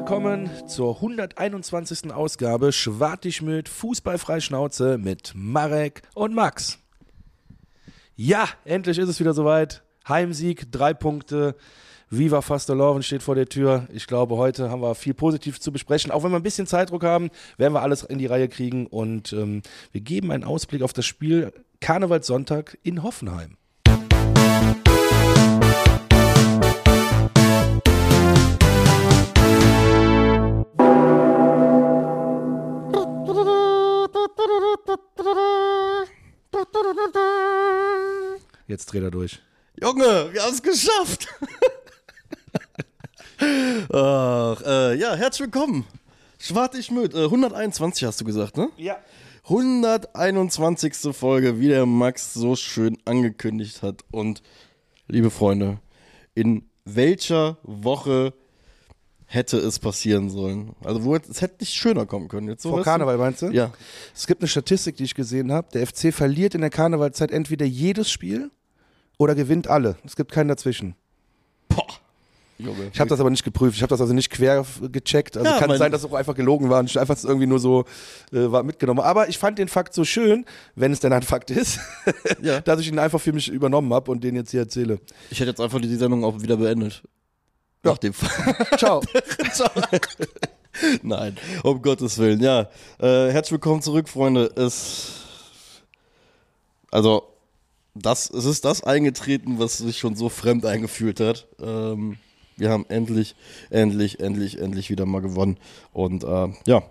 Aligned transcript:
willkommen 0.00 0.48
zur 0.66 0.94
121. 0.96 2.10
Ausgabe 2.10 2.72
Schwartig 2.72 3.42
mit 3.42 3.68
Fußballfrei 3.68 4.40
Schnauze 4.40 4.96
mit 4.96 5.32
Marek 5.34 6.00
und 6.14 6.34
Max. 6.34 6.78
Ja, 8.16 8.48
endlich 8.64 8.96
ist 8.96 9.10
es 9.10 9.20
wieder 9.20 9.34
soweit. 9.34 9.82
Heimsieg, 10.08 10.72
drei 10.72 10.94
Punkte. 10.94 11.54
Viva 12.08 12.40
Fasteloven 12.40 13.02
steht 13.02 13.22
vor 13.22 13.34
der 13.34 13.44
Tür. 13.44 13.88
Ich 13.92 14.06
glaube, 14.06 14.38
heute 14.38 14.70
haben 14.70 14.80
wir 14.80 14.94
viel 14.94 15.12
positiv 15.12 15.60
zu 15.60 15.70
besprechen. 15.70 16.10
Auch 16.10 16.24
wenn 16.24 16.30
wir 16.30 16.38
ein 16.38 16.42
bisschen 16.42 16.66
Zeitdruck 16.66 17.04
haben, 17.04 17.28
werden 17.58 17.74
wir 17.74 17.82
alles 17.82 18.02
in 18.02 18.16
die 18.16 18.24
Reihe 18.24 18.48
kriegen. 18.48 18.86
Und 18.86 19.34
ähm, 19.34 19.60
wir 19.92 20.00
geben 20.00 20.32
einen 20.32 20.44
Ausblick 20.44 20.80
auf 20.80 20.94
das 20.94 21.04
Spiel 21.04 21.52
Karnevalssonntag 21.80 22.78
in 22.82 23.02
Hoffenheim. 23.02 23.58
Jetzt 38.70 38.86
dreht 38.86 39.02
er 39.02 39.10
durch. 39.10 39.40
Junge, 39.82 40.32
wir 40.32 40.44
haben 40.44 40.54
es 40.54 40.62
geschafft. 40.62 41.26
Ach, 43.92 44.62
äh, 44.64 44.94
ja, 44.94 45.16
herzlich 45.16 45.46
willkommen. 45.46 45.84
Schwartig 46.38 46.92
mit, 46.92 47.12
äh, 47.12 47.24
121 47.24 48.04
hast 48.04 48.20
du 48.20 48.24
gesagt, 48.24 48.56
ne? 48.56 48.68
Ja. 48.76 48.96
121. 49.42 50.94
Folge, 51.12 51.58
wie 51.58 51.66
der 51.66 51.84
Max 51.84 52.32
so 52.32 52.54
schön 52.54 52.96
angekündigt 53.06 53.82
hat. 53.82 54.04
Und, 54.12 54.40
liebe 55.08 55.30
Freunde, 55.30 55.80
in 56.34 56.62
welcher 56.84 57.58
Woche 57.64 58.32
hätte 59.24 59.58
es 59.58 59.80
passieren 59.80 60.30
sollen? 60.30 60.76
Also, 60.84 61.02
wo, 61.02 61.16
es 61.16 61.42
hätte 61.42 61.56
nicht 61.58 61.74
schöner 61.74 62.06
kommen 62.06 62.28
können. 62.28 62.46
Jetzt 62.46 62.62
so, 62.62 62.68
Vor 62.68 62.78
weißt 62.78 62.86
du? 62.86 62.90
Karneval 62.90 63.18
meinst 63.18 63.42
du? 63.42 63.46
Ja. 63.46 63.72
Es 64.14 64.28
gibt 64.28 64.42
eine 64.42 64.48
Statistik, 64.48 64.94
die 64.94 65.02
ich 65.02 65.16
gesehen 65.16 65.50
habe. 65.50 65.66
Der 65.74 65.84
FC 65.84 66.14
verliert 66.14 66.54
in 66.54 66.60
der 66.60 66.70
Karnevalzeit 66.70 67.32
entweder 67.32 67.66
jedes 67.66 68.08
Spiel 68.08 68.52
oder 69.20 69.34
gewinnt 69.34 69.68
alle. 69.68 69.96
Es 70.02 70.16
gibt 70.16 70.32
keinen 70.32 70.48
dazwischen. 70.48 70.94
Boah. 71.68 71.84
Junge. 72.56 72.90
Ich 72.90 73.00
habe 73.00 73.10
das 73.10 73.20
aber 73.20 73.28
nicht 73.28 73.44
geprüft. 73.44 73.76
Ich 73.76 73.82
habe 73.82 73.90
das 73.90 74.00
also 74.00 74.14
nicht 74.14 74.30
quer 74.30 74.64
gecheckt. 74.90 75.36
Also 75.36 75.50
Ja, 75.50 75.58
kann 75.58 75.76
sein, 75.76 75.92
dass 75.92 76.02
es 76.04 76.10
auch 76.10 76.14
einfach 76.14 76.34
gelogen 76.34 76.70
war 76.70 76.80
und 76.80 76.86
ich 76.88 76.98
einfach 76.98 77.22
irgendwie 77.22 77.46
nur 77.46 77.58
so 77.58 77.84
äh, 78.32 78.50
war 78.50 78.62
mitgenommen. 78.62 79.00
Aber 79.00 79.28
ich 79.28 79.36
fand 79.36 79.58
den 79.58 79.68
Fakt 79.68 79.92
so 79.92 80.04
schön, 80.04 80.46
wenn 80.74 80.90
es 80.90 81.00
denn 81.00 81.12
ein 81.12 81.22
Fakt 81.22 81.50
ist, 81.50 81.80
Ja. 82.40 82.62
dass 82.62 82.80
ich 82.80 82.88
ihn 82.88 82.98
einfach 82.98 83.20
für 83.20 83.34
mich 83.34 83.48
übernommen 83.50 83.92
habe 83.92 84.10
und 84.10 84.24
den 84.24 84.36
jetzt 84.36 84.52
hier 84.52 84.60
erzähle. 84.60 85.00
Ich 85.30 85.38
hätte 85.38 85.50
jetzt 85.50 85.60
einfach 85.60 85.82
die 85.82 85.94
Sendung 85.96 86.24
auch 86.24 86.40
wieder 86.40 86.56
beendet. 86.56 87.02
Ja. 87.84 87.90
Nach 87.90 87.98
dem 87.98 88.14
Fall. 88.14 88.56
Ciao. 88.78 89.02
Nein, 91.02 91.36
um 91.62 91.82
Gottes 91.82 92.16
Willen, 92.16 92.40
ja. 92.40 92.70
Äh, 92.98 93.30
herzlich 93.32 93.52
willkommen 93.52 93.82
zurück, 93.82 94.08
Freunde. 94.08 94.50
Es, 94.56 95.12
also, 96.90 97.24
das, 97.94 98.30
es 98.30 98.44
ist 98.44 98.64
das 98.64 98.82
eingetreten, 98.84 99.58
was 99.58 99.78
sich 99.78 99.98
schon 99.98 100.16
so 100.16 100.28
fremd 100.28 100.64
eingefühlt 100.66 101.20
hat. 101.20 101.48
Ähm, 101.60 102.16
wir 102.56 102.70
haben 102.70 102.84
endlich, 102.88 103.34
endlich, 103.70 104.20
endlich, 104.20 104.58
endlich 104.58 104.90
wieder 104.90 105.06
mal 105.06 105.20
gewonnen. 105.22 105.56
Und 105.92 106.24
äh, 106.24 106.48
ja, 106.66 106.82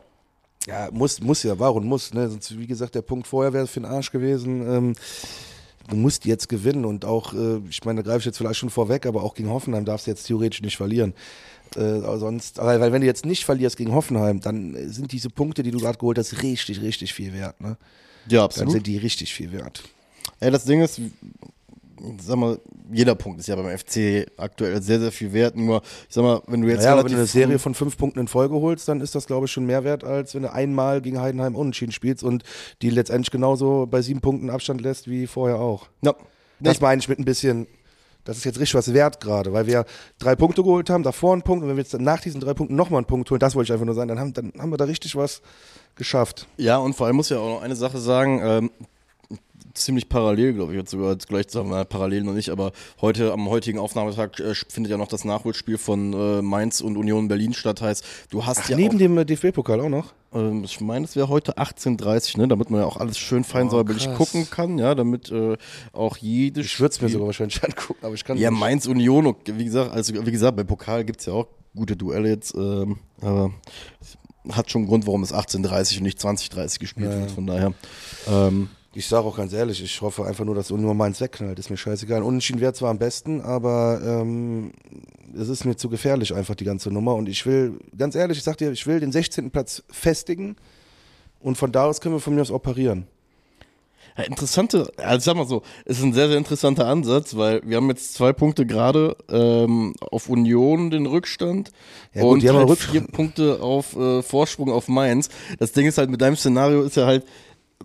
Ja, 0.67 0.89
muss, 0.92 1.22
muss 1.22 1.44
ja, 1.44 1.58
warum 1.59 1.86
muss, 1.86 2.14
ne? 2.14 2.30
Sonst, 2.30 2.58
wie 2.58 2.67
gesagt, 2.67 2.95
der 2.95 3.02
Punkt 3.02 3.27
vorher 3.27 3.53
wäre 3.53 3.67
für 3.67 3.80
den 3.80 3.86
Arsch 3.86 4.11
gewesen. 4.11 4.67
Ähm, 4.67 4.95
du 5.88 5.95
musst 5.95 6.25
jetzt 6.25 6.50
gewinnen 6.50 6.86
und 6.86 7.05
auch, 7.05 7.33
äh, 7.33 7.59
ich 7.70 7.83
meine, 7.86 8.02
da 8.02 8.09
greife 8.09 8.20
ich 8.20 8.25
jetzt 8.25 8.38
vielleicht 8.38 8.59
schon 8.59 8.70
vorweg, 8.70 9.05
aber 9.05 9.23
auch 9.23 9.36
gegen 9.36 9.50
Hoffenheim 9.50 9.86
darfst 9.86 10.08
du 10.08 10.11
jetzt 10.11 10.25
theoretisch 10.25 10.61
nicht 10.61 10.77
verlieren. 10.77 11.14
Äh, 11.75 11.99
sonst, 12.17 12.58
weil, 12.58 12.81
weil 12.81 12.92
wenn 12.92 13.02
du 13.02 13.08
jetzt 13.08 13.26
nicht 13.26 13.45
verlierst 13.45 13.77
gegen 13.77 13.93
Hoffenheim, 13.93 14.42
dann 14.42 14.76
sind 14.92 15.11
diese 15.11 15.30
Punkte, 15.30 15.61
die 15.61 15.71
du 15.71 15.80
gerade 15.80 15.99
geholt 15.99 16.17
hast, 16.17 16.42
richtig, 16.42 16.81
richtig 16.81 17.14
viel 17.14 17.31
wert. 17.33 17.61
Ne? 17.61 17.77
ja, 18.27 18.39
Dann 18.39 18.45
absolut. 18.45 18.71
sind 18.73 18.87
die 18.87 18.98
richtig 18.98 19.33
viel 19.33 19.52
wert. 19.52 19.83
Ey, 20.39 20.52
das 20.52 20.64
Ding 20.66 20.82
ist, 20.82 21.02
sag 22.22 22.38
mal, 22.38 22.60
jeder 22.92 23.16
Punkt 23.16 23.39
ist 23.39 23.48
ja 23.48 23.55
beim 23.55 23.77
FC 23.77 24.26
aktuell 24.38 24.82
sehr, 24.82 25.00
sehr 25.00 25.11
viel 25.11 25.33
wert. 25.33 25.55
Nur, 25.55 25.82
ich 26.08 26.14
sag 26.14 26.23
mal, 26.23 26.42
wenn 26.48 26.61
du 26.61 26.67
jetzt 26.67 26.83
Ja, 26.83 26.94
aber 26.94 27.04
wenn 27.04 27.11
du 27.11 27.17
eine 27.17 27.27
Serie 27.27 27.60
von 27.60 27.76
fünf 27.76 27.98
Punkten 27.98 28.20
in 28.20 28.27
Folge 28.27 28.55
holst, 28.55 28.88
dann 28.88 29.02
ist 29.02 29.16
das, 29.16 29.28
glaube 29.28 29.45
ich, 29.45 29.52
schon 29.52 29.66
mehr 29.66 29.83
wert, 29.83 30.04
als 30.04 30.33
wenn 30.33 30.44
du 30.44 30.52
einmal 30.52 31.02
gegen 31.02 31.20
Heidenheim 31.20 31.55
unentschieden 31.55 31.92
spielst 31.92 32.23
und 32.23 32.44
die 32.82 32.89
letztendlich 32.89 33.32
genauso 33.32 33.86
bei 33.86 34.02
sieben 34.02 34.22
Punkten 34.22 34.49
Abstand 34.49 34.82
lässt 34.82 35.08
wie 35.10 35.28
vorher 35.28 35.60
auch. 35.60 35.88
Ja. 36.02 36.16
Das 36.60 36.82
meine 36.82 36.99
ich 36.99 37.08
mit 37.08 37.20
ein 37.20 37.26
bisschen, 37.26 37.67
das 38.26 38.38
ist 38.38 38.44
jetzt 38.44 38.60
richtig 38.60 38.76
was 38.76 38.94
wert 38.94 39.22
gerade, 39.22 39.54
weil 39.54 39.66
wir 39.66 39.86
drei 40.17 40.36
Punkte 40.36 40.64
geholt 40.64 40.89
haben, 40.89 41.04
davor 41.04 41.33
einen 41.33 41.42
Punkt 41.42 41.64
und 41.64 41.70
wenn 41.70 41.78
wir 41.78 41.83
jetzt 41.83 41.98
nach 41.98 42.20
diesen 42.20 42.42
drei 42.42 42.54
Punkten 42.54 42.76
nochmal 42.76 42.99
einen 42.99 43.08
Punkt 43.08 43.30
holen, 43.32 43.39
das 43.39 43.55
wollte 43.55 43.67
ich 43.67 43.73
einfach 43.73 43.86
nur 43.86 43.95
sagen, 43.95 44.10
dann 44.10 44.20
haben, 44.20 44.33
dann 44.33 44.52
haben 44.58 44.72
wir 44.72 44.78
da 44.78 44.86
richtig 44.86 45.16
was 45.16 45.42
geschafft. 45.95 46.48
Ja, 46.58 46.78
und 46.78 46.95
vor 46.95 47.08
allem 47.08 47.16
muss 47.16 47.28
ich 47.28 47.38
ja 47.38 47.42
auch 47.42 47.55
noch 47.55 47.61
eine 47.61 47.76
Sache 47.76 47.98
sagen, 47.98 48.42
ähm, 48.44 48.72
ziemlich 49.80 50.10
parallel, 50.10 50.54
glaube 50.54 50.73
ich, 50.73 50.78
jetzt 50.80 50.92
sogar 50.92 51.12
jetzt 51.12 51.28
gleich 51.28 51.45
sagen 51.50 51.70
wir 51.70 51.86
parallel 51.86 52.23
noch 52.23 52.34
nicht, 52.34 52.50
aber 52.50 52.72
heute 53.02 53.32
am 53.34 53.50
heutigen 53.50 53.80
Aufnahmetag 53.80 54.40
äh, 54.40 54.54
findet 54.67 54.92
ja 54.92 54.98
noch 54.98 55.08
das 55.08 55.26
Nachholspiel 55.26 55.78
von 55.78 56.14
äh, 56.14 56.42
Mainz 56.42 56.82
und 56.82 56.98
Union 56.98 57.28
Berlin 57.28 57.54
statt. 57.54 57.82
Heißt, 57.82 58.04
du 58.30 58.45
hast 58.45 58.62
Ach, 58.64 58.70
ja 58.70 58.76
neben 58.76 58.95
auch, 58.95 59.00
dem 59.00 59.17
äh, 59.17 59.26
DFB-Pokal 59.26 59.82
auch 59.82 59.90
noch? 59.90 60.14
ähm, 60.34 60.64
ich 60.64 60.80
meine, 60.82 61.06
es 61.06 61.16
wäre 61.16 61.30
heute 61.30 61.58
18:30, 61.58 62.38
ne, 62.38 62.48
damit 62.48 62.70
man 62.70 62.82
ja 62.82 62.86
auch 62.86 62.98
alles 62.98 63.17
schön 63.17 63.44
fein 63.44 63.67
Oh, 63.67 63.72
säuberlich 63.72 64.14
gucken 64.14 64.50
kann, 64.50 64.78
ja, 64.78 64.94
damit 64.95 65.32
äh, 65.32 65.58
auch 65.94 66.17
jedes 66.17 66.66
Ich 66.67 66.80
würde 66.80 66.94
es 66.94 67.02
mir 67.02 67.10
sogar 67.10 67.28
wahrscheinlich 67.28 67.64
angucken, 67.64 68.06
aber 68.06 68.14
ich 68.14 68.23
kann 68.23 68.38
ja, 68.38 68.52
nicht. 68.52 68.60
Mainz 68.60 68.86
Union, 68.88 69.36
wie 69.46 69.66
gesagt, 69.66 69.92
also 69.92 70.14
wie 70.26 70.32
gesagt, 70.32 70.56
beim 70.58 70.67
Pokal 70.67 71.04
gibt 71.06 71.20
es 71.22 71.26
ja 71.26 71.34
auch 71.34 71.48
gute 71.76 71.96
Duelle 71.96 72.30
jetzt, 72.30 72.54
ähm, 72.56 72.98
aber 73.22 73.52
hat 74.52 74.72
schon 74.72 74.82
einen 74.82 74.90
Grund, 74.90 75.06
warum 75.06 75.22
es 75.23 75.34
18:30 75.34 75.98
und 75.98 76.04
nicht 76.04 76.20
20:30 76.20 76.80
gespielt 76.80 77.11
Ja. 77.11 77.20
wird, 77.20 77.32
von 77.32 77.46
daher. 77.46 77.73
Ähm, 78.28 78.70
Ich 78.94 79.08
sage 79.08 79.27
auch 79.27 79.38
ganz 79.38 79.54
ehrlich, 79.54 79.83
ich 79.83 80.02
hoffe 80.02 80.26
einfach 80.26 80.45
nur, 80.45 80.55
dass 80.55 80.72
nur 80.72 80.94
meins 80.95 81.22
wegknallt. 81.22 81.60
Ist 81.60 81.70
mir 81.70 81.77
scheißegal. 81.77 82.23
Unentschieden 82.23 82.60
wäre 82.60 82.73
zwar 82.73 82.89
am 82.89 82.98
besten, 82.98 83.42
aber 83.42 84.02
ähm, 84.04 84.72
es 85.39 85.48
ist 85.48 85.64
mir 85.66 85.76
zu 85.76 85.89
gefährlich 85.89 86.33
einfach 86.33 86.55
die 86.55 86.66
ganze 86.66 86.89
Nummer. 86.89 87.14
Und 87.16 87.30
ich 87.30 87.45
will, 87.45 87.80
ganz 87.95 88.16
ehrlich, 88.16 88.39
ich 88.39 88.44
sag 88.44 88.58
dir, 88.58 88.72
ich 88.72 88.88
will 88.88 88.99
den 88.99 89.11
16. 89.11 89.52
Platz 89.52 89.83
festigen 89.89 90.55
und 91.39 91.55
von 91.55 91.72
da 91.72 91.86
aus 91.86 92.02
können 92.02 92.16
wir 92.16 92.20
von 92.20 92.33
mir 92.33 92.42
aus 92.42 92.52
operieren. 92.52 93.05
Ja, 94.17 94.23
interessante, 94.23 94.92
also 94.98 95.23
sag 95.23 95.36
mal 95.36 95.48
so, 95.48 95.61
ist 95.86 96.02
ein 96.02 96.14
sehr, 96.14 96.28
sehr 96.28 96.38
interessanter 96.38 96.88
Ansatz, 96.88 97.38
weil 97.38 97.61
wir 97.64 97.78
haben 97.78 97.88
jetzt 97.89 98.16
zwei 98.16 98.33
Punkte 98.33 98.66
gerade 98.66 99.16
ähm, 99.30 99.94
auf 100.11 100.30
Union 100.30 100.89
den 100.89 101.05
Rückstand 101.05 101.72
Ja 102.14 102.23
gut, 102.23 102.44
und 102.44 102.54
halt 102.54 102.80
vier. 102.80 103.02
Punkte 103.02 103.61
auf 103.61 103.95
äh, 103.95 104.22
Vorsprung 104.23 104.72
auf 104.72 104.88
Mainz. 104.88 105.30
Das 105.60 105.72
Ding 105.73 105.86
ist 105.86 105.98
halt, 105.98 106.10
mit 106.10 106.22
deinem 106.22 106.36
Szenario 106.36 106.82
ist 106.82 106.98
ja 106.98 107.05
halt, 107.05 107.23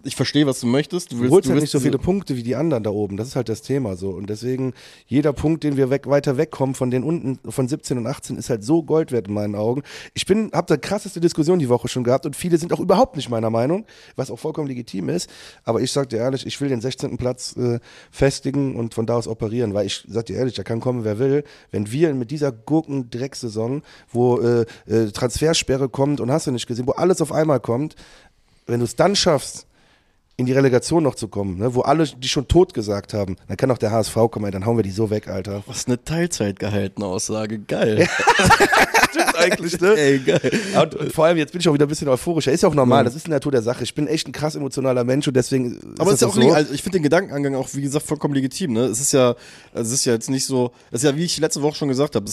ich 0.04 0.16
verstehe, 0.16 0.47
was 0.47 0.60
du 0.60 0.66
möchtest. 0.66 1.12
Du 1.12 1.20
willst, 1.20 1.32
holst 1.32 1.48
du 1.48 1.53
halt 1.53 1.62
nicht 1.62 1.70
so 1.70 1.81
viele 1.81 1.98
Punkte 1.98 2.37
wie 2.37 2.42
die 2.42 2.54
anderen 2.54 2.84
da 2.84 2.91
oben. 2.91 3.16
Das 3.16 3.28
ist 3.28 3.37
halt 3.37 3.48
das 3.48 3.62
Thema 3.62 3.97
so. 3.97 4.10
Und 4.10 4.28
deswegen, 4.28 4.75
jeder 5.06 5.32
Punkt, 5.32 5.65
den 5.65 5.76
wir 5.76 5.91
weg, 5.91 6.06
weiter 6.06 6.37
wegkommen 6.37 6.75
von 6.75 6.91
den 6.91 7.03
unten, 7.03 7.38
von 7.50 7.69
17 7.69 7.98
und 7.98 8.06
18, 8.06 8.37
ist 8.37 8.50
halt 8.50 8.64
so 8.64 8.82
Gold 8.82 9.12
wert 9.12 9.28
in 9.28 9.34
meinen 9.34 9.54
Augen. 9.54 9.82
Ich 10.12 10.26
bin, 10.26 10.50
hab 10.53 10.66
da 10.66 10.76
krasseste 10.76 11.20
Diskussion 11.20 11.59
die 11.59 11.69
Woche 11.69 11.88
schon 11.88 12.04
gehabt 12.04 12.26
und 12.26 12.37
viele 12.37 12.59
sind 12.59 12.72
auch 12.72 12.81
überhaupt 12.81 13.16
nicht 13.16 13.31
meiner 13.31 13.50
Meinung, 13.50 13.87
was 14.16 14.31
auch 14.31 14.38
vollkommen 14.38 14.69
legitim 14.69 15.09
ist. 15.09 15.31
Aber 15.64 15.81
ich 15.81 15.93
sag 15.93 16.10
dir 16.10 16.19
ehrlich, 16.19 16.47
ich 16.47 16.60
will 16.60 16.69
den 16.69 16.81
16. 16.81 17.16
Platz 17.16 17.56
äh, 17.56 17.78
festigen 18.10 18.76
und 18.76 18.94
von 18.94 19.06
da 19.06 19.16
aus 19.16 19.28
operieren, 19.28 19.75
weil 19.75 19.87
ich 19.87 20.04
sag 20.09 20.26
dir 20.26 20.37
ehrlich, 20.37 20.54
da 20.54 20.62
kann 20.62 20.81
kommen, 20.81 21.04
wer 21.04 21.19
will. 21.19 21.44
Wenn 21.70 21.91
wir 21.91 22.14
mit 22.14 22.31
dieser 22.31 22.53
Gurken-Drecksaison, 22.53 23.82
wo 24.10 24.38
äh, 24.41 24.66
äh, 24.87 25.10
Transfersperre 25.10 25.88
kommt 25.88 26.20
und 26.20 26.31
hast 26.31 26.47
du 26.47 26.50
nicht 26.50 26.66
gesehen, 26.66 26.87
wo 26.87 26.93
alles 26.93 27.20
auf 27.20 27.32
einmal 27.32 27.60
kommt, 27.60 27.97
wenn 28.66 28.81
du 28.81 28.84
es 28.84 28.97
dann 28.97 29.16
schaffst, 29.16 29.66
in 30.36 30.46
die 30.46 30.52
Relegation 30.52 31.02
noch 31.02 31.14
zu 31.14 31.28
kommen, 31.28 31.58
ne, 31.58 31.74
wo 31.74 31.82
alle 31.82 32.04
die 32.04 32.28
schon 32.28 32.48
tot 32.48 32.75
gesagt 32.75 33.14
haben, 33.14 33.36
dann 33.46 33.56
kann 33.56 33.70
auch 33.70 33.78
der 33.78 33.92
HSV 33.92 34.14
kommen, 34.31 34.46
ey, 34.46 34.50
dann 34.50 34.66
hauen 34.66 34.76
wir 34.76 34.82
die 34.82 34.90
so 34.90 35.10
weg, 35.10 35.28
Alter. 35.28 35.62
Was 35.66 35.86
eine 35.86 36.02
Teilzeit 36.02 36.58
gehaltene 36.58 37.06
Aussage, 37.06 37.60
geil. 37.60 38.08
Stimmt 39.10 39.36
eigentlich, 39.36 39.81
ne? 39.81 39.94
Ey, 39.96 40.19
geil. 40.19 40.52
Und, 40.82 40.94
und 40.96 41.12
vor 41.12 41.26
allem, 41.26 41.38
jetzt 41.38 41.52
bin 41.52 41.60
ich 41.60 41.69
auch 41.69 41.75
wieder 41.75 41.86
ein 41.86 41.88
bisschen 41.88 42.08
euphorischer. 42.08 42.50
Ist 42.50 42.64
ja 42.64 42.69
auch 42.69 42.75
normal, 42.75 43.04
das 43.04 43.14
ist 43.14 43.26
die 43.26 43.31
Natur 43.31 43.52
der 43.52 43.62
Sache. 43.62 43.84
Ich 43.84 43.94
bin 43.94 44.08
echt 44.08 44.26
ein 44.26 44.32
krass 44.32 44.56
emotionaler 44.56 45.04
Mensch 45.04 45.28
und 45.28 45.36
deswegen. 45.36 45.78
Aber 45.98 46.10
es 46.10 46.14
ist 46.16 46.22
ja 46.22 46.28
auch, 46.28 46.34
so. 46.34 46.52
also 46.52 46.75
ich 46.75 46.82
finde 46.82 46.98
den 46.98 47.04
Gedankenangang 47.04 47.54
auch, 47.54 47.69
wie 47.72 47.82
gesagt, 47.82 48.04
vollkommen 48.04 48.34
legitim. 48.34 48.72
Ne? 48.72 48.87
Es 48.87 49.00
ist 49.00 49.12
ja, 49.12 49.37
es 49.72 49.92
ist 49.92 50.04
ja 50.04 50.14
jetzt 50.14 50.30
nicht 50.30 50.46
so, 50.46 50.72
es 50.90 51.04
ist 51.04 51.10
ja, 51.10 51.16
wie 51.16 51.25
ich 51.25 51.38
letzte 51.38 51.62
Woche 51.62 51.76
schon 51.76 51.88
gesagt 51.88 52.16
habe, 52.16 52.28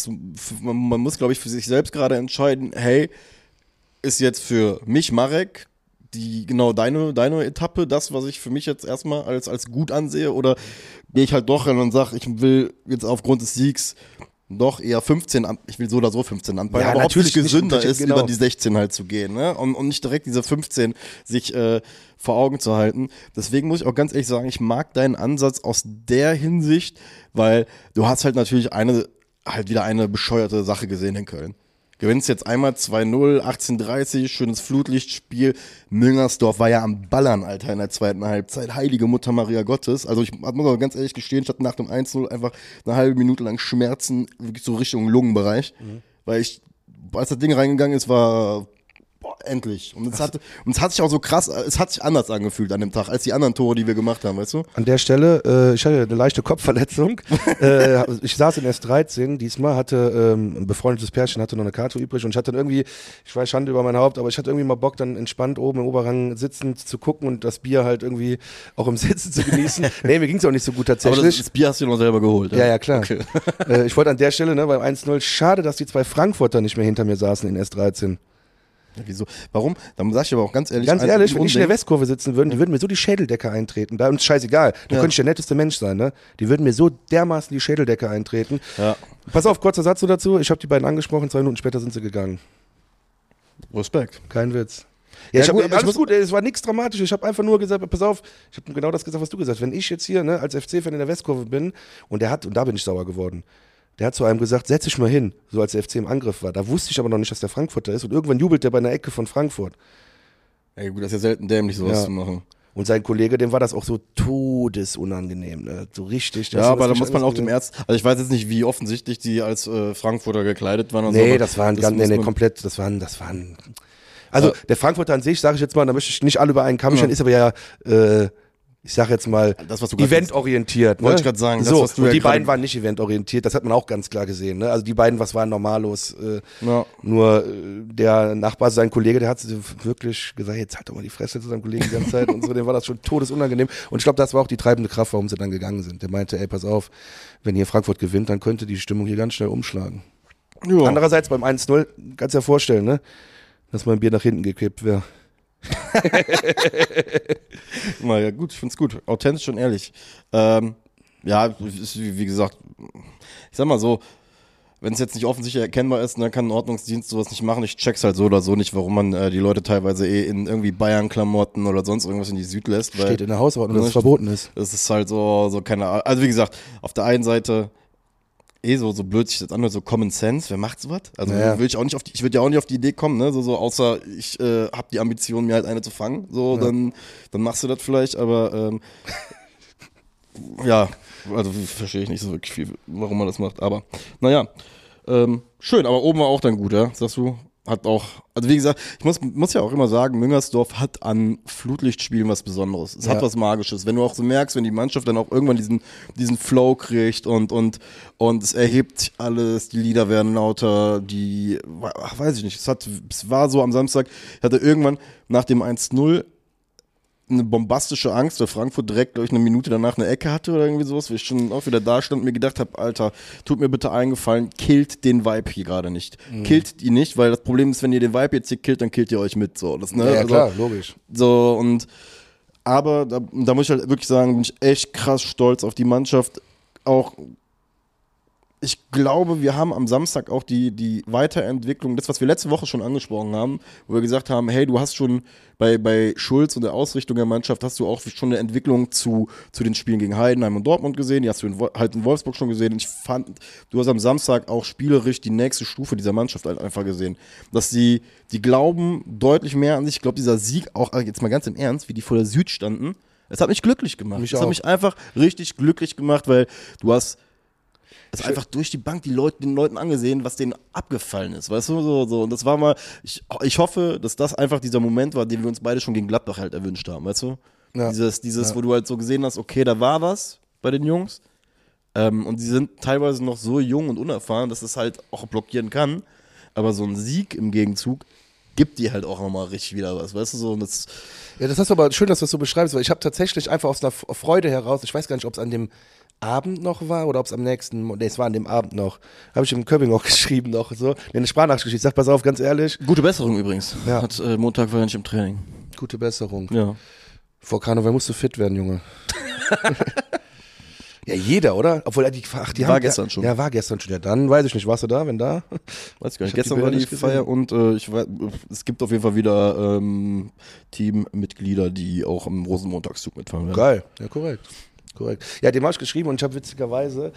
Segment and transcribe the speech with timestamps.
[0.62, 3.12] man, man muss, glaube ich, für sich selbst gerade entscheiden, hey,
[4.02, 5.68] ist jetzt für mich, Marek,
[6.14, 9.92] die genau deine, deine Etappe, das, was ich für mich jetzt erstmal als, als gut
[9.92, 10.56] ansehe, oder
[11.14, 13.96] gehe ich halt doch hin und sage, ich will jetzt aufgrund des Siegs
[14.54, 17.44] doch eher 15 an, ich will so oder so 15 anpeilen, Ja, aber natürlich nicht
[17.46, 18.18] gesünder unter- ist, genau.
[18.18, 19.56] über die 16 halt zu gehen, ne?
[19.56, 20.94] Und, und nicht direkt diese 15
[21.24, 21.80] sich äh,
[22.18, 23.08] vor Augen zu halten.
[23.34, 27.00] Deswegen muss ich auch ganz ehrlich sagen, ich mag deinen Ansatz aus der Hinsicht,
[27.32, 29.08] weil du hast halt natürlich eine,
[29.46, 31.56] halt wieder eine bescheuerte Sache gesehen in Köln.
[32.02, 35.54] Gewinnst jetzt einmal 2-0, 18:30, schönes Flutlichtspiel.
[35.90, 38.76] Müngersdorf war ja am Ballern, Alter, in der zweiten Halbzeit.
[38.76, 40.08] Heilige Mutter Maria Gottes.
[40.08, 42.52] Also ich muss auch ganz ehrlich gestehen, ich hatte nach dem 1-0 einfach
[42.86, 45.74] eine halbe Minute lang Schmerzen, wirklich so Richtung Lungenbereich.
[46.26, 46.62] Weil ich,
[47.14, 48.68] als das Ding reingegangen ist, war
[49.22, 49.96] boah, endlich.
[49.96, 52.72] Und es, hat, und es hat sich auch so krass, es hat sich anders angefühlt
[52.72, 54.64] an dem Tag, als die anderen Tore, die wir gemacht haben, weißt du?
[54.74, 57.22] An der Stelle, äh, ich hatte eine leichte Kopfverletzung.
[57.62, 62.00] äh, ich saß in S13 diesmal, hatte ähm, ein befreundetes Pärchen, hatte noch eine Karte
[62.00, 62.84] übrig und ich hatte dann irgendwie,
[63.26, 65.80] ich weiß Schande über mein Haupt, aber ich hatte irgendwie mal Bock, dann entspannt oben
[65.80, 68.40] im Oberrang sitzend zu gucken und das Bier halt irgendwie
[68.76, 69.86] auch im Sitzen zu genießen.
[70.04, 71.38] nee, mir ging's auch nicht so gut Aber das, tatsächlich.
[71.38, 72.52] das Bier hast du dir noch selber geholt.
[72.54, 73.00] ja, ja, klar.
[73.00, 73.20] Okay.
[73.70, 76.76] äh, ich wollte an der Stelle, ne, beim 1-0, schade, dass die zwei Frankfurter nicht
[76.76, 78.18] mehr hinter mir saßen in S13.
[78.96, 79.26] Ja, wieso?
[79.52, 79.76] Warum?
[79.96, 80.88] Dann sag ich aber auch ganz ehrlich.
[80.88, 81.70] Ganz ehrlich, wenn ich in der.
[81.70, 83.98] Westkurve sitzen würden, die würden mir so die Schädeldecke eintreten.
[83.98, 84.74] Da uns scheißegal.
[84.90, 85.02] Da Ja.
[85.02, 86.12] könnte ich der netteste Mensch sein, ne?
[86.40, 88.60] Die würden mir so dermaßen die Schädeldecke eintreten.
[88.78, 88.96] Ja,
[89.32, 90.40] Pass auf, kurzer Satz dazu.
[90.40, 92.40] Ich habe die beiden angesprochen, zwei Minuten später sind sie gegangen.
[93.74, 94.22] Respekt.
[94.30, 94.86] Kein Witz.
[95.32, 97.06] Ja, Ja, ich hab, gut, ich alles gut, es war nichts Dramatisches.
[97.06, 98.22] Ich habe einfach nur gesagt, pass auf,
[98.52, 99.62] ich habe genau das gesagt, was du gesagt hast.
[99.62, 101.74] Wenn ich jetzt hier ne, als FC-Fan in der Westkurve bin
[102.10, 103.44] und der hat, und da bin ich sauer geworden,
[104.02, 106.42] der hat zu einem gesagt, setz dich mal hin, so als der FC im Angriff
[106.42, 106.52] war.
[106.52, 108.80] Da wusste ich aber noch nicht, dass der Frankfurter ist und irgendwann jubelt der bei
[108.80, 109.76] einer Ecke von Frankfurt.
[110.76, 112.06] Ey, gut, das ist ja selten dämlich, sowas Ja.
[112.06, 112.42] zu machen.
[112.74, 115.88] Und sein Kollege, dem war das auch so todesunangenehm, ne?
[115.94, 116.52] so richtig.
[116.52, 119.20] Ja, aber da muss man auch dem Ärzt, also ich weiß jetzt nicht, wie offensichtlich
[119.20, 121.20] die als äh, Frankfurter gekleidet waren und so.
[121.20, 123.56] Nee, aber das waren das ganz, nee, nee, komplett, das waren, das waren.
[124.32, 124.54] Also Ja.
[124.68, 126.80] der Frankfurter an sich, sage ich jetzt mal, da möchte ich nicht alle über einen
[126.80, 127.06] Kamm Ja.
[127.06, 127.50] ist aber ja,
[127.86, 128.30] äh,
[128.84, 131.02] ich sage jetzt mal, Das, eventorientiert.
[131.02, 131.06] Ne?
[131.06, 133.46] Wollte ich grad sagen, das, so, du und ja die gerade- beiden waren nicht eventorientiert,
[133.46, 134.58] das hat man auch ganz klar gesehen.
[134.58, 134.72] Ne?
[134.72, 136.14] Also die beiden, was waren normallos?
[136.14, 136.86] Äh, Ja.
[137.04, 137.50] Nur äh,
[137.86, 139.46] der Nachbar, sein Kollege, der hat
[139.84, 142.44] wirklich gesagt, jetzt halt doch mal die Fresse zu seinem Kollegen die ganze Zeit und
[142.44, 143.68] so, dem war das schon todesunangenehm.
[143.92, 146.02] Und ich glaube, das war auch die treibende Kraft, warum sie dann gegangen sind.
[146.02, 146.90] Der meinte, ey, pass auf,
[147.44, 150.02] wenn hier Frankfurt gewinnt, dann könnte die Stimmung hier ganz schnell umschlagen.
[150.68, 150.86] Ja.
[150.86, 151.86] Andererseits beim 1-0,
[152.18, 153.00] kannst du dir vorstellen, ne?
[153.72, 155.04] Dass mein Bier nach hinten gekippt wäre.
[158.02, 159.02] Na ja, gut, ich find's gut.
[159.06, 159.94] Authentisch und ehrlich.
[160.32, 160.76] Ähm,
[161.24, 162.58] ja, ist, wie gesagt,
[163.52, 164.00] ich sag mal so,
[164.80, 167.64] wenn es jetzt nicht offensichtlich erkennbar ist, dann kann ein Ordnungsdienst sowas nicht machen.
[167.64, 170.48] Ich check's halt so oder so nicht, warum man äh, die Leute teilweise eh in
[170.48, 172.98] irgendwie Bayern-Klamotten oder sonst irgendwas in die Süd lässt.
[172.98, 174.50] Weil Steht in der Hausordnung, dass es Ja, verboten ist.
[174.56, 176.02] es ist halt so, so keine Ahnung.
[176.06, 177.70] Also wie gesagt, auf der einen Seite
[178.64, 181.02] eh so, so blöd sich das anhört, so Common Sense, wer macht sowas?
[181.18, 181.58] Also Ja.
[181.58, 183.18] will ich auch nicht auf die, ich würde ja auch nicht auf die Idee kommen,
[183.18, 183.32] ne?
[183.34, 186.28] So, so außer ich äh, habe die Ambition, mir halt eine zu fangen.
[186.32, 186.62] So, Ja.
[186.66, 186.94] dann,
[187.32, 188.82] dann machst du das vielleicht, aber ähm,
[190.66, 190.90] ja,
[191.36, 193.62] also verstehe ich nicht so wirklich viel, warum man das macht.
[193.62, 193.84] Aber
[194.20, 194.48] naja,
[195.08, 197.38] ähm, schön, aber oben war auch dann gut, ja, sagst du?
[197.68, 198.04] Hat auch,
[198.34, 202.42] also wie gesagt, ich muss, muss ja auch immer sagen, Müngersdorf hat an Flutlichtspielen was
[202.42, 202.96] Besonderes.
[202.96, 203.12] Es Ja.
[203.14, 203.86] hat was Magisches.
[203.86, 205.82] Wenn du auch so merkst, wenn die Mannschaft dann auch irgendwann diesen,
[206.18, 207.78] diesen Flow kriegt und, und,
[208.18, 211.60] und es erhebt sich alles, die Lieder werden lauter, die,
[212.02, 214.08] ach, weiß ich nicht, es, hat, es war so am Samstag,
[214.38, 214.98] ich hatte irgendwann
[215.28, 216.26] nach dem 1-0
[217.32, 220.66] eine bombastische Angst, weil Frankfurt direkt, glaube ich, eine Minute danach eine Ecke hatte oder
[220.66, 223.12] irgendwie sowas, wo ich schon auch wieder da stand und mir gedacht habe, Alter,
[223.46, 226.18] tut mir bitte eingefallen, killt den Vibe hier gerade nicht.
[226.32, 226.44] Mhm.
[226.44, 228.92] Killt die nicht, weil das Problem ist, wenn ihr den Vibe jetzt hier killt, dann
[228.92, 229.58] killt ihr euch mit.
[229.58, 230.06] So, das, ne?
[230.06, 230.96] Ja, ja Also, klar, logisch.
[231.12, 231.88] so, und
[232.64, 235.84] aber da, da muss ich halt wirklich sagen, bin ich echt krass stolz auf die
[235.86, 236.42] Mannschaft.
[236.84, 237.14] Auch
[238.64, 242.68] ich glaube, wir haben am Samstag auch die, die Weiterentwicklung, das, was wir letzte Woche
[242.68, 245.24] schon angesprochen haben, wo wir gesagt haben, hey, du hast schon
[245.58, 249.30] bei, bei Schulz und der Ausrichtung der Mannschaft, hast du auch schon eine Entwicklung zu,
[249.52, 252.36] zu den Spielen gegen Heidenheim und Dortmund gesehen, die hast du in, halt in Wolfsburg
[252.36, 252.74] schon gesehen.
[252.74, 253.32] Und ich fand,
[253.72, 257.18] du hast am Samstag auch spielerisch die nächste Stufe dieser Mannschaft halt einfach gesehen.
[257.52, 259.96] Dass sie, die glauben deutlich mehr an sich.
[259.96, 262.28] Ich glaube, dieser Sieg, auch äh, jetzt mal ganz im Ernst, wie die vor der
[262.28, 262.96] Süd standen,
[263.28, 264.22] es hat mich glücklich gemacht.
[264.22, 266.46] Mich es hat mich einfach richtig glücklich gemacht, weil
[266.82, 267.18] du hast
[268.12, 271.70] es einfach durch die Bank die Leute, den Leuten angesehen, was denen abgefallen ist, weißt
[271.70, 272.24] du, so, so.
[272.24, 275.48] Und das war mal, ich, ich hoffe, dass das einfach dieser Moment war, den wir
[275.48, 277.38] uns beide schon gegen Gladbach halt erwünscht haben, weißt du?
[277.76, 277.90] Ja.
[277.90, 278.56] Dieses, dieses, Ja.
[278.56, 281.22] wo du halt so gesehen hast, okay, da war was bei den Jungs.
[281.96, 285.70] Ähm, und sie sind teilweise noch so jung und unerfahren, dass es halt auch blockieren
[285.70, 286.04] kann.
[286.54, 288.06] Aber so ein Sieg im Gegenzug
[288.58, 290.52] gibt dir halt auch nochmal richtig wieder was, weißt du, so.
[290.54, 290.86] Und das,
[291.40, 293.70] Ja, das ist aber schön, dass du das so beschreibst, weil ich habe tatsächlich einfach
[293.70, 295.70] aus einer Freude heraus, ich weiß gar nicht, ob es an dem
[296.22, 299.00] Abend noch war oder ob es am nächsten, nee, es war an dem Abend noch,
[299.34, 302.22] habe ich im Köbbing auch geschrieben noch, so, nee, eine Sprachnachricht ich sag, pass auf,
[302.22, 303.76] ganz ehrlich, gute Besserung übrigens.
[303.88, 304.02] Ja.
[304.02, 305.40] Hat, äh, Montag war er nicht im Training.
[305.76, 306.48] gute Besserung.
[306.52, 306.76] Ja.
[307.40, 308.82] Vor Karneval musst du fit werden, Junge.
[311.08, 311.82] ja, jeder, oder?
[311.86, 313.24] Obwohl, die, ach, die War haben, gestern ja, schon.
[313.24, 313.92] Ja, war gestern schon.
[313.92, 315.44] Ja, dann weiß ich nicht, warst du da, wenn da?
[316.00, 316.38] Weiß gar nicht.
[316.38, 316.86] Ich Gestern war die.
[316.86, 318.06] Feier und äh, ich weiß,
[318.52, 320.32] es gibt auf jeden Fall wieder ähm,
[320.70, 323.58] Teammitglieder, die auch im Rosenmontagszug mitfahren werden.
[323.58, 324.48] Geil, ja, korrekt.
[324.96, 325.24] Korrekt.
[325.42, 327.12] Ja, dem habe ich geschrieben und ich habe witzigerweise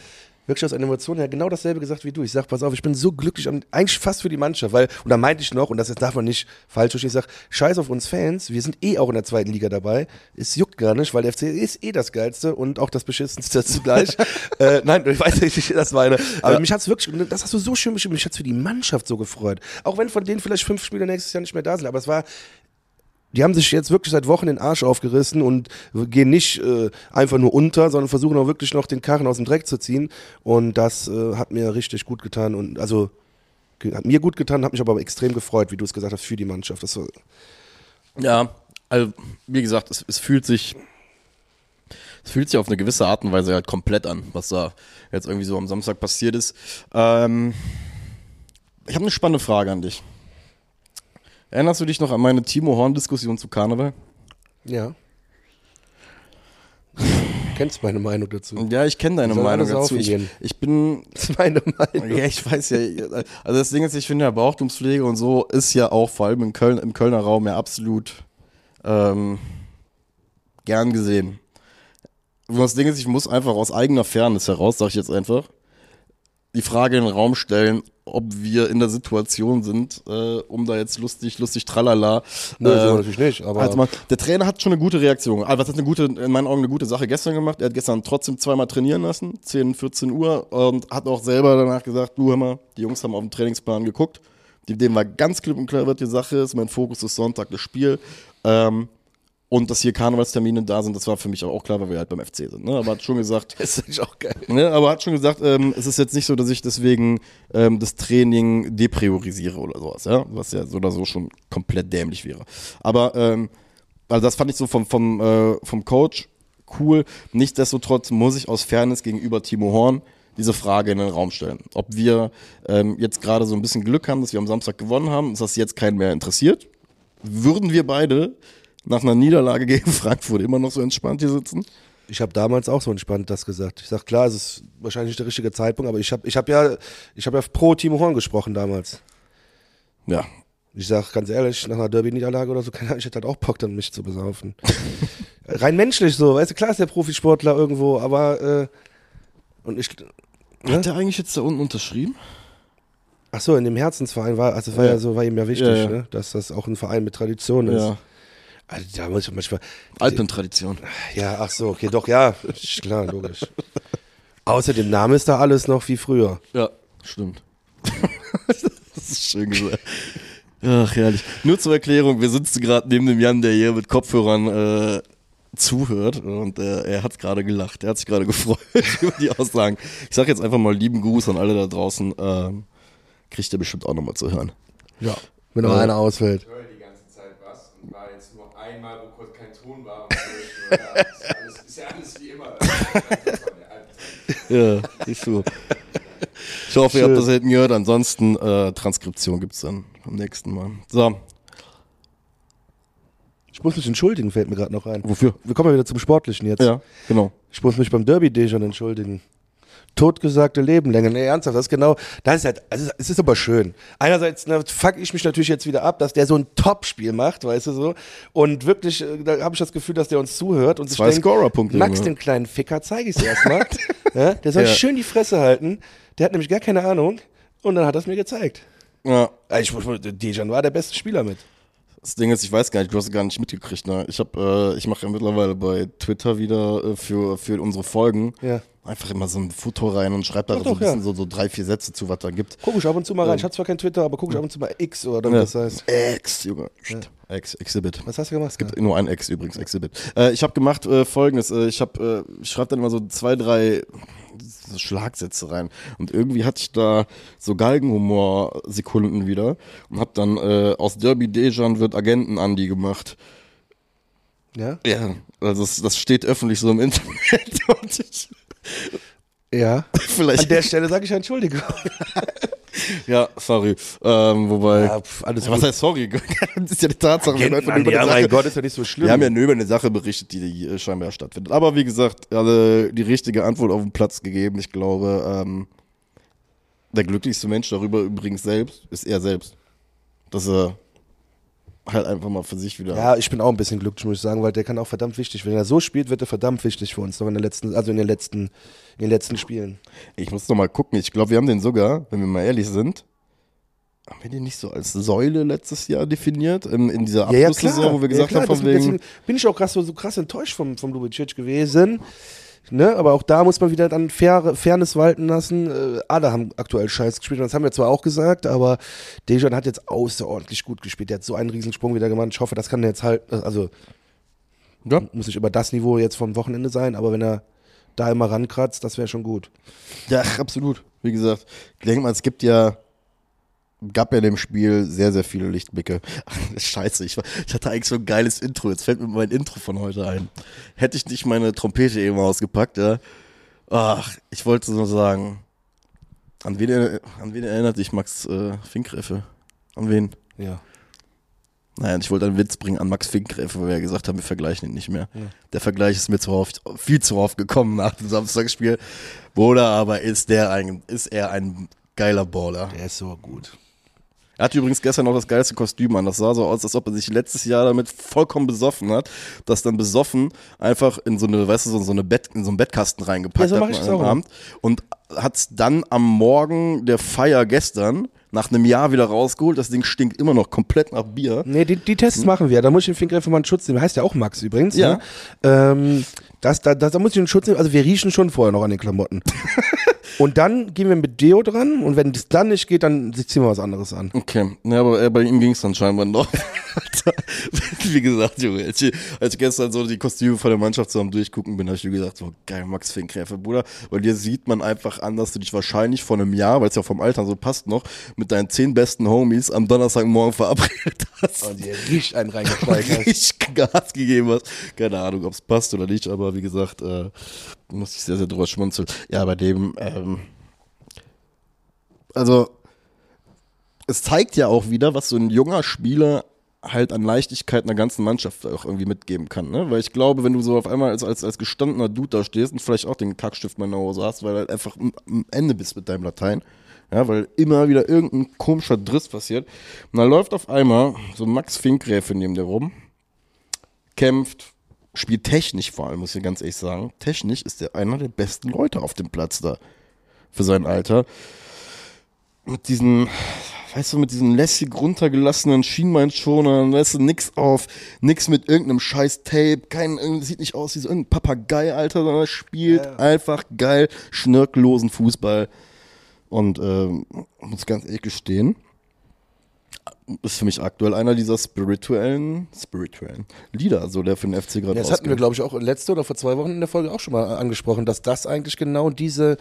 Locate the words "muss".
73.06-73.28, 118.10-118.34, 159.08-159.28, 203.62-203.76, 207.62-207.76, 294.06-294.16, 300.30-300.48, 313.44-313.60, 325.12-325.26, 382.70-382.82, 386.98-387.12, 417.70-417.94, 446.00-446.14, 467.40-467.64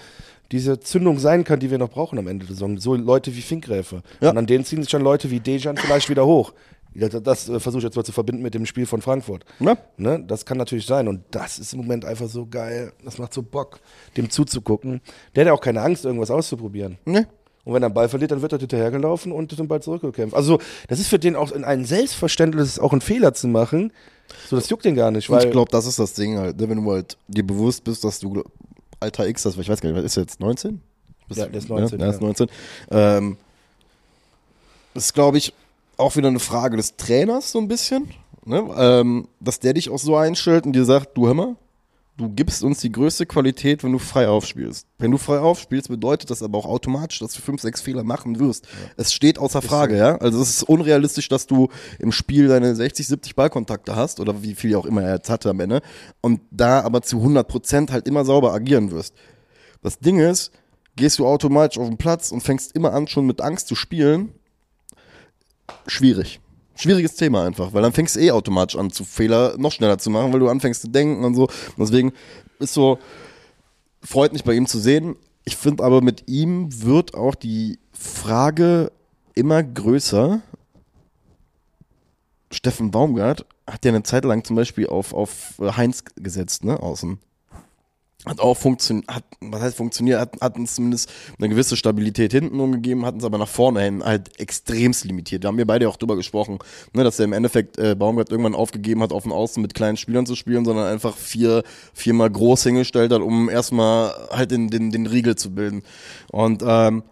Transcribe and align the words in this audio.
diese 0.52 0.80
Zündung 0.80 1.20
sein 1.20 1.44
kann, 1.44 1.60
die 1.60 1.72
wir 1.72 1.78
noch 1.78 1.90
brauchen 1.90 2.20
am 2.20 2.28
Ende 2.28 2.46
der 2.46 2.56
Saison. 2.56 2.78
So 2.78 2.96
Leute 2.96 3.36
wie 3.36 3.42
Finkgräfe. 3.42 4.04
Ja. 4.22 4.32
Und 4.32 4.38
an 4.38 4.46
denen 4.46 4.66
ziehen 4.66 4.82
sich 4.82 4.92
dann 4.92 5.02
Leute 5.02 5.32
wie 5.32 5.40
Dejan 5.40 5.78
vielleicht 5.78 6.10
wieder 6.10 6.26
hoch. 6.26 6.54
Das, 6.96 7.24
das 7.24 7.50
äh, 7.50 7.60
versuche 7.60 7.80
ich 7.80 7.84
jetzt 7.86 7.96
mal 7.96 8.04
zu 8.04 8.12
verbinden 8.12 8.44
mit 8.44 8.54
dem 8.54 8.66
Spiel 8.66 8.86
von 8.86 9.02
Frankfurt. 9.02 9.46
Ja. 9.60 9.78
Ne? 9.98 10.24
Das 10.28 10.46
kann 10.46 10.58
natürlich 10.58 10.86
sein. 10.86 11.08
Und 11.08 11.24
das 11.32 11.60
ist 11.60 11.74
im 11.74 11.80
Moment 11.80 12.06
einfach 12.06 12.28
so 12.28 12.46
geil. 12.46 12.94
Das 13.04 13.18
macht 13.18 13.34
so 13.34 13.42
Bock, 13.42 13.80
dem 14.16 14.30
zuzugucken. 14.30 15.02
Der 15.36 15.42
hat 15.42 15.48
ja 15.48 15.54
auch 15.54 15.62
keine 15.62 15.82
Angst, 15.82 16.06
irgendwas 16.06 16.30
auszuprobieren. 16.30 16.98
Ne? 17.06 17.28
Und 17.66 17.74
wenn 17.74 17.82
er 17.82 17.88
einen 17.88 17.96
Ball 17.96 18.10
verliert, 18.10 18.32
dann 18.32 18.42
wird 18.42 18.52
er 18.52 18.60
hinterhergelaufen 18.60 19.32
und 19.32 19.58
den 19.58 19.68
Ball 19.68 19.82
zurückgekämpft. 19.82 20.36
Also, 20.36 20.60
das 20.90 21.00
ist 21.00 21.08
für 21.08 21.20
den 21.20 21.36
auch 21.36 21.52
in 21.52 21.64
ein 21.64 21.86
Selbstverständnis, 21.86 22.78
auch 22.78 22.92
einen 22.92 23.02
Fehler 23.02 23.34
zu 23.34 23.48
machen. 23.48 23.94
So, 24.50 24.58
das 24.58 24.70
juckt 24.70 24.84
den 24.84 24.96
gar 24.96 25.12
nicht. 25.12 25.30
Und 25.30 25.38
Weil 25.38 25.46
ich 25.46 25.52
glaube, 25.52 25.72
das 25.72 25.86
ist 25.86 25.98
das 25.98 26.14
Ding 26.14 26.38
halt, 26.38 26.60
ne? 26.60 26.70
wenn 26.70 26.84
du 26.84 26.92
halt 26.92 27.18
dir 27.28 27.46
bewusst 27.46 27.84
bist, 27.86 28.04
dass 28.04 28.20
du 28.20 28.44
Alter 29.04 29.28
X 29.28 29.46
weil 29.46 29.60
ich 29.60 29.70
weiß 29.70 29.82
gar 29.82 29.90
nicht, 29.90 29.98
was 29.98 30.06
ist 30.06 30.16
jetzt 30.16 30.40
19? 30.40 30.82
Bist 31.28 31.40
Ja, 31.40 31.46
der 31.48 31.60
ist 31.60 31.70
19, 31.70 32.00
Ja, 32.00 32.06
der 32.06 32.14
ist 32.16 32.22
ja. 32.22 32.26
19. 32.28 32.48
Ähm, 32.92 33.38
das 34.94 35.06
ist, 35.06 35.14
glaube 35.14 35.38
ich, 35.38 35.54
auch 35.98 36.16
wieder 36.16 36.28
eine 36.28 36.40
Frage 36.40 36.78
des 36.78 36.96
Trainers 36.96 37.52
so 37.52 37.60
ein 37.60 37.68
bisschen, 37.68 38.12
ne? 38.46 38.64
ähm, 38.78 39.28
dass 39.40 39.60
der 39.60 39.74
dich 39.74 39.90
auch 39.90 40.00
so 40.00 40.16
einstellt 40.16 40.66
und 40.66 40.74
dir 40.74 40.86
sagt, 40.86 41.18
du 41.18 41.28
hör 41.28 41.34
mal, 41.34 41.56
du 42.18 42.30
gibst 42.30 42.64
uns 42.64 42.80
die 42.80 42.92
größte 42.92 43.26
Qualität, 43.26 43.84
wenn 43.84 43.92
du 43.92 44.00
frei 44.00 44.28
aufspielst. 44.28 44.88
Wenn 45.00 45.12
du 45.12 45.18
frei 45.18 45.40
aufspielst, 45.40 45.88
bedeutet 45.88 46.30
das 46.30 46.44
aber 46.44 46.58
auch 46.60 46.66
automatisch, 46.66 47.20
dass 47.20 47.34
du 47.34 47.42
fünf, 47.42 47.62
sechs 47.62 47.82
Fehler 47.82 48.04
machen 48.04 48.40
wirst. 48.40 48.68
Es 48.98 49.14
steht 49.14 49.40
außer 49.40 49.62
Frage, 49.62 49.98
ja. 49.98 50.18
Also 50.18 50.42
es 50.42 50.50
ist 50.50 50.64
unrealistisch, 50.64 51.28
dass 51.28 51.48
du 51.48 51.70
im 52.00 52.12
Spiel 52.12 52.48
deine 52.48 52.76
60, 52.76 53.08
70 53.08 53.36
Ballkontakte 53.36 53.96
hast 53.96 54.20
oder 54.20 54.44
wie 54.44 54.56
viel 54.56 54.76
auch 54.76 54.86
immer 54.86 55.02
er 55.04 55.16
jetzt 55.16 55.30
hatte 55.30 55.50
am 55.50 55.60
Ende 55.60 55.82
und 56.22 56.42
da 56.52 56.82
aber 56.82 57.02
zu 57.02 57.18
100 57.18 57.48
Prozent 57.48 57.92
halt 57.92 58.08
immer 58.08 58.26
sauber 58.26 58.54
agieren 58.54 58.92
wirst. 58.92 59.16
Das 59.82 60.00
Ding 60.00 60.20
ist, 60.20 60.52
gehst 60.96 61.20
du 61.20 61.26
automatisch 61.26 61.80
auf 61.80 61.88
den 61.88 61.98
Platz 61.98 62.32
und 62.32 62.42
fängst 62.42 62.76
immer 62.76 62.94
an, 62.94 63.08
schon 63.08 63.26
mit 63.26 63.42
Angst 63.42 63.68
zu 63.68 63.76
spielen, 63.76 64.34
schwierig. 65.88 66.40
Schwieriges 66.76 67.16
Thema 67.16 67.46
einfach, 67.46 67.74
weil 67.74 67.84
dann 67.84 67.94
fängst 67.94 68.16
du 68.16 68.20
eh 68.20 68.32
automatisch 68.32 68.78
an, 68.78 68.92
zu 68.92 69.04
Fehler 69.04 69.56
noch 69.58 69.72
schneller 69.72 70.00
zu 70.00 70.10
machen, 70.10 70.34
weil 70.34 70.40
du 70.40 70.50
anfängst 70.50 70.82
zu 70.82 70.90
denken 70.90 71.24
und 71.24 71.36
so. 71.36 71.48
Deswegen 71.78 72.14
ist 72.60 72.74
so, 72.74 72.98
freut 74.02 74.34
mich 74.34 74.44
bei 74.44 74.54
ihm 74.54 74.66
zu 74.66 74.80
sehen. 74.80 75.16
Ich 75.46 75.56
finde 75.56 75.84
aber 75.84 76.02
mit 76.02 76.28
ihm 76.28 76.84
wird 76.84 77.14
auch 77.14 77.36
die 77.36 77.80
Frage 77.92 78.92
immer 79.36 79.62
größer. 79.62 80.42
Steffen 82.52 82.92
Baumgart 82.92 83.46
hat 83.68 83.86
ja 83.86 83.92
eine 83.92 84.04
Zeit 84.04 84.26
lang 84.26 84.44
zum 84.44 84.56
Beispiel 84.56 84.88
auf, 84.88 85.14
auf 85.14 85.56
Heinz 85.60 86.04
gesetzt, 86.16 86.64
ne, 86.64 86.80
außen. 86.80 87.20
Hat 88.26 88.40
auch 88.40 88.56
funktioniert, 88.56 89.08
hat, 89.10 89.26
was 89.42 89.62
heißt 89.62 89.78
funktioniert, 89.78 90.20
hat, 90.20 90.40
hat 90.40 90.56
uns 90.56 90.76
zumindest 90.76 91.12
eine 91.38 91.50
gewisse 91.50 91.76
Stabilität 91.76 92.32
hinten 92.32 92.60
umgegeben, 92.60 93.06
hat 93.06 93.16
uns 93.16 93.26
aber 93.26 93.38
nach 93.38 93.50
vorne 93.50 93.82
hin 93.82 94.04
halt 94.04 94.40
extremst 94.40 95.04
limitiert. 95.04 95.44
Da 95.44 95.50
haben 95.50 95.58
wir 95.58 95.68
beide 95.68 95.90
auch 95.90 95.98
drüber 95.98 96.16
gesprochen, 96.16 96.60
ne, 96.94 97.04
dass 97.04 97.20
er 97.20 97.26
im 97.26 97.34
Endeffekt 97.34 97.78
äh, 97.78 97.96
Baumgart 97.96 98.30
irgendwann 98.30 98.56
aufgegeben 98.56 99.02
hat, 99.04 99.12
auf 99.12 99.24
dem 99.24 99.34
Außen 99.34 99.62
mit 99.62 99.74
kleinen 99.74 99.98
Spielern 99.98 100.26
zu 100.26 100.36
spielen, 100.36 100.64
sondern 100.64 100.88
einfach 100.88 101.18
vier, 101.18 101.64
viermal 101.94 102.30
groß 102.30 102.64
hingestellt 102.64 103.12
hat, 103.12 103.22
um 103.22 103.50
erstmal 103.50 104.14
halt 104.32 104.52
den, 104.52 104.70
den, 104.70 104.92
den 104.92 105.06
Riegel 105.06 105.36
zu 105.36 105.54
bilden. 105.54 105.84
Und 106.32 106.64
ähm, 106.66 107.04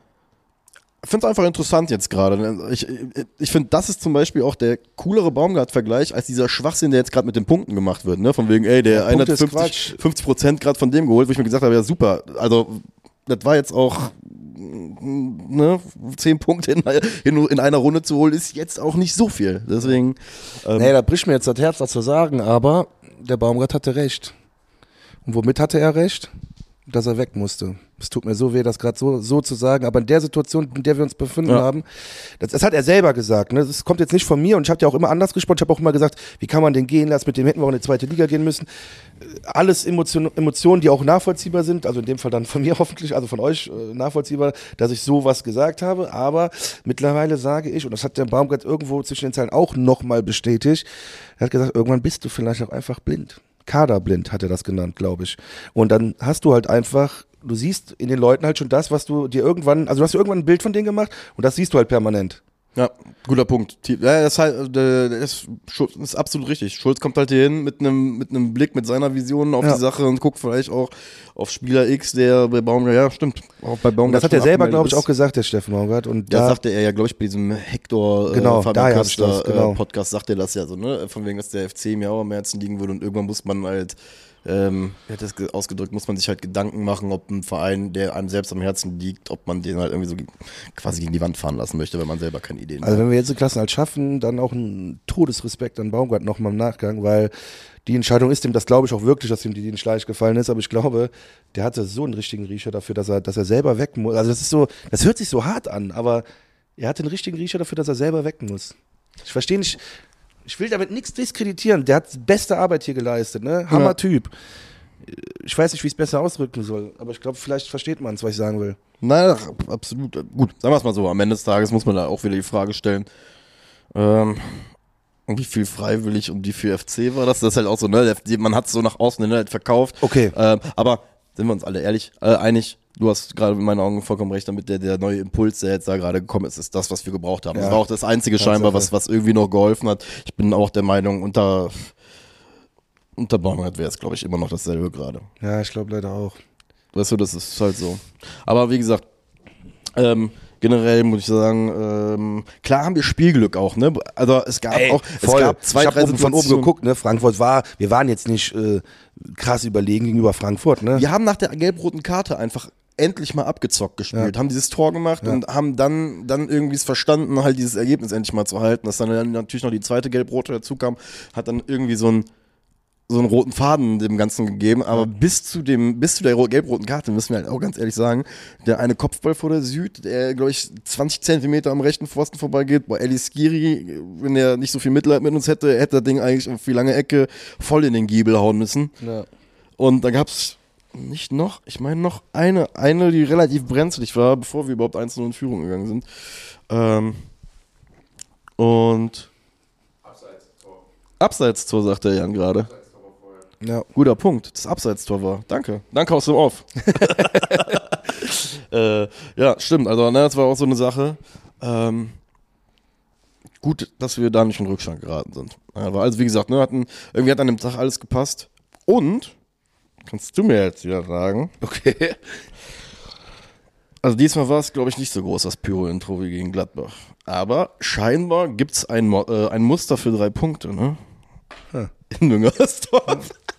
finde 1.10 1.26
es 1.26 1.30
einfach 1.30 1.46
interessant 1.46 1.90
jetzt 1.90 2.10
gerade. 2.10 2.70
Ich, 2.72 2.88
ich 3.40 3.52
finde, 3.52 3.70
das 3.70 3.90
ist 3.90 4.02
zum 4.02 4.14
Beispiel 4.14 4.44
auch 4.44 4.56
der 4.56 4.78
coolere 4.96 5.32
Baumgart-Vergleich 5.32 6.14
als 6.14 6.28
dieser 6.28 6.48
Schwachsinn, 6.48 6.92
der 6.92 7.00
jetzt 7.00 7.12
gerade 7.12 7.26
mit 7.26 7.36
den 7.36 7.46
Punkten 7.46 7.74
gemacht 7.74 8.06
wird. 8.06 8.20
Ne? 8.20 8.34
Von 8.34 8.50
wegen, 8.50 8.66
ey, 8.66 8.84
der 8.84 8.94
Ja, 8.94 9.06
eine 9.06 9.22
hat 9.22 9.28
Punkte 9.28 9.34
ist 9.34 9.40
50, 9.40 9.60
Quatsch. 9.60 10.02
50 10.02 10.26
Prozent 10.26 10.62
gerade 10.62 10.78
von 10.78 10.92
dem 10.92 11.08
geholt, 11.08 11.28
wo 11.28 11.32
ich 11.32 11.38
mir 11.38 11.44
gesagt 11.44 11.64
habe, 11.64 11.74
ja 11.74 11.84
super. 11.84 12.24
Also, 12.38 12.82
das 13.26 13.40
war 13.44 13.56
jetzt 13.56 13.72
auch 13.72 14.12
ne, 14.62 15.80
10 16.18 16.40
Punkte 16.40 16.72
in, 16.72 16.84
in, 17.24 17.48
in 17.48 17.60
einer 17.60 17.78
Runde 17.78 18.02
zu 18.02 18.16
holen, 18.18 18.34
ist 18.34 18.56
jetzt 18.56 18.80
auch 18.80 18.96
nicht 18.96 19.16
so 19.16 19.30
viel. 19.30 19.64
Deswegen, 19.68 20.16
ähm, 20.68 20.78
Nee, 20.78 20.92
da 20.92 21.02
bricht 21.02 21.28
mir 21.28 21.34
jetzt 21.34 21.48
das 21.48 21.60
Herz, 21.60 21.80
das 21.80 21.92
zu 21.92 22.02
sagen, 22.02 22.42
aber 22.42 22.88
der 23.20 23.38
Baumgart 23.38 23.74
hatte 23.74 23.96
recht. 23.96 24.34
Und 25.26 25.36
womit 25.36 25.60
hatte 25.60 25.80
er 25.80 25.96
recht? 25.96 26.32
Dass 26.88 27.06
er 27.06 27.16
weg 27.18 27.36
musste. 27.36 27.76
Es 28.00 28.10
tut 28.10 28.26
mir 28.26 28.34
so 28.34 28.56
weh, 28.56 28.64
das 28.64 28.80
gerade 28.80 28.98
so, 28.98 29.20
so 29.20 29.40
zu 29.42 29.54
sagen, 29.54 29.86
aber 29.86 30.00
in 30.00 30.08
der 30.08 30.20
Situation, 30.20 30.68
in 30.76 30.82
der 30.82 30.98
wir 30.98 31.04
uns 31.04 31.14
befinden 31.14 31.52
Ja. 31.52 31.62
haben, 31.62 31.84
das, 32.40 32.50
das 32.52 32.64
hat 32.64 32.74
er 32.74 32.82
selber 32.82 33.14
gesagt. 33.14 33.54
Ne? 33.54 33.64
Das 33.64 33.86
kommt 33.86 34.00
jetzt 34.00 34.12
nicht 34.14 34.26
von 34.26 34.42
mir 34.42 34.58
und 34.58 34.64
ich 34.64 34.72
habe 34.72 34.80
ja 34.82 34.88
auch 34.88 34.96
immer 34.96 35.10
anders 35.12 35.32
gesprochen. 35.32 35.58
Ich 35.60 35.62
habe 35.62 35.74
auch 35.74 35.80
immer 35.80 35.92
gesagt, 35.92 36.16
wie 36.40 36.48
kann 36.48 36.64
man 36.64 36.74
den 36.74 36.88
gehen 36.88 37.08
lassen? 37.08 37.26
Mit 37.28 37.38
dem 37.38 37.46
hätten 37.46 37.60
wir 37.62 37.66
auch 37.66 37.70
in 37.70 37.76
die 37.76 37.82
zweite 37.82 38.08
Liga 38.08 38.26
gehen 38.26 38.44
müssen. 38.44 38.66
Äh, 39.20 39.26
Alles 39.46 39.86
Emotion, 39.86 40.32
Emotionen, 40.36 40.82
die 40.82 40.90
auch 40.90 41.04
nachvollziehbar 41.04 41.64
sind, 41.64 41.86
also 41.86 42.00
in 42.00 42.08
dem 42.08 42.18
Fall 42.18 42.32
dann 42.32 42.46
von 42.46 42.62
mir 42.64 42.80
hoffentlich, 42.80 43.14
also 43.14 43.28
von 43.28 43.40
euch 43.40 43.68
äh, 43.68 43.94
nachvollziehbar, 43.94 44.54
dass 44.78 44.90
ich 44.90 45.04
sowas 45.04 45.44
gesagt 45.44 45.84
habe. 45.84 46.12
Aber 46.12 46.50
mittlerweile 46.84 47.38
sage 47.38 47.70
ich, 47.70 47.86
und 47.86 47.92
das 47.92 48.04
hat 48.04 48.18
der 48.18 48.26
Baumgart 48.26 48.66
irgendwo 48.66 49.04
zwischen 49.04 49.26
den 49.26 49.34
Zeilen 49.34 49.52
auch 49.52 49.76
nochmal 49.76 50.24
bestätigt, 50.24 50.88
er 51.38 51.46
hat 51.46 51.52
gesagt, 51.52 51.76
irgendwann 51.76 52.02
bist 52.02 52.26
du 52.26 52.30
vielleicht 52.30 52.64
auch 52.64 52.70
einfach 52.70 53.00
blind. 53.00 53.40
Kaderblind 53.72 54.34
hat 54.34 54.44
er 54.44 54.50
das 54.50 54.66
genannt, 54.66 54.98
glaube 54.98 55.24
ich. 55.24 55.38
Und 55.72 55.94
dann 55.94 56.14
hast 56.20 56.44
du 56.44 56.54
halt 56.54 56.70
einfach, 56.70 57.24
du 57.42 57.56
siehst 57.56 57.94
in 57.98 58.10
den 58.10 58.20
Leuten 58.20 58.46
halt 58.46 58.58
schon 58.58 58.68
das, 58.68 58.92
was 58.92 59.06
du 59.06 59.30
dir 59.30 59.44
irgendwann, 59.44 59.88
also 59.88 60.00
du 60.00 60.04
hast 60.04 60.14
dir 60.14 60.18
irgendwann 60.18 60.40
ein 60.40 60.46
Bild 60.46 60.62
von 60.62 60.74
denen 60.74 60.84
gemacht 60.84 61.12
und 61.38 61.46
das 61.46 61.56
siehst 61.56 61.74
du 61.74 61.78
halt 61.78 61.88
permanent. 61.88 62.44
Ja, 62.74 62.90
guter 63.28 63.44
Punkt. 63.44 63.78
Ja, 63.90 63.98
das 64.24 64.34
ist, 64.34 64.40
halt, 64.40 64.78
äh, 64.78 65.10
das 65.10 65.20
ist, 65.20 65.48
Schulz- 65.70 65.92
das 65.96 66.10
ist 66.12 66.16
absolut 66.16 66.48
richtig. 66.48 66.74
Schulz 66.76 67.02
kommt 67.02 67.18
halt 67.18 67.30
hier 67.30 67.44
hin 67.44 67.64
mit 67.66 67.82
einem 67.82 68.18
mit 68.18 68.30
einem 68.30 68.54
Blick, 68.54 68.76
mit 68.76 68.86
seiner 68.88 69.14
Vision 69.14 69.54
auf 69.54 69.66
Ja. 69.66 69.74
die 69.74 69.80
Sache 69.80 70.06
und 70.06 70.22
guckt 70.22 70.40
vielleicht 70.40 70.70
auch 70.70 70.90
auf 71.36 71.52
Spieler 71.52 71.90
X, 71.90 72.14
der 72.14 72.48
bei 72.48 72.62
Baumgart, 72.62 72.96
ja, 72.96 73.12
stimmt. 73.12 73.42
Auch 73.62 73.78
bei 73.80 73.92
Baumgart 73.92 74.24
das 74.24 74.24
hat 74.24 74.34
er 74.34 74.42
selber, 74.42 74.70
glaube 74.70 74.88
ich, 74.88 74.96
auch 74.96 75.04
gesagt, 75.04 75.36
der 75.36 75.44
Steffen 75.44 75.74
Baumgart. 75.74 76.08
Und 76.08 76.32
Das 76.34 76.40
da, 76.42 76.48
sagte 76.48 76.70
er 76.70 76.82
ja, 76.82 76.92
glaube 76.92 77.08
ich, 77.08 77.18
bei 77.18 77.26
diesem 77.26 77.52
Hector 77.52 78.32
Genau, 78.32 78.62
äh, 78.62 78.64
Fabian 78.64 78.94
Köster, 78.94 79.28
das, 79.28 79.44
genau. 79.44 79.72
äh, 79.74 79.76
Podcast 79.76 80.12
sagt 80.12 80.30
er 80.30 80.38
das 80.38 80.54
ja 80.54 80.66
so, 80.66 80.78
ne? 80.78 81.10
Von 81.10 81.26
wegen, 81.26 81.38
dass 81.38 81.50
der 81.50 81.70
FC 81.70 81.98
mir 81.98 82.10
auch 82.10 82.22
am 82.22 82.32
Herzen 82.32 82.62
liegen 82.62 82.80
würde 82.80 82.94
und 82.94 83.02
irgendwann 83.04 83.26
muss 83.26 83.44
man 83.44 83.66
halt, 83.66 83.96
ähm, 84.46 84.96
wie 85.08 85.14
hat 85.14 85.22
das 85.22 85.36
ge- 85.36 85.50
ausgedrückt, 85.52 85.92
muss 85.92 86.08
man 86.08 86.18
sich 86.18 86.28
halt 86.28 86.42
Gedanken 86.42 86.84
machen, 86.84 87.12
ob 87.12 87.30
ein 87.30 87.44
Verein, 87.44 87.94
der 87.94 88.16
einem 88.16 88.30
selbst 88.30 88.52
am 88.52 88.62
Herzen 88.62 89.00
liegt, 89.00 89.30
ob 89.30 89.46
man 89.48 89.62
den 89.62 89.78
halt 89.78 89.92
irgendwie 89.92 90.10
so 90.10 90.16
quasi 90.76 91.02
gegen 91.02 91.14
die 91.14 91.22
Wand 91.22 91.38
fahren 91.38 91.58
lassen 91.58 91.78
möchte, 91.78 92.00
wenn 92.00 92.08
man 92.08 92.20
selber 92.20 92.40
keine 92.40 92.60
Ideen 92.60 92.84
also 92.84 92.94
hat. 92.96 93.00
wenn 93.04 93.12
wir 93.12 93.18
jetzt 93.18 93.30
die 93.30 93.36
Klassenhalt 93.36 93.70
schaffen, 93.70 94.20
dann 94.20 94.40
auch 94.40 94.52
ein 94.52 95.00
Todesrespekt 95.06 95.80
an 95.80 95.92
Baumgart 95.92 96.24
nochmal 96.24 96.52
im 96.52 96.58
Nachgang, 96.58 97.04
weil 97.04 97.30
die 97.88 97.96
Entscheidung 97.96 98.32
ist 98.32 98.46
ihm, 98.46 98.54
das 98.54 98.66
glaube 98.66 98.88
ich 98.88 98.94
auch 98.94 99.04
wirklich, 99.04 99.30
dass 99.30 99.46
ihm 99.46 99.54
die 99.54 99.72
nicht 99.72 99.86
leicht 99.86 100.08
gefallen 100.08 100.38
ist, 100.38 100.50
aber 100.50 100.60
ich 100.60 100.70
glaube, 100.70 101.10
der 101.56 101.64
hatte 101.64 101.84
so 101.84 102.04
einen 102.04 102.14
richtigen 102.14 102.46
Riecher 102.46 102.72
dafür, 102.72 102.96
dass 102.96 103.10
er, 103.10 103.22
dass 103.22 103.38
er 103.38 103.46
selber 103.46 103.78
weg 103.78 103.98
muss. 103.98 104.16
Also 104.16 104.30
das 104.30 104.42
ist 104.42 104.50
so, 104.50 104.68
das 104.90 105.06
hört 105.06 105.18
sich 105.18 105.30
so 105.30 105.46
hart 105.46 105.68
an, 105.68 105.92
aber 105.92 106.24
er 106.78 106.90
hatte 106.90 107.04
einen 107.04 107.10
richtigen 107.10 107.38
Riecher 107.38 107.58
dafür, 107.60 107.76
dass 107.76 107.88
er 107.88 107.96
selber 107.96 108.24
weg 108.24 108.42
muss. 108.42 108.76
Ich 109.24 109.32
verstehe 109.32 109.60
nicht, 109.60 109.78
ich 110.46 110.60
will 110.60 110.70
damit 110.70 110.92
nichts 110.92 111.14
diskreditieren. 111.14 111.86
Der 111.86 111.98
hat 111.98 112.08
beste 112.26 112.58
Arbeit 112.58 112.84
hier 112.84 112.94
geleistet, 112.94 113.44
ne? 113.44 113.70
Hammer-Typ. 113.70 114.30
Ich 115.44 115.58
weiß 115.58 115.72
nicht, 115.74 115.84
wie 115.84 115.88
ich 115.88 115.94
es 115.94 115.98
besser 115.98 116.20
ausdrücken 116.20 116.64
soll, 116.64 116.94
aber 116.98 117.12
ich 117.12 117.20
glaube, 117.20 117.38
vielleicht 117.38 117.68
versteht 117.68 118.02
man 118.02 118.16
es, 118.16 118.24
was 118.24 118.32
ich 118.32 118.38
sagen 118.38 118.60
will. 118.60 118.76
Nein, 119.00 119.36
ach, 119.36 119.50
absolut. 119.68 120.14
Gut, 120.36 120.52
sagen 120.60 120.74
wir 120.74 120.78
es 120.78 120.84
mal 120.84 120.94
so. 120.94 121.10
Am 121.10 121.20
Ende 121.20 121.36
des 121.36 121.44
Tages 121.44 121.72
muss 121.72 121.86
man 121.86 121.96
da 121.96 122.06
auch 122.06 122.24
wieder 122.24 122.36
die 122.36 122.44
Frage 122.44 122.74
stellen, 122.74 123.06
ähm, 123.96 124.38
wie 125.28 125.44
viel 125.44 125.66
freiwillig 125.66 126.30
und 126.30 126.46
wie 126.46 126.54
viel 126.54 126.78
FC 126.78 127.16
war 127.16 127.26
das? 127.26 127.40
Das 127.40 127.54
ist 127.54 127.58
halt 127.58 127.68
auch 127.68 127.80
so, 127.80 127.88
ne? 127.88 128.16
Man 128.38 128.54
hat 128.54 128.68
es 128.68 128.72
so 128.72 128.82
nach 128.82 129.00
außen 129.00 129.24
hin 129.24 129.34
halt 129.34 129.50
verkauft. 129.50 129.96
Okay. 130.02 130.32
Ähm, 130.36 130.60
aber 130.76 131.04
sind 131.34 131.48
wir 131.48 131.54
uns 131.54 131.64
alle 131.64 131.82
ehrlich, 131.82 132.12
äh, 132.22 132.36
einig, 132.36 132.78
du 132.98 133.10
hast 133.10 133.36
gerade 133.36 133.54
in 133.54 133.64
meinen 133.64 133.80
Augen 133.80 134.02
vollkommen 134.02 134.32
recht 134.32 134.48
damit, 134.48 134.70
der, 134.70 134.80
der 134.80 134.98
neue 134.98 135.20
Impuls, 135.20 135.60
der 135.60 135.72
jetzt 135.72 135.88
da 135.88 135.98
gerade 135.98 136.22
gekommen 136.22 136.46
ist, 136.46 136.58
ist 136.58 136.76
das, 136.76 136.92
was 136.92 137.06
wir 137.06 137.14
gebraucht 137.14 137.46
haben. 137.46 137.58
Ja. 137.58 137.64
Das 137.64 137.72
war 137.72 137.80
auch 137.80 137.88
das 137.88 138.04
einzige 138.04 138.38
scheinbar, 138.38 138.74
was, 138.74 138.92
was 138.92 139.08
irgendwie 139.08 139.34
noch 139.34 139.50
geholfen 139.50 139.90
hat. 139.90 140.06
Ich 140.26 140.36
bin 140.36 140.54
auch 140.54 140.70
der 140.70 140.84
Meinung, 140.84 141.24
unter, 141.24 141.70
unter 143.16 143.38
Baumgart 143.38 143.78
wäre 143.78 143.90
es, 143.90 143.98
glaube 143.98 144.16
ich, 144.16 144.24
immer 144.24 144.38
noch 144.38 144.50
dasselbe 144.50 144.92
gerade. 144.92 145.22
Ja, 145.42 145.62
ich 145.62 145.72
glaube 145.72 145.92
leider 145.94 146.12
auch. 146.12 146.36
Weißt 146.94 147.12
du, 147.12 147.18
das 147.18 147.34
ist 147.34 147.60
halt 147.62 147.78
so. 147.78 147.98
Aber 148.46 148.70
wie 148.70 148.78
gesagt, 148.78 149.06
ähm, 149.96 150.32
generell 150.62 151.04
muss 151.04 151.20
ich 151.20 151.26
sagen, 151.26 151.68
ähm, 151.70 152.44
klar 152.64 152.86
haben 152.86 152.96
wir 152.96 153.04
Spielglück 153.04 153.58
auch, 153.58 153.76
ne? 153.76 153.92
Also 154.16 154.42
es 154.46 154.62
gab 154.62 154.76
auch, 154.92 155.02
es 155.22 155.32
gab 155.32 155.64
zwei, 155.64 155.84
ich 155.84 155.90
drei 155.90 156.04
oben 156.04 156.18
von 156.18 156.34
oben 156.34 156.48
geguckt, 156.48 156.84
ne? 156.84 156.96
Frankfurt 156.96 157.40
war, 157.40 157.64
wir 157.78 157.92
waren 157.92 158.08
jetzt 158.08 158.28
nicht 158.28 158.56
äh, 158.56 158.82
krass 159.36 159.66
überlegen 159.66 160.06
gegenüber 160.06 160.34
Frankfurt, 160.34 160.84
ne? 160.84 161.00
Wir 161.00 161.12
haben 161.12 161.26
nach 161.26 161.36
der 161.36 161.50
gelb-roten 161.50 162.04
Karte 162.04 162.38
einfach 162.38 162.70
endlich 162.98 163.34
mal 163.34 163.46
abgezockt 163.46 163.98
gespielt, 163.98 164.38
haben 164.38 164.50
dieses 164.50 164.70
Tor 164.70 164.94
gemacht 164.94 165.28
und 165.28 165.48
haben 165.48 165.76
dann, 165.76 166.28
dann 166.28 166.50
irgendwie 166.50 166.76
es 166.76 166.84
verstanden, 166.84 167.44
halt 167.44 167.58
dieses 167.58 167.76
Ergebnis 167.76 168.12
endlich 168.12 168.34
mal 168.34 168.46
zu 168.46 168.60
halten. 168.60 168.86
Dass 168.86 168.98
dann 168.98 169.32
natürlich 169.32 169.64
noch 169.64 169.72
die 169.72 169.80
zweite 169.80 170.10
gelb-rote 170.10 170.54
dazu 170.54 170.76
kam, 170.76 170.98
hat 171.34 171.48
dann 171.48 171.64
irgendwie 171.66 171.96
so 171.96 172.12
ein 172.12 172.26
so 173.12 173.20
einen 173.20 173.28
roten 173.28 173.52
Faden 173.52 174.00
dem 174.00 174.18
Ganzen 174.18 174.46
gegeben, 174.46 174.82
aber 174.84 175.06
bis 175.06 175.44
zu 175.44 175.62
dem, 175.62 176.00
bis 176.00 176.16
zu 176.16 176.24
der 176.24 176.34
ro- 176.36 176.46
gelb-roten 176.46 176.86
Karte, 176.86 177.12
müssen 177.12 177.30
wir 177.34 177.38
halt 177.38 177.48
auch 177.50 177.60
ganz 177.60 177.78
ehrlich 177.78 177.94
sagen, 177.96 178.24
der 178.66 178.80
eine 178.80 178.96
Kopfball 178.96 179.36
vor 179.36 179.50
der 179.50 179.62
Süd, 179.62 180.04
der, 180.06 180.34
glaube 180.34 180.52
ich, 180.52 180.72
20 180.84 181.22
Zentimeter 181.22 181.72
am 181.72 181.82
rechten 181.82 182.08
Pfosten 182.08 182.38
vorbeigeht, 182.38 182.88
bei 182.88 182.98
Eli 182.98 183.18
Skiri, 183.20 184.00
wenn 184.20 184.36
er 184.36 184.58
nicht 184.58 184.72
so 184.72 184.80
viel 184.80 184.92
Mitleid 184.92 185.22
mit 185.22 185.34
uns 185.34 185.48
hätte, 185.48 185.80
hätte 185.80 185.98
das 185.98 186.04
Ding 186.04 186.20
eigentlich 186.20 186.50
auf 186.50 186.64
die 186.64 186.74
lange 186.74 186.94
Ecke 186.94 187.28
voll 187.60 187.86
in 187.86 187.94
den 187.94 188.08
Giebel 188.08 188.38
hauen 188.38 188.58
müssen. 188.58 188.92
Ja. 189.06 189.26
Und 189.78 190.04
da 190.04 190.12
gab 190.12 190.28
es 190.28 190.58
nicht 190.94 191.32
noch, 191.32 191.62
ich 191.66 191.80
meine 191.80 192.00
noch 192.02 192.22
eine, 192.34 192.68
eine, 192.76 193.12
die 193.12 193.24
relativ 193.24 193.66
brenzlig 193.66 194.16
war, 194.16 194.36
bevor 194.38 194.68
wir 194.68 194.74
überhaupt 194.74 194.96
1 194.96 195.18
in 195.18 195.34
Führung 195.34 195.64
gegangen 195.64 195.88
sind. 195.88 196.06
Ähm, 196.70 197.16
und 198.56 199.30
Abseits 200.04 200.46
Tor. 200.62 200.84
Abseits-Tor, 201.20 201.84
sagt 201.84 202.04
der 202.06 202.16
Jan 202.16 202.34
gerade. 202.34 202.62
Abseits 202.62 202.92
Tor 202.92 203.04
war 203.04 203.12
vorher. 203.22 203.42
Ja. 203.62 203.84
Guter 203.94 204.16
Punkt, 204.16 204.52
das 204.54 204.68
Abseits-Tor 204.68 205.24
war. 205.24 205.44
Danke. 205.48 205.82
Danke 205.92 206.14
aus 206.16 206.26
dem 206.26 206.36
Off. 206.36 206.66
äh, 208.72 209.08
ja, 209.36 209.60
stimmt. 209.60 209.88
Also, 209.88 210.12
ne, 210.12 210.20
das 210.20 210.36
war 210.36 210.46
auch 210.46 210.56
so 210.56 210.66
eine 210.66 210.76
Sache. 210.76 211.18
Ähm, 211.62 212.12
gut, 213.62 213.92
dass 214.00 214.18
wir 214.18 214.30
da 214.30 214.44
nicht 214.44 214.60
in 214.60 214.68
Rückstand 214.68 215.02
geraten 215.02 215.34
sind. 215.34 215.58
Aber 215.74 216.02
also, 216.02 216.20
wie 216.20 216.24
gesagt, 216.24 216.50
ne, 216.50 216.60
hatten, 216.60 216.86
irgendwie 217.14 217.32
hat 217.32 217.40
an 217.40 217.48
dem 217.48 217.58
Tag 217.58 217.78
alles 217.78 218.00
gepasst. 218.00 218.50
Und, 218.86 219.36
kannst 220.06 220.38
du 220.38 220.44
mir 220.44 220.64
jetzt 220.64 220.86
wieder 220.86 221.04
sagen, 221.04 221.50
Okay. 221.62 222.16
Also 224.04 224.18
diesmal 224.18 224.50
war 224.50 224.60
es, 224.60 224.74
glaube 224.74 224.90
ich, 224.90 224.98
nicht 224.98 225.12
so 225.12 225.22
groß, 225.22 225.44
das 225.44 225.58
Pyro-Intro 225.58 226.20
wie 226.22 226.32
gegen 226.32 226.52
Gladbach. 226.52 226.96
Aber 227.26 227.76
scheinbar 227.80 228.48
gibt 228.48 228.72
es 228.72 228.86
ein, 228.86 229.14
äh, 229.14 229.48
ein 229.50 229.62
Muster 229.62 229.96
für 229.96 230.12
drei 230.12 230.32
Punkte, 230.32 230.74
ne? 230.74 230.98
Hm. 231.72 231.90
In 232.20 232.28
Müngersdorf. 232.28 233.30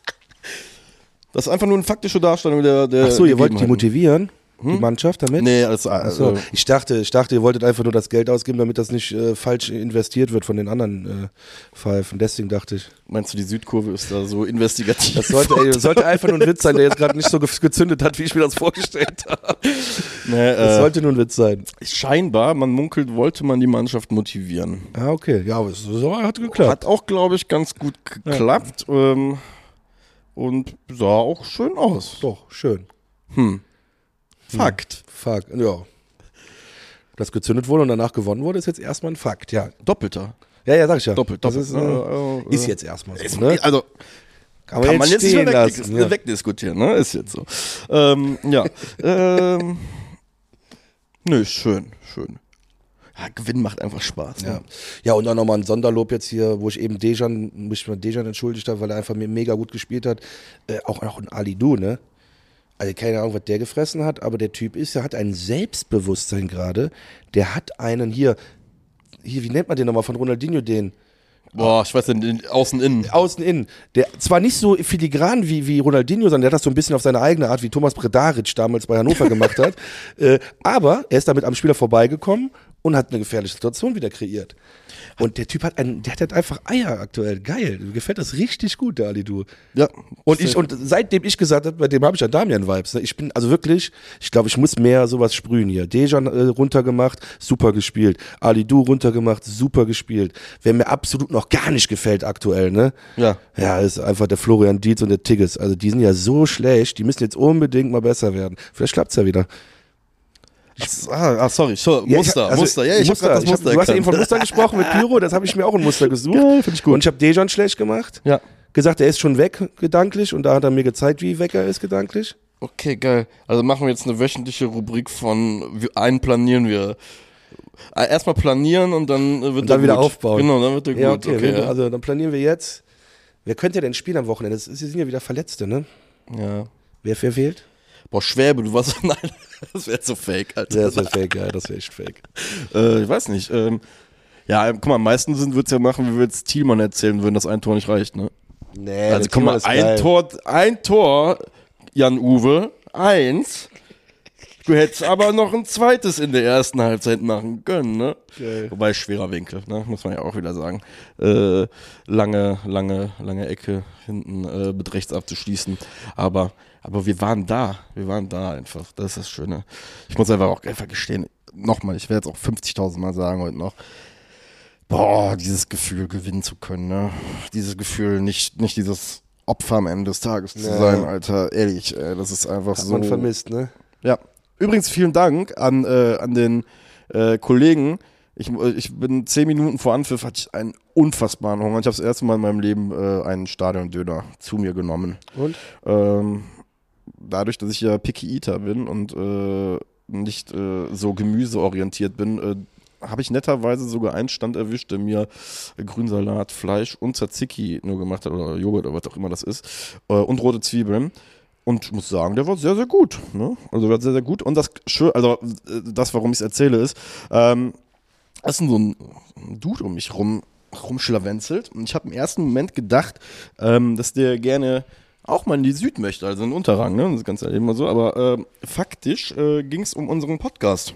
Das 1.33 1.47
ist 1.47 1.53
einfach 1.53 1.67
nur 1.67 1.77
eine 1.77 1.85
faktische 1.85 2.21
Darstellung 2.21 2.63
der, 2.63 2.87
der 2.89 3.07
Ach 3.07 3.11
so, 3.11 3.25
ihr 3.25 3.39
wollt 3.39 3.59
die 3.59 3.67
motivieren, 3.67 4.31
die 4.63 4.79
Mannschaft 4.79 5.23
damit? 5.23 5.43
Nee, 5.43 5.65
also, 5.65 5.91
also 5.91 6.35
Ich 6.53 6.65
dachte, 6.65 6.99
ich 6.99 7.11
dachte, 7.11 7.35
ihr 7.35 7.43
wolltet 7.43 7.65
einfach 7.65 7.83
nur 7.83 7.93
das 7.93 8.09
Geld 8.09 8.31
ausgeben, 8.31 8.59
damit 8.59 8.79
das 8.79 8.93
nicht 8.93 9.13
äh, 9.13 9.35
falsch 9.35 9.71
investiert 9.71 10.33
wird 10.33 10.45
von 10.45 10.57
den 10.57 10.69
anderen 10.69 11.07
äh, 11.25 11.29
Pfeifen. 11.77 12.19
Deswegen 12.19 12.49
dachte 12.49 12.77
ich. 12.77 12.89
meinst 13.09 13.33
du, 13.33 13.39
die 13.39 13.43
Südkurve 13.43 13.91
ist 13.93 14.13
da 14.13 14.25
so 14.25 14.45
investigativ? 14.45 15.15
Das 15.17 15.29
sollte, 15.29 15.55
ey, 15.55 15.73
sollte 15.73 16.07
einfach 16.07 16.29
nur 16.29 16.41
ein 16.41 16.47
Witz 16.47 16.63
sein, 16.63 16.77
der 16.77 16.85
jetzt 16.85 16.97
gerade 16.97 17.17
nicht 17.17 17.29
so 17.29 17.41
ge 17.41 17.49
gezündet 17.61 18.03
hat, 18.03 18.19
wie 18.19 18.25
ich 18.25 18.35
mir 18.35 18.43
das 18.43 18.55
vorgestellt 18.55 19.25
habe. 19.29 19.57
nee, 20.27 20.55
Das 20.55 20.77
äh, 20.77 20.81
sollte 20.81 21.03
nur 21.03 21.13
ein 21.13 21.17
Witz 21.19 21.35
sein. 21.35 21.65
scheinbar, 21.83 22.55
man 22.55 22.71
munkelt, 22.71 23.13
wollte 23.15 23.45
man 23.45 23.59
die 23.59 23.67
Mannschaft 23.67 24.13
motivieren. 24.13 24.83
Ah, 24.93 25.09
okay. 25.09 25.43
Ja, 25.47 25.59
aber 25.59 25.71
es 25.71 25.83
so 25.83 26.17
hat 26.17 26.39
geklappt. 26.41 26.71
Hat 26.71 26.85
auch, 26.85 27.07
glaube 27.07 27.35
ich, 27.35 27.49
ganz 27.49 27.75
gut 27.75 27.95
geklappt. 28.05 28.85
Ähm, 28.89 29.39
und 30.35 30.77
sah 30.91 31.07
auch 31.07 31.45
schön 31.45 31.77
aus. 31.77 32.19
Doch, 32.21 32.51
schön. 32.51 32.87
Fakt. 34.49 35.05
Fuck, 35.07 35.45
ja. 35.55 35.83
Dass 37.17 37.33
gezündet 37.33 37.69
wurde 37.69 37.83
und 37.83 37.89
danach 37.89 38.13
gewonnen 38.13 38.43
wurde, 38.43 38.59
ist 38.59 38.67
jetzt 38.67 38.81
erstmal 38.81 39.13
ein 39.13 39.17
Fakt, 39.17 39.53
ja. 39.53 39.71
Doppelter. 39.85 40.35
Ja, 40.65 40.77
ja, 40.77 40.87
sag 40.87 40.99
ich 40.99 41.07
ja. 41.07 41.15
Doppelt, 41.15 41.45
doppelt. 41.45 41.63
ist, 41.63 41.75
äh, 41.75 42.55
ist 42.55 42.67
jetzt 42.67 42.85
erstmal 42.85 43.19
so. 43.19 43.25
Ist, 43.25 43.41
Ne? 43.41 43.59
Also 43.63 43.85
Kann 44.67 44.83
kann 44.83 44.99
man 44.99 45.09
jetzt 45.09 45.23
nicht 45.23 45.35
weg, 45.35 45.53
lassen. 45.53 45.97
Ja. 45.97 46.11
wegdiskutieren, 46.11 46.79
ne? 46.79 46.95
Ist 46.95 47.15
jetzt 47.15 47.33
so. 47.33 47.45
Ähm, 47.91 48.39
ja. 48.45 48.65
ähm, 49.03 49.79
nö, 51.25 51.45
schön, 51.45 51.93
schön. 52.15 52.39
Ja, 53.19 53.29
Gewinn 53.35 53.61
macht 53.61 53.83
einfach 53.83 54.01
Spaß. 54.01 54.43
Ja. 54.43 54.55
Ne? 54.55 54.61
ja, 55.05 55.13
und 55.13 55.29
auch 55.29 55.35
nochmal 55.35 55.59
ein 55.59 55.65
Sonderlob 55.65 56.13
jetzt 56.13 56.27
hier, 56.27 56.61
wo 56.61 56.69
ich 56.69 56.81
eben 56.81 56.99
Dejan, 56.99 57.53
mich 57.55 57.87
mal 57.87 57.97
Dejan 57.97 58.27
entschuldigt 58.27 58.69
habe, 58.69 58.81
weil 58.81 58.91
er 58.91 58.97
einfach 58.97 59.15
mega 59.15 59.55
gut 59.55 59.73
gespielt 59.73 60.07
hat. 60.07 60.21
Äh, 60.67 60.79
auch, 60.85 61.03
auch 61.03 61.19
ein 61.19 61.29
Ali 61.29 61.55
Du, 61.55 61.77
ne? 61.77 61.99
Also 62.79 62.95
keine 62.95 63.21
Ahnung, 63.21 63.35
was 63.35 63.45
der 63.45 63.59
gefressen 63.59 64.05
hat, 64.05 64.23
aber 64.23 64.39
der 64.39 64.51
Typ 64.51 64.75
ist, 64.75 64.95
der 64.95 65.05
hat 65.05 65.15
ein 65.15 65.35
Selbstbewusstsein 65.35 66.49
gerade. 66.49 66.91
Der 67.35 67.55
hat 67.55 67.79
einen 67.79 68.11
hier, 68.11 68.35
hier, 69.23 69.45
wie 69.45 69.51
nennt 69.51 69.69
man 69.69 69.77
den 69.77 69.87
nochmal 69.87 70.03
von 70.03 70.17
Ronaldinho 70.17 70.63
den? 70.63 70.93
Boah, 71.55 71.83
ich 71.83 71.95
weiß 71.95 72.09
nicht, 72.09 72.49
außen 72.49 72.81
innen. 72.81 73.11
Außen 73.11 73.45
innen. 73.45 73.67
Der 73.95 74.07
zwar 74.19 74.41
nicht 74.41 74.57
so 74.57 74.75
filigran 74.77 75.47
wie, 75.47 75.67
wie 75.67 75.81
Ronaldinho, 75.81 76.25
sondern 76.25 76.41
der 76.41 76.49
hat 76.49 76.55
das 76.55 76.63
so 76.63 76.71
ein 76.71 76.75
bisschen 76.75 76.97
auf 76.97 77.03
seine 77.03 77.21
eigene 77.21 77.51
Art, 77.51 77.63
wie 77.63 77.69
Thomas 77.69 77.93
Bredaric 77.93 78.55
damals 78.55 78.87
bei 78.87 78.97
Hannover 78.97 79.29
gemacht 79.29 79.59
hat. 79.59 79.75
Äh, 80.19 80.39
aber 80.63 81.05
er 81.09 81.19
ist 81.19 81.29
damit 81.29 81.45
am 81.45 81.55
Spieler 81.55 81.75
vorbeigekommen 81.75 82.51
und 82.83 82.97
hat 82.97 83.11
eine 83.11 83.21
gefährliche 83.21 83.55
Situation 83.55 83.95
wieder 83.95 84.11
kreiert. 84.11 84.55
Und 85.19 85.39
der 85.39 85.47
Typ 85.47 85.63
hat 85.63 85.79
einen, 85.79 86.03
der 86.03 86.13
hat 86.13 86.21
halt 86.21 86.33
einfach 86.33 86.61
Eier 86.65 87.01
aktuell. 87.01 87.41
Geil. 87.41 87.79
Mir 87.81 87.93
gefällt 87.93 88.19
das 88.19 88.35
richtig 88.35 88.77
gut, 88.77 88.99
der 88.99 89.09
Ali, 89.09 89.25
du. 89.25 89.45
Ja. 89.75 89.89
Und 90.25 90.41
ich, 90.41 90.57
und 90.57 90.75
seitdem 90.83 91.25
ich 91.25 91.37
gesagt 91.37 91.67
habe, 91.67 91.77
bei 91.77 91.89
dem 91.89 92.05
habe 92.05 92.17
ich 92.17 92.21
ja 92.21 92.29
Damian-Vibes. 92.29 92.95
Ne? 92.95 93.01
Ich 93.01 93.17
bin 93.17 93.31
also 93.33 93.51
wirklich, 93.51 93.93
ich 94.21 94.31
glaube, 94.31 94.49
ich 94.49 94.57
muss 94.57 94.79
mehr 94.79 95.07
sowas 95.07 95.35
sprühen 95.35 95.69
hier. 95.69 95.87
Dejan 95.87 96.27
äh, 96.27 96.43
runtergemacht, 96.43 97.21
super 97.39 97.73
gespielt. 97.73 98.19
Ali 98.41 98.65
Du 98.65 98.81
runtergemacht, 98.81 99.45
super 99.45 99.87
gespielt. 99.87 100.33
Wer 100.63 100.75
mir 100.75 100.89
absolut 100.89 101.31
noch 101.31 101.49
gar 101.49 101.71
nicht 101.71 101.89
gefällt 101.89 102.25
aktuell, 102.25 102.71
ne? 102.71 102.93
Ja. 103.17 103.39
Ja, 103.57 103.81
ist 103.81 103.99
einfach 103.99 104.27
der 104.27 104.39
Florian 104.39 104.81
Dietz 104.81 105.03
und 105.03 105.11
der 105.11 105.23
Tigges. 105.23 105.57
Also 105.57 105.75
die 105.75 105.91
sind 105.91 106.01
ja 106.01 106.15
so 106.15 106.47
schlecht, 106.47 106.99
die 106.99 107.05
müssen 107.05 107.23
jetzt 107.23 107.37
unbedingt 107.37 107.93
mal 107.93 108.01
besser 108.01 108.35
werden. 108.35 108.57
Vielleicht 108.73 108.95
klappt's 108.95 109.17
ja 109.17 109.25
wieder. 109.25 109.47
Ah, 111.11 111.37
ah, 111.45 111.49
sorry, 111.49 111.77
so, 111.77 112.05
Ja, 112.07 112.17
Muster, 112.17 112.45
ich, 112.47 112.51
also, 112.51 112.61
Muster. 112.63 112.85
Ja, 112.85 112.99
ich 112.99 113.09
Muster. 113.09 113.27
hab 113.29 113.35
das 113.35 113.45
Ich 113.45 113.51
hab, 113.51 113.59
Muster 113.61 113.73
Du 113.75 113.81
hast 113.81 113.89
ja 113.89 113.95
eben 113.95 114.05
von. 114.05 114.17
Muster 114.17 114.39
gesprochen 114.39 114.79
mit 114.79 114.91
Pyro, 114.91 115.21
das 115.21 115.33
habe 115.33 115.45
ich 115.45 115.55
mir 115.57 115.67
auch 115.67 115.75
ein 115.75 115.83
Muster 115.83 116.09
gesucht. 116.09 116.35
Geil, 116.37 116.63
find 116.63 116.77
ich 116.77 116.83
gut. 116.83 116.95
Und 116.95 117.01
ich 117.01 117.07
habe 117.07 117.17
Dejan 117.19 117.49
schlecht 117.49 117.77
gemacht. 117.77 118.21
Ja. 118.25 118.41
Gesagt, 118.73 119.01
er 119.03 119.07
ist 119.09 119.19
schon 119.21 119.37
weg 119.37 119.71
gedanklich 119.79 120.33
und 120.33 120.45
da 120.45 120.55
hat 120.55 120.65
er 120.65 120.71
mir 120.71 120.83
gezeigt, 120.83 121.21
wie 121.21 121.39
weg 121.39 121.55
er 121.55 121.67
ist 121.67 121.81
gedanklich. 121.81 122.35
Okay, 122.61 122.97
geil. 122.97 123.27
Also 123.47 123.63
machen 123.63 123.83
wir 123.87 123.91
jetzt 123.91 124.07
eine 124.07 124.19
wöchentliche 124.19 124.67
Rubrik 124.67 125.11
von 125.11 125.81
einen 125.95 126.21
planieren 126.21 126.67
wir. 126.69 126.97
Äh, 127.97 128.09
Erstmal 128.09 128.35
planieren 128.35 128.93
und 128.93 129.11
dann 129.11 129.43
wird 129.43 129.55
Und 129.55 129.69
dann 129.71 129.81
er 129.81 129.83
wieder 129.83 129.97
gut. 129.97 130.05
aufbauen. 130.05 130.39
Genau, 130.41 130.63
dann 130.63 130.75
wird 130.75 130.89
er 130.89 130.95
Ja, 130.97 131.11
gut. 131.17 131.27
okay. 131.27 131.37
Okay, 131.37 131.43
wir- 131.43 131.59
ja. 131.59 131.67
Also 131.67 131.91
dann 131.91 132.01
planieren 132.01 132.33
wir 132.33 132.41
jetzt. 132.41 132.83
Wer 133.45 133.57
könnte 133.57 133.81
denn 133.81 133.93
spielen 133.93 134.17
am 134.19 134.27
Wochenende? 134.29 134.57
Das 134.57 134.69
ist, 134.69 134.79
sie 134.79 134.87
sind 134.87 135.01
ja 135.01 135.07
wieder 135.07 135.21
Verletzte, 135.21 135.67
ne? 135.67 135.85
ja. 136.39 136.65
Wer, 137.03 137.17
wer 137.21 137.33
fehlt? 137.33 137.65
Boah, 138.13 138.23
Schwäbe, 138.23 138.63
du 138.63 138.73
warst. 138.73 138.95
Nein, 139.03 139.17
das 139.73 139.89
wäre 139.89 139.99
so 140.01 140.15
fake, 140.15 140.57
Alter. 140.57 140.79
Ja, 140.79 140.85
das 140.85 140.97
wäre 140.97 141.07
fake, 141.07 141.35
ja, 141.35 141.49
das 141.49 141.69
wäre 141.69 141.79
echt 141.79 141.93
fake. 141.93 142.23
Äh, 142.75 143.03
ich 143.03 143.09
weiß 143.09 143.29
nicht. 143.29 143.51
Ähm, 143.51 143.81
ja, 144.47 144.71
guck 144.73 144.87
mal, 144.87 144.95
am 144.97 145.03
meisten 145.03 145.35
sind 145.35 145.55
wird's 145.55 145.71
ja 145.71 145.79
machen, 145.79 146.13
wie 146.13 146.17
wir 146.17 146.25
jetzt 146.25 146.47
Thielmann 146.47 146.79
erzählen 146.79 147.23
würden, 147.23 147.35
dass 147.35 147.47
ein 147.47 147.61
Tor 147.61 147.75
nicht 147.75 147.89
reicht, 147.89 148.15
ne? 148.17 148.31
Nee, 148.77 149.11
Also 149.13 149.29
guck 149.31 149.43
mal, 149.43 149.59
ein 149.65 149.97
Tor, 149.97 150.29
ein 150.45 150.83
Tor, 150.83 151.39
Jan-Uwe, 151.95 152.71
eins. 152.93 153.69
Du 154.67 154.75
hättest 154.75 155.03
aber 155.03 155.33
noch 155.33 155.53
ein 155.53 155.65
zweites 155.65 156.19
in 156.19 156.33
der 156.33 156.45
ersten 156.45 156.81
Halbzeit 156.81 157.21
machen 157.21 157.65
können, 157.65 157.97
ne? 157.97 158.17
Geil. 158.39 158.71
Wobei 158.71 158.95
schwerer 158.95 159.31
Winkel, 159.31 159.63
ne? 159.67 159.85
Muss 159.87 160.05
man 160.05 160.13
ja 160.15 160.21
auch 160.21 160.37
wieder 160.37 160.55
sagen. 160.55 160.83
Äh, 161.21 161.67
lange, 162.07 162.59
lange, 162.65 163.11
lange 163.19 163.49
Ecke 163.49 163.85
hinten 164.07 164.45
äh, 164.45 164.73
mit 164.73 164.93
rechts 164.95 165.13
abzuschließen. 165.13 165.79
Aber, 166.15 166.53
aber 166.83 167.07
wir 167.07 167.21
waren 167.21 167.47
da. 167.47 167.79
Wir 167.95 168.07
waren 168.09 168.29
da 168.29 168.53
einfach. 168.53 168.93
Das 168.97 169.07
ist 169.13 169.17
das 169.19 169.31
Schöne. 169.31 169.65
Ich 170.09 170.19
muss 170.19 170.31
einfach 170.31 170.49
auch 170.49 170.63
einfach 170.63 170.89
gestehen, 170.89 171.27
nochmal, 171.55 171.97
ich 171.97 172.09
werde 172.11 172.29
es 172.29 172.35
auch 172.35 172.39
50.000 172.39 172.99
Mal 172.99 173.15
sagen 173.15 173.41
heute 173.43 173.57
noch. 173.57 173.75
Boah, 174.89 175.37
dieses 175.37 175.69
Gefühl 175.69 176.07
gewinnen 176.09 176.43
zu 176.43 176.57
können, 176.57 176.89
ne? 176.89 177.11
Dieses 177.55 177.77
Gefühl, 177.79 178.21
nicht, 178.21 178.61
nicht 178.61 178.77
dieses 178.77 179.23
Opfer 179.47 179.77
am 179.77 179.87
Ende 179.87 180.11
des 180.11 180.21
Tages 180.21 180.53
zu 180.53 180.61
Ja. 180.61 180.77
sein, 180.77 181.05
Alter. 181.05 181.51
Ehrlich, 181.53 181.97
ey, 181.97 182.15
das 182.15 182.31
ist 182.31 182.47
einfach 182.47 182.77
Hat 182.77 182.85
so. 182.85 182.93
man 182.93 183.05
vermisst, 183.05 183.49
ne? 183.49 183.71
Ja. 184.03 184.19
Übrigens 184.59 184.89
vielen 184.91 185.13
Dank 185.13 185.57
an, 185.59 185.85
äh, 185.85 186.19
an 186.21 186.35
den 186.35 186.65
äh, 187.09 187.39
Kollegen. 187.39 187.99
Ich, 188.35 188.51
ich 188.51 188.95
bin 188.99 189.27
zehn 189.27 189.47
Minuten 189.49 189.79
vor 189.79 189.95
Anpfiff, 189.95 190.25
hatte 190.25 190.41
ich 190.41 190.55
einen 190.55 190.75
unfassbaren 190.95 191.61
Hunger. 191.61 191.81
Ich 191.81 191.87
habe 191.87 191.97
das 191.97 192.01
erste 192.05 192.25
Mal 192.25 192.37
in 192.37 192.41
meinem 192.43 192.61
Leben 192.61 192.93
äh, 192.93 193.23
einen 193.27 193.47
Stadion-Döner 193.47 194.25
zu 194.39 194.57
mir 194.57 194.73
genommen. 194.75 195.17
Und? 195.37 195.57
Ähm, 195.85 196.45
dadurch, 197.19 197.59
dass 197.59 197.71
ich 197.71 197.81
ja 197.81 197.99
Picky 197.99 198.35
Eater 198.35 198.59
bin 198.61 198.89
und 198.89 199.15
äh, 199.15 199.79
nicht 200.09 200.53
äh, 200.53 200.87
so 200.93 201.15
gemüseorientiert 201.15 202.17
bin, 202.17 202.39
äh, 202.39 202.57
habe 203.07 203.21
ich 203.21 203.31
netterweise 203.31 203.89
sogar 203.89 204.15
einen 204.15 204.29
Stand 204.29 204.57
erwischt, 204.57 204.91
der 204.91 204.99
mir 204.99 205.29
Grünsalat, 205.77 206.53
Fleisch 206.53 206.95
und 206.95 207.17
Tzatziki 207.17 207.81
nur 207.83 207.99
gemacht 207.99 208.27
hat, 208.27 208.33
oder 208.33 208.57
Joghurt 208.57 208.87
oder 208.87 208.95
was 208.95 209.07
auch 209.07 209.17
immer 209.17 209.29
das 209.29 209.43
ist, 209.43 209.99
äh, 210.09 210.15
und 210.15 210.41
rote 210.41 210.61
Zwiebeln. 210.61 211.13
Und 211.65 211.85
ich 211.85 211.93
muss 211.93 212.09
sagen, 212.09 212.35
der 212.35 212.47
war 212.47 212.57
sehr, 212.57 212.75
sehr 212.75 212.87
gut. 212.87 213.21
Ne? 213.33 213.57
Also 213.71 213.87
der 213.87 213.95
war 213.95 214.01
sehr, 214.01 214.13
sehr 214.13 214.23
gut. 214.23 214.43
Und 214.43 214.57
das, 214.57 214.71
also 215.15 215.39
äh, 215.69 215.81
das, 215.85 216.13
warum 216.13 216.33
ich 216.33 216.39
es 216.39 216.41
erzähle, 216.41 216.79
ist, 216.79 216.97
ähm, 217.31 217.73
das 218.43 218.61
ist 218.61 218.69
so 218.69 218.79
ein 218.79 218.97
Dude 219.61 219.85
um 219.85 219.95
mich 219.95 220.13
rum 220.15 220.43
rumschlawenzelt. 220.83 221.71
Und 221.71 221.89
ich 221.89 221.95
habe 221.95 222.09
im 222.09 222.15
ersten 222.15 222.43
Moment 222.43 222.75
gedacht, 222.75 223.21
ähm, 223.59 223.97
dass 223.97 224.13
der 224.13 224.39
gerne 224.39 224.85
auch 225.25 225.47
mal 225.47 225.55
in 225.55 225.63
die 225.63 225.73
Süd 225.73 225.99
möchte, 225.99 226.27
also 226.27 226.43
in 226.45 226.53
Unterrang, 226.53 226.97
ne? 226.97 227.05
Das 227.05 227.15
ist 227.21 227.25
ganz 227.25 227.43
ehrlich 227.43 227.59
immer 227.59 227.75
so. 227.75 227.89
Aber 227.89 228.17
ähm, 228.17 228.47
faktisch 228.65 229.33
äh, 229.33 229.63
ging 229.63 229.83
es 229.83 229.95
um 229.95 230.09
unseren 230.09 230.39
Podcast. 230.39 230.95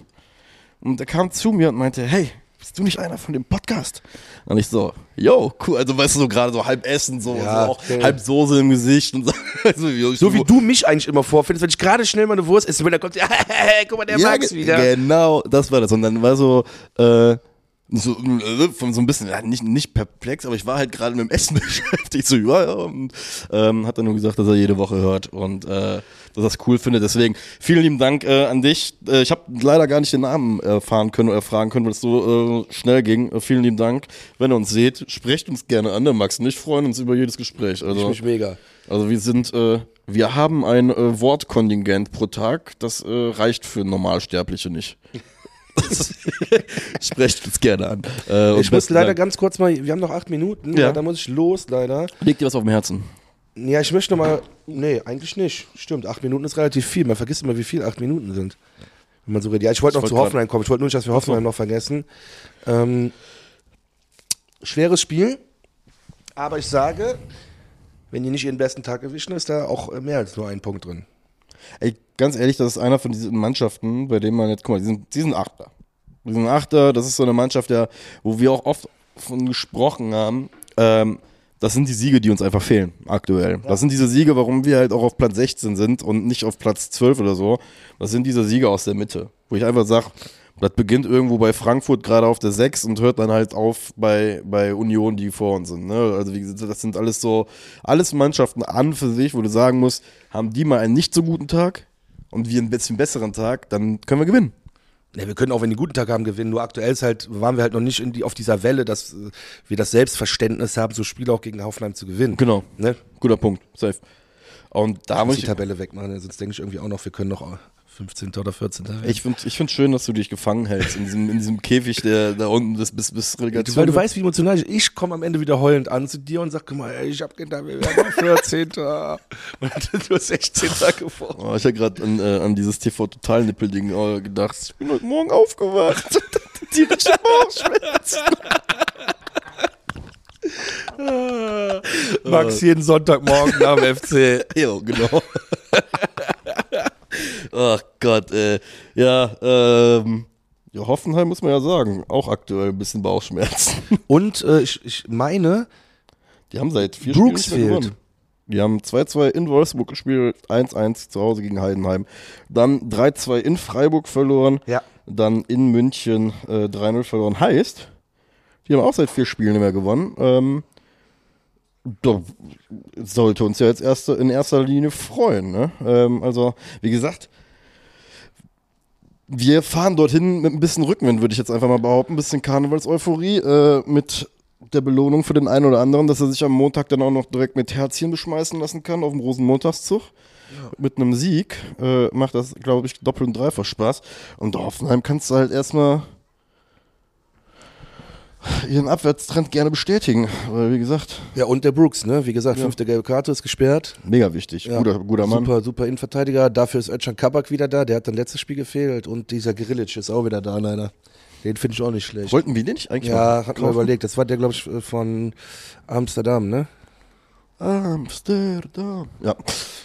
Und 0.81 1.01
er 1.01 1.07
kam 1.07 1.31
zu 1.31 1.53
mir 1.53 1.69
und 1.71 1.77
meinte, 1.77 2.03
hey, 2.05 2.31
bist 2.59 2.79
du 2.79 2.83
nicht 2.83 2.99
einer 2.99 3.19
von 3.19 3.33
dem 3.33 3.45
Podcast? 3.45 4.03
Und 4.45 4.59
ich 4.59 4.67
so, 4.67 4.93
yo, 5.15 5.53
cool. 5.67 5.77
Also 5.79 5.97
weißt 5.97 6.17
du, 6.17 6.21
so 6.21 6.29
gerade 6.29 6.53
so 6.53 6.65
halb 6.67 6.87
Essen, 6.87 7.21
so, 7.21 7.37
Ja, 7.37 7.67
so 7.67 7.73
auch 7.73 7.79
okay. 7.83 8.03
halb 8.03 8.19
Soße 8.19 8.59
im 8.61 8.71
Gesicht 8.71 9.15
und 9.15 9.27
so. 9.27 9.33
Also, 9.65 9.89
ich 9.89 10.19
So 10.19 10.33
wie 10.33 10.45
du 10.45 10.61
mich 10.61 10.87
eigentlich 10.87 11.09
immer 11.09 11.23
vorfindest, 11.25 11.63
wenn 11.63 11.71
ich 11.71 11.79
gerade 11.79 12.05
schnell 12.07 12.27
mal 12.27 12.35
eine 12.35 12.47
Wurst 12.47 12.69
esse, 12.69 12.85
wenn 12.85 12.93
er 12.93 12.99
kommt, 13.01 13.15
ja, 13.17 13.27
guck 13.89 13.99
mal, 13.99 14.05
der 14.05 14.19
ja, 14.19 14.37
ge- 14.37 14.51
wieder. 14.51 14.95
Genau, 14.97 15.43
das 15.43 15.71
war 15.73 15.81
das. 15.81 15.91
Und 15.93 16.03
dann 16.03 16.23
war 16.23 16.37
so, 16.37 16.65
äh, 16.99 17.37
so, 17.89 18.17
äh, 18.19 18.69
von 18.71 18.93
so 18.93 19.01
ein 19.01 19.07
bisschen, 19.07 19.29
ja, 19.29 19.41
nicht, 19.43 19.63
nicht 19.63 19.95
perplex, 19.95 20.45
aber 20.45 20.57
ich 20.57 20.67
war 20.67 20.77
halt 20.79 20.91
gerade 20.91 21.15
mit 21.15 21.29
dem 21.29 21.31
Essen 21.31 21.55
beschäftigt. 21.61 22.27
So, 22.27 22.37
ja, 22.37 22.63
ja. 22.65 22.73
Und 22.73 23.13
ähm, 23.53 23.87
hat 23.87 23.99
dann 23.99 24.07
nur 24.07 24.15
gesagt, 24.15 24.39
dass 24.39 24.49
er 24.49 24.55
jede 24.57 24.77
Woche 24.77 24.97
hört 24.97 25.29
und 25.29 25.65
äh, 25.67 25.69
dass 25.69 26.03
er 26.35 26.43
das 26.43 26.59
cool 26.67 26.79
findet. 26.79 27.03
Deswegen 27.03 27.37
vielen 27.61 27.83
lieben 27.83 27.99
Dank 27.99 28.25
äh, 28.25 28.47
an 28.47 28.61
dich. 28.61 28.95
Äh, 29.07 29.23
ich 29.23 29.31
habe 29.31 29.43
leider 29.61 29.87
gar 29.87 30.01
nicht 30.01 30.13
den 30.13 30.23
Namen 30.23 30.59
erfahren 30.61 31.13
können 31.13 31.29
oder 31.29 31.43
fragen 31.43 31.71
können, 31.71 31.85
weil 31.87 31.93
es 31.93 32.01
so 32.01 32.67
äh, 32.69 32.73
schnell 32.73 33.03
ging. 33.05 33.31
Äh, 33.31 33.41
vielen 33.41 33.63
lieben 33.63 33.77
Dank. 33.77 34.07
Wenn 34.39 34.51
ihr 34.51 34.57
uns 34.57 34.71
seht, 34.71 35.05
sprecht 35.09 35.49
uns 35.49 35.69
gerne 35.69 35.93
an, 35.93 36.05
der 36.05 36.13
Max 36.13 36.41
und 36.41 36.47
ich 36.47 36.59
freuen 36.59 36.87
uns 36.87 36.99
über 36.99 37.15
jedes 37.15 37.37
Gespräch. 37.37 37.83
Ich 37.83 37.85
Also, 37.87 38.09
mich 38.09 38.23
mega. 38.23 38.57
also 38.89 39.09
wir 39.09 39.21
sind, 39.21 39.55
äh, 39.55 39.79
wir 40.09 40.35
haben 40.35 40.65
ein 40.65 40.91
äh, 40.91 41.21
Wortkontingent 41.21 42.11
pro 42.11 42.27
Tag, 42.27 42.73
das 42.81 43.01
äh, 43.01 43.09
reicht 43.11 43.65
für 43.65 43.85
Normalsterbliche 43.85 44.71
nicht. 44.71 44.99
Sprecht 47.01 47.45
uns 47.47 47.61
gerne 47.61 47.89
an. 47.89 48.03
Äh, 48.29 48.61
Ich 48.61 48.71
muss 48.73 48.91
leider 48.91 49.07
Dank. 49.09 49.19
ganz 49.19 49.37
kurz 49.37 49.59
mal, 49.59 49.85
wir 49.85 49.93
haben 49.93 50.01
noch 50.01 50.11
acht 50.11 50.31
Minuten, 50.31 50.75
Ja. 50.75 50.87
ja. 50.87 50.93
da 50.93 51.03
muss 51.03 51.17
ich 51.21 51.29
los, 51.29 51.67
leider. 51.69 52.07
Leg 52.21 52.39
dir 52.39 52.47
was 52.47 52.55
auf 52.55 52.63
dem 52.63 52.71
Herzen. 52.71 53.05
Ja, 53.55 53.81
ich 53.81 53.93
möchte 53.93 54.15
noch 54.15 54.19
mal, 54.25 54.43
nee, 54.67 55.01
eigentlich 55.05 55.37
nicht. 55.37 55.67
Stimmt, 55.77 56.07
acht 56.07 56.23
Minuten 56.23 56.45
ist 56.45 56.57
relativ 56.57 56.87
viel. 56.87 57.07
Man 57.07 57.17
vergisst 57.17 57.43
immer, 57.43 57.57
wie 57.57 57.65
viel 57.65 57.83
acht 57.83 58.01
Minuten 58.01 58.35
sind. 58.35 58.57
Wenn 59.25 59.33
man 59.33 59.43
so 59.43 59.49
redet. 59.49 59.63
Ja, 59.65 59.73
ich 59.73 59.83
wollte 59.83 59.97
noch 59.97 60.03
wollte 60.03 60.15
zu 60.15 60.21
Hoffenheim 60.21 60.47
kommen. 60.49 60.63
Ich 60.63 60.69
wollte 60.71 60.83
nur 60.83 60.87
nicht, 60.87 60.95
dass 60.95 61.07
wir 61.07 61.15
Hoffenheim 61.15 61.43
noch 61.43 61.55
vergessen. 61.55 62.05
Ähm, 62.67 63.13
schweres 64.63 65.01
Spiel, 65.01 65.39
aber 66.35 66.59
ich 66.59 66.67
sage, 66.67 67.19
wenn 68.11 68.23
die 68.23 68.31
nicht 68.31 68.45
ihren 68.45 68.59
besten 68.59 68.83
Tag 68.83 69.03
erwischen, 69.03 69.33
ist 69.33 69.49
da 69.49 69.65
auch 69.65 69.91
mehr 70.01 70.19
als 70.19 70.37
nur 70.37 70.49
ein 70.49 70.61
Punkt 70.61 70.85
drin. 70.85 71.07
Ey, 71.81 71.95
ganz 72.17 72.37
ehrlich, 72.37 72.57
das 72.57 72.77
ist 72.77 72.79
einer 72.79 72.99
von 72.99 73.13
diesen 73.13 73.37
Mannschaften, 73.37 74.09
bei 74.09 74.21
denen 74.21 74.37
man 74.37 74.49
jetzt, 74.49 74.65
guck 74.65 74.75
mal, 74.75 74.79
die 74.79 74.87
sind, 74.87 75.15
die 75.15 75.21
sind 75.21 75.35
Achter. 75.35 75.71
Die 76.25 76.33
sind 76.33 76.47
Achter, 76.49 76.93
das 76.93 77.07
ist 77.07 77.17
so 77.17 77.23
eine 77.23 77.33
Mannschaft, 77.33 77.71
ja, 77.71 77.89
wo 78.23 78.39
wir 78.39 78.53
auch 78.53 78.65
oft 78.65 78.89
von 79.17 79.47
gesprochen 79.47 80.15
haben, 80.15 80.51
ähm, 80.77 81.19
das 81.59 81.73
sind 81.73 81.89
die 81.89 81.95
Siege, 81.95 82.21
die 82.21 82.31
uns 82.31 82.43
einfach 82.43 82.61
fehlen, 82.61 82.93
aktuell. 83.07 83.59
Das 83.67 83.81
sind 83.81 83.91
diese 83.91 84.09
Siege, 84.09 84.37
warum 84.37 84.65
wir 84.67 84.77
halt 84.77 84.93
auch 84.93 85.03
auf 85.03 85.17
Platz 85.17 85.37
16 85.37 85.77
sind 85.77 86.03
und 86.03 86.27
nicht 86.27 86.45
auf 86.45 86.59
Platz 86.59 86.91
12 86.91 87.21
oder 87.21 87.35
so. 87.35 87.59
Das 87.99 88.11
sind 88.11 88.27
diese 88.27 88.45
Siege 88.45 88.69
aus 88.69 88.85
der 88.85 88.95
Mitte, 88.95 89.31
wo 89.49 89.57
ich 89.57 89.65
einfach 89.65 89.87
sage, 89.87 90.07
das 90.61 90.71
beginnt 90.71 91.05
irgendwo 91.05 91.39
bei 91.39 91.53
Frankfurt 91.53 92.03
gerade 92.03 92.27
auf 92.27 92.39
der 92.39 92.53
6 92.53 92.85
und 92.85 93.01
hört 93.01 93.19
dann 93.19 93.31
halt 93.31 93.55
auf 93.55 93.93
bei, 93.97 94.43
bei 94.45 94.75
Union, 94.75 95.17
die 95.17 95.31
vor 95.31 95.57
uns 95.57 95.69
sind. 95.69 95.87
Ne? 95.87 96.15
Also 96.17 96.35
wie 96.35 96.41
gesagt, 96.41 96.63
das 96.63 96.81
sind 96.81 96.97
alles 96.97 97.21
so, 97.21 97.47
alles 97.83 98.13
Mannschaften 98.15 98.63
an 98.63 98.95
für 98.95 99.11
sich, 99.11 99.35
wo 99.35 99.43
du 99.43 99.49
sagen 99.49 99.79
musst, 99.79 100.03
haben 100.31 100.53
die 100.53 100.65
mal 100.65 100.79
einen 100.79 100.95
nicht 100.95 101.13
so 101.13 101.23
guten 101.23 101.49
Tag 101.49 101.87
und 102.31 102.49
wir 102.49 102.59
einen 102.59 102.71
bisschen 102.71 102.97
besseren 102.97 103.33
Tag, 103.33 103.69
dann 103.69 104.01
können 104.01 104.21
wir 104.21 104.27
gewinnen. 104.27 104.53
Ja, 105.15 105.27
wir 105.27 105.35
können 105.35 105.53
auch, 105.53 105.63
wenn 105.63 105.71
die 105.71 105.75
einen 105.75 105.79
guten 105.79 105.95
Tag 105.95 106.11
haben, 106.11 106.25
gewinnen. 106.25 106.51
Nur 106.51 106.63
aktuell 106.63 106.93
ist 106.93 107.03
halt, 107.03 107.29
waren 107.31 107.57
wir 107.57 107.63
halt 107.63 107.73
noch 107.73 107.81
nicht 107.81 108.03
die, 108.15 108.23
auf 108.23 108.35
dieser 108.35 108.63
Welle, 108.63 108.85
dass 108.85 109.15
äh, 109.15 109.31
wir 109.67 109.77
das 109.79 109.91
Selbstverständnis 109.91 110.77
haben, 110.77 110.93
so 110.93 111.05
Spiele 111.05 111.33
auch 111.33 111.41
gegen 111.41 111.63
Hoffenheim 111.63 111.95
zu 111.95 112.05
gewinnen. 112.07 112.37
Genau. 112.37 112.65
Ne? 112.77 112.97
Guter 113.19 113.39
Punkt. 113.39 113.63
Safe. 113.75 113.97
Und 114.69 114.99
da 115.07 115.17
Da 115.17 115.25
muss 115.25 115.37
ich 115.37 115.41
die 115.41 115.45
ich. 115.47 115.49
Tabelle 115.49 115.79
wegmachen, 115.79 116.21
sonst 116.21 116.39
denke 116.39 116.53
ich 116.53 116.59
irgendwie 116.59 116.81
auch 116.81 116.89
noch, 116.89 117.03
wir 117.03 117.13
können 117.13 117.31
noch 117.31 117.59
15. 117.97 118.33
oder 118.37 118.53
14. 118.53 118.87
Ich 119.07 119.23
finde 119.23 119.39
ich 119.45 119.57
find 119.57 119.71
schön, 119.71 119.93
dass 119.93 120.05
du 120.05 120.13
dich 120.13 120.29
gefangen 120.29 120.67
hältst 120.67 120.97
in 120.97 121.05
diesem, 121.05 121.31
in 121.31 121.39
diesem 121.39 121.63
Käfig, 121.63 122.03
der 122.03 122.35
da 122.35 122.47
unten 122.49 122.77
bis, 122.77 122.93
bis, 122.95 123.11
bis 123.11 123.39
Relegation. 123.41 123.77
Weil 123.77 123.87
du 123.87 123.95
weißt, 123.95 124.17
wie 124.17 124.21
emotional 124.21 124.59
ich 124.59 124.69
Ich 124.69 124.95
komme 124.95 125.15
am 125.15 125.23
Ende 125.23 125.41
wieder 125.41 125.61
heulend 125.61 125.89
an 125.89 126.07
zu 126.07 126.19
dir 126.19 126.43
und 126.43 126.51
sag, 126.51 126.67
guck 126.67 126.77
mal, 126.77 126.91
ey, 126.93 127.09
ich 127.09 127.23
hab 127.23 127.35
gedacht, 127.37 127.65
wir 127.67 127.81
werden 127.81 128.13
14. 128.13 128.69
und 128.69 128.75
du 130.11 130.15
hast 130.15 130.27
16. 130.27 130.69
geworden. 130.99 131.39
Oh, 131.39 131.55
ich 131.57 131.65
habe 131.65 131.73
gerade 131.73 132.03
an, 132.03 132.21
äh, 132.21 132.39
an 132.41 132.55
dieses 132.55 132.79
TV-Total-Nippel-Ding 132.79 133.91
äh, 133.91 134.21
gedacht. 134.21 134.57
Ich 134.61 134.75
bin 134.75 134.91
heute 134.91 135.05
Morgen 135.05 135.31
aufgewacht. 135.31 136.05
Tierische 136.71 137.15
Bauchschmerzen. 137.23 138.21
Max 142.25 142.61
jeden 142.61 142.83
Sonntagmorgen 142.83 143.59
dem 143.59 143.97
FC. 143.97 144.45
Jo, 144.57 144.81
genau. 144.81 145.23
Ach 147.57 147.83
Gott, 148.01 148.31
ey. 148.33 148.59
Ja, 148.95 149.35
ähm, 149.41 150.27
ja, 150.73 150.87
Hoffenheim 150.87 151.29
muss 151.29 151.41
man 151.41 151.53
ja 151.53 151.61
sagen, 151.61 152.05
auch 152.09 152.29
aktuell 152.29 152.69
ein 152.69 152.79
bisschen 152.79 153.01
Bauchschmerzen. 153.03 153.83
Und 154.07 154.43
äh, 154.45 154.61
ich, 154.61 154.85
ich 154.85 155.05
meine, 155.09 155.67
Die 156.53 156.59
haben 156.59 156.71
seit 156.71 156.97
vier 156.97 157.15
Brooks 157.15 157.47
Spielen 157.47 157.61
fehlt. 157.69 157.81
gewonnen. 157.81 157.97
Die 158.49 158.61
haben 158.61 158.79
2-2 158.79 159.31
in 159.31 159.49
Wolfsburg 159.49 159.89
gespielt, 159.89 160.37
1-1 160.49 161.09
zu 161.09 161.21
Hause 161.21 161.43
gegen 161.43 161.61
Heidenheim. 161.61 162.07
Dann 162.49 162.91
3-2 162.91 163.39
in 163.39 163.57
Freiburg 163.57 164.07
verloren. 164.07 164.61
Ja. 164.67 164.83
Dann 165.07 165.43
in 165.49 165.73
München 165.73 166.33
äh, 166.47 166.67
3-0 166.67 167.03
verloren. 167.05 167.41
Heißt, 167.41 167.89
die 168.69 168.75
haben 168.75 168.81
auch 168.83 168.93
seit 168.95 169.11
vier 169.11 169.27
Spielen 169.27 169.53
nicht 169.53 169.61
mehr 169.63 169.73
gewonnen. 169.73 170.15
Ähm, 170.19 170.63
da 172.03 172.21
sollte 173.03 173.45
uns 173.45 173.59
ja 173.61 173.67
jetzt 173.67 173.81
erste, 173.81 174.13
in 174.15 174.31
erster 174.31 174.63
Linie 174.63 174.91
freuen. 174.91 175.51
Ne? 175.53 175.71
Ähm, 175.85 176.23
also, 176.23 176.55
wie 176.83 176.91
gesagt, 176.91 177.29
wir 179.29 179.63
fahren 179.63 179.97
dorthin 179.97 180.41
mit 180.41 180.53
ein 180.53 180.61
bisschen 180.61 180.85
Rückenwind, 180.85 181.21
würde 181.21 181.33
ich 181.33 181.39
jetzt 181.39 181.51
einfach 181.51 181.69
mal 181.69 181.79
behaupten. 181.79 182.13
Ein 182.13 182.17
bisschen 182.17 182.43
Karnevals-Euphorie 182.43 183.39
äh, 183.39 183.83
mit 183.87 184.29
der 184.73 184.81
Belohnung 184.81 185.25
für 185.25 185.35
den 185.35 185.49
einen 185.49 185.67
oder 185.67 185.81
anderen, 185.81 186.07
dass 186.07 186.21
er 186.21 186.29
sich 186.29 186.43
am 186.45 186.53
Montag 186.53 186.89
dann 186.89 187.03
auch 187.03 187.11
noch 187.11 187.27
direkt 187.27 187.57
mit 187.57 187.75
Herzchen 187.75 188.11
beschmeißen 188.11 188.59
lassen 188.59 188.83
kann 188.83 189.05
auf 189.05 189.13
dem 189.13 189.21
Rosenmontagszug. 189.21 190.03
Mit 190.79 190.97
einem 190.97 191.13
Sieg 191.13 191.57
äh, 191.81 192.07
macht 192.15 192.37
das, 192.37 192.55
glaube 192.55 192.87
ich, 192.87 193.01
doppelt 193.01 193.27
und 193.29 193.37
dreifach 193.37 193.65
Spaß. 193.65 194.01
Und 194.37 194.55
Hoffenheim 194.55 195.03
kannst 195.03 195.29
du 195.31 195.35
halt 195.35 195.51
erstmal 195.51 196.03
ihren 198.69 198.89
Abwärtstrend 198.89 199.51
gerne 199.51 199.71
bestätigen. 199.71 200.29
Weil, 200.51 200.73
wie 200.73 200.79
gesagt, 200.79 201.21
ja, 201.35 201.45
und 201.47 201.65
der 201.65 201.73
Brooks, 201.73 202.07
ne? 202.07 202.27
Wie 202.27 202.33
gesagt, 202.33 202.59
fünfte 202.59 202.85
gelbe 202.85 203.03
Karte 203.03 203.33
ist 203.33 203.43
gesperrt. 203.43 203.99
mega 204.05 204.33
wichtig. 204.35 204.67
Ja. 204.67 204.79
Guter, 204.79 204.99
guter 204.99 205.27
Mann. 205.27 205.45
Super, 205.45 205.61
super 205.63 205.87
Innenverteidiger. 205.87 206.51
Dafür 206.51 206.81
ist 206.81 206.89
Özcan 206.89 207.17
Kabak 207.17 207.51
wieder 207.51 207.69
da. 207.69 207.85
Der 207.85 207.97
hat 207.97 208.09
dann 208.09 208.15
letztes 208.15 208.41
Spiel 208.41 208.57
gefehlt. 208.57 209.07
Und 209.07 209.31
dieser 209.31 209.55
Grilic 209.55 209.97
ist 209.97 210.11
auch 210.11 210.25
wieder 210.25 210.41
da, 210.41 210.59
leider. 210.59 210.93
Den 211.45 211.57
finde 211.57 211.75
ich 211.75 211.83
auch 211.83 211.91
nicht 211.91 212.07
schlecht. 212.07 212.33
Wollten 212.33 212.55
wir 212.55 212.65
den 212.65 212.75
nicht 212.75 212.91
eigentlich 212.91 213.13
ja, 213.13 213.47
hat 213.47 213.61
man 213.61 213.71
überlegt. 213.71 214.03
Das 214.05 214.17
war 214.17 214.25
der, 214.25 214.37
glaube 214.37 214.55
ich, 214.55 214.69
von 214.85 215.33
Amsterdam, 215.87 216.49
ne? 216.49 216.67
Amsterdam. 217.59 219.09
Ja, 219.21 219.35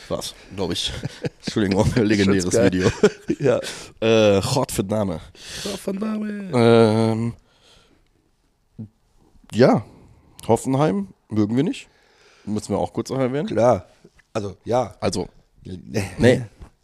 war's, 0.10 0.34
glaube 0.56 0.74
ich. 0.74 0.92
Entschuldigung, 1.46 1.88
legendäres. 1.96 2.54
Video. 2.54 2.90
Ja. 3.40 3.60
äh, 4.02 4.42
Gottverdame. 4.42 5.20
Von 5.84 5.96
Name. 5.96 6.52
Ähm, 6.54 7.34
ja, 9.54 9.86
Hoffenheim 10.48 11.10
mögen 11.30 11.56
wir 11.56 11.64
nicht. 11.64 11.88
Müssen 12.46 12.70
wir 12.70 12.80
auch 12.80 12.94
kurz 12.94 13.10
noch 13.10 13.20
erwähnen. 13.20 13.48
Klar. 13.48 13.88
Also, 14.34 14.56
ja. 14.64 14.96
Also, 15.00 15.28
Nee. 15.64 16.44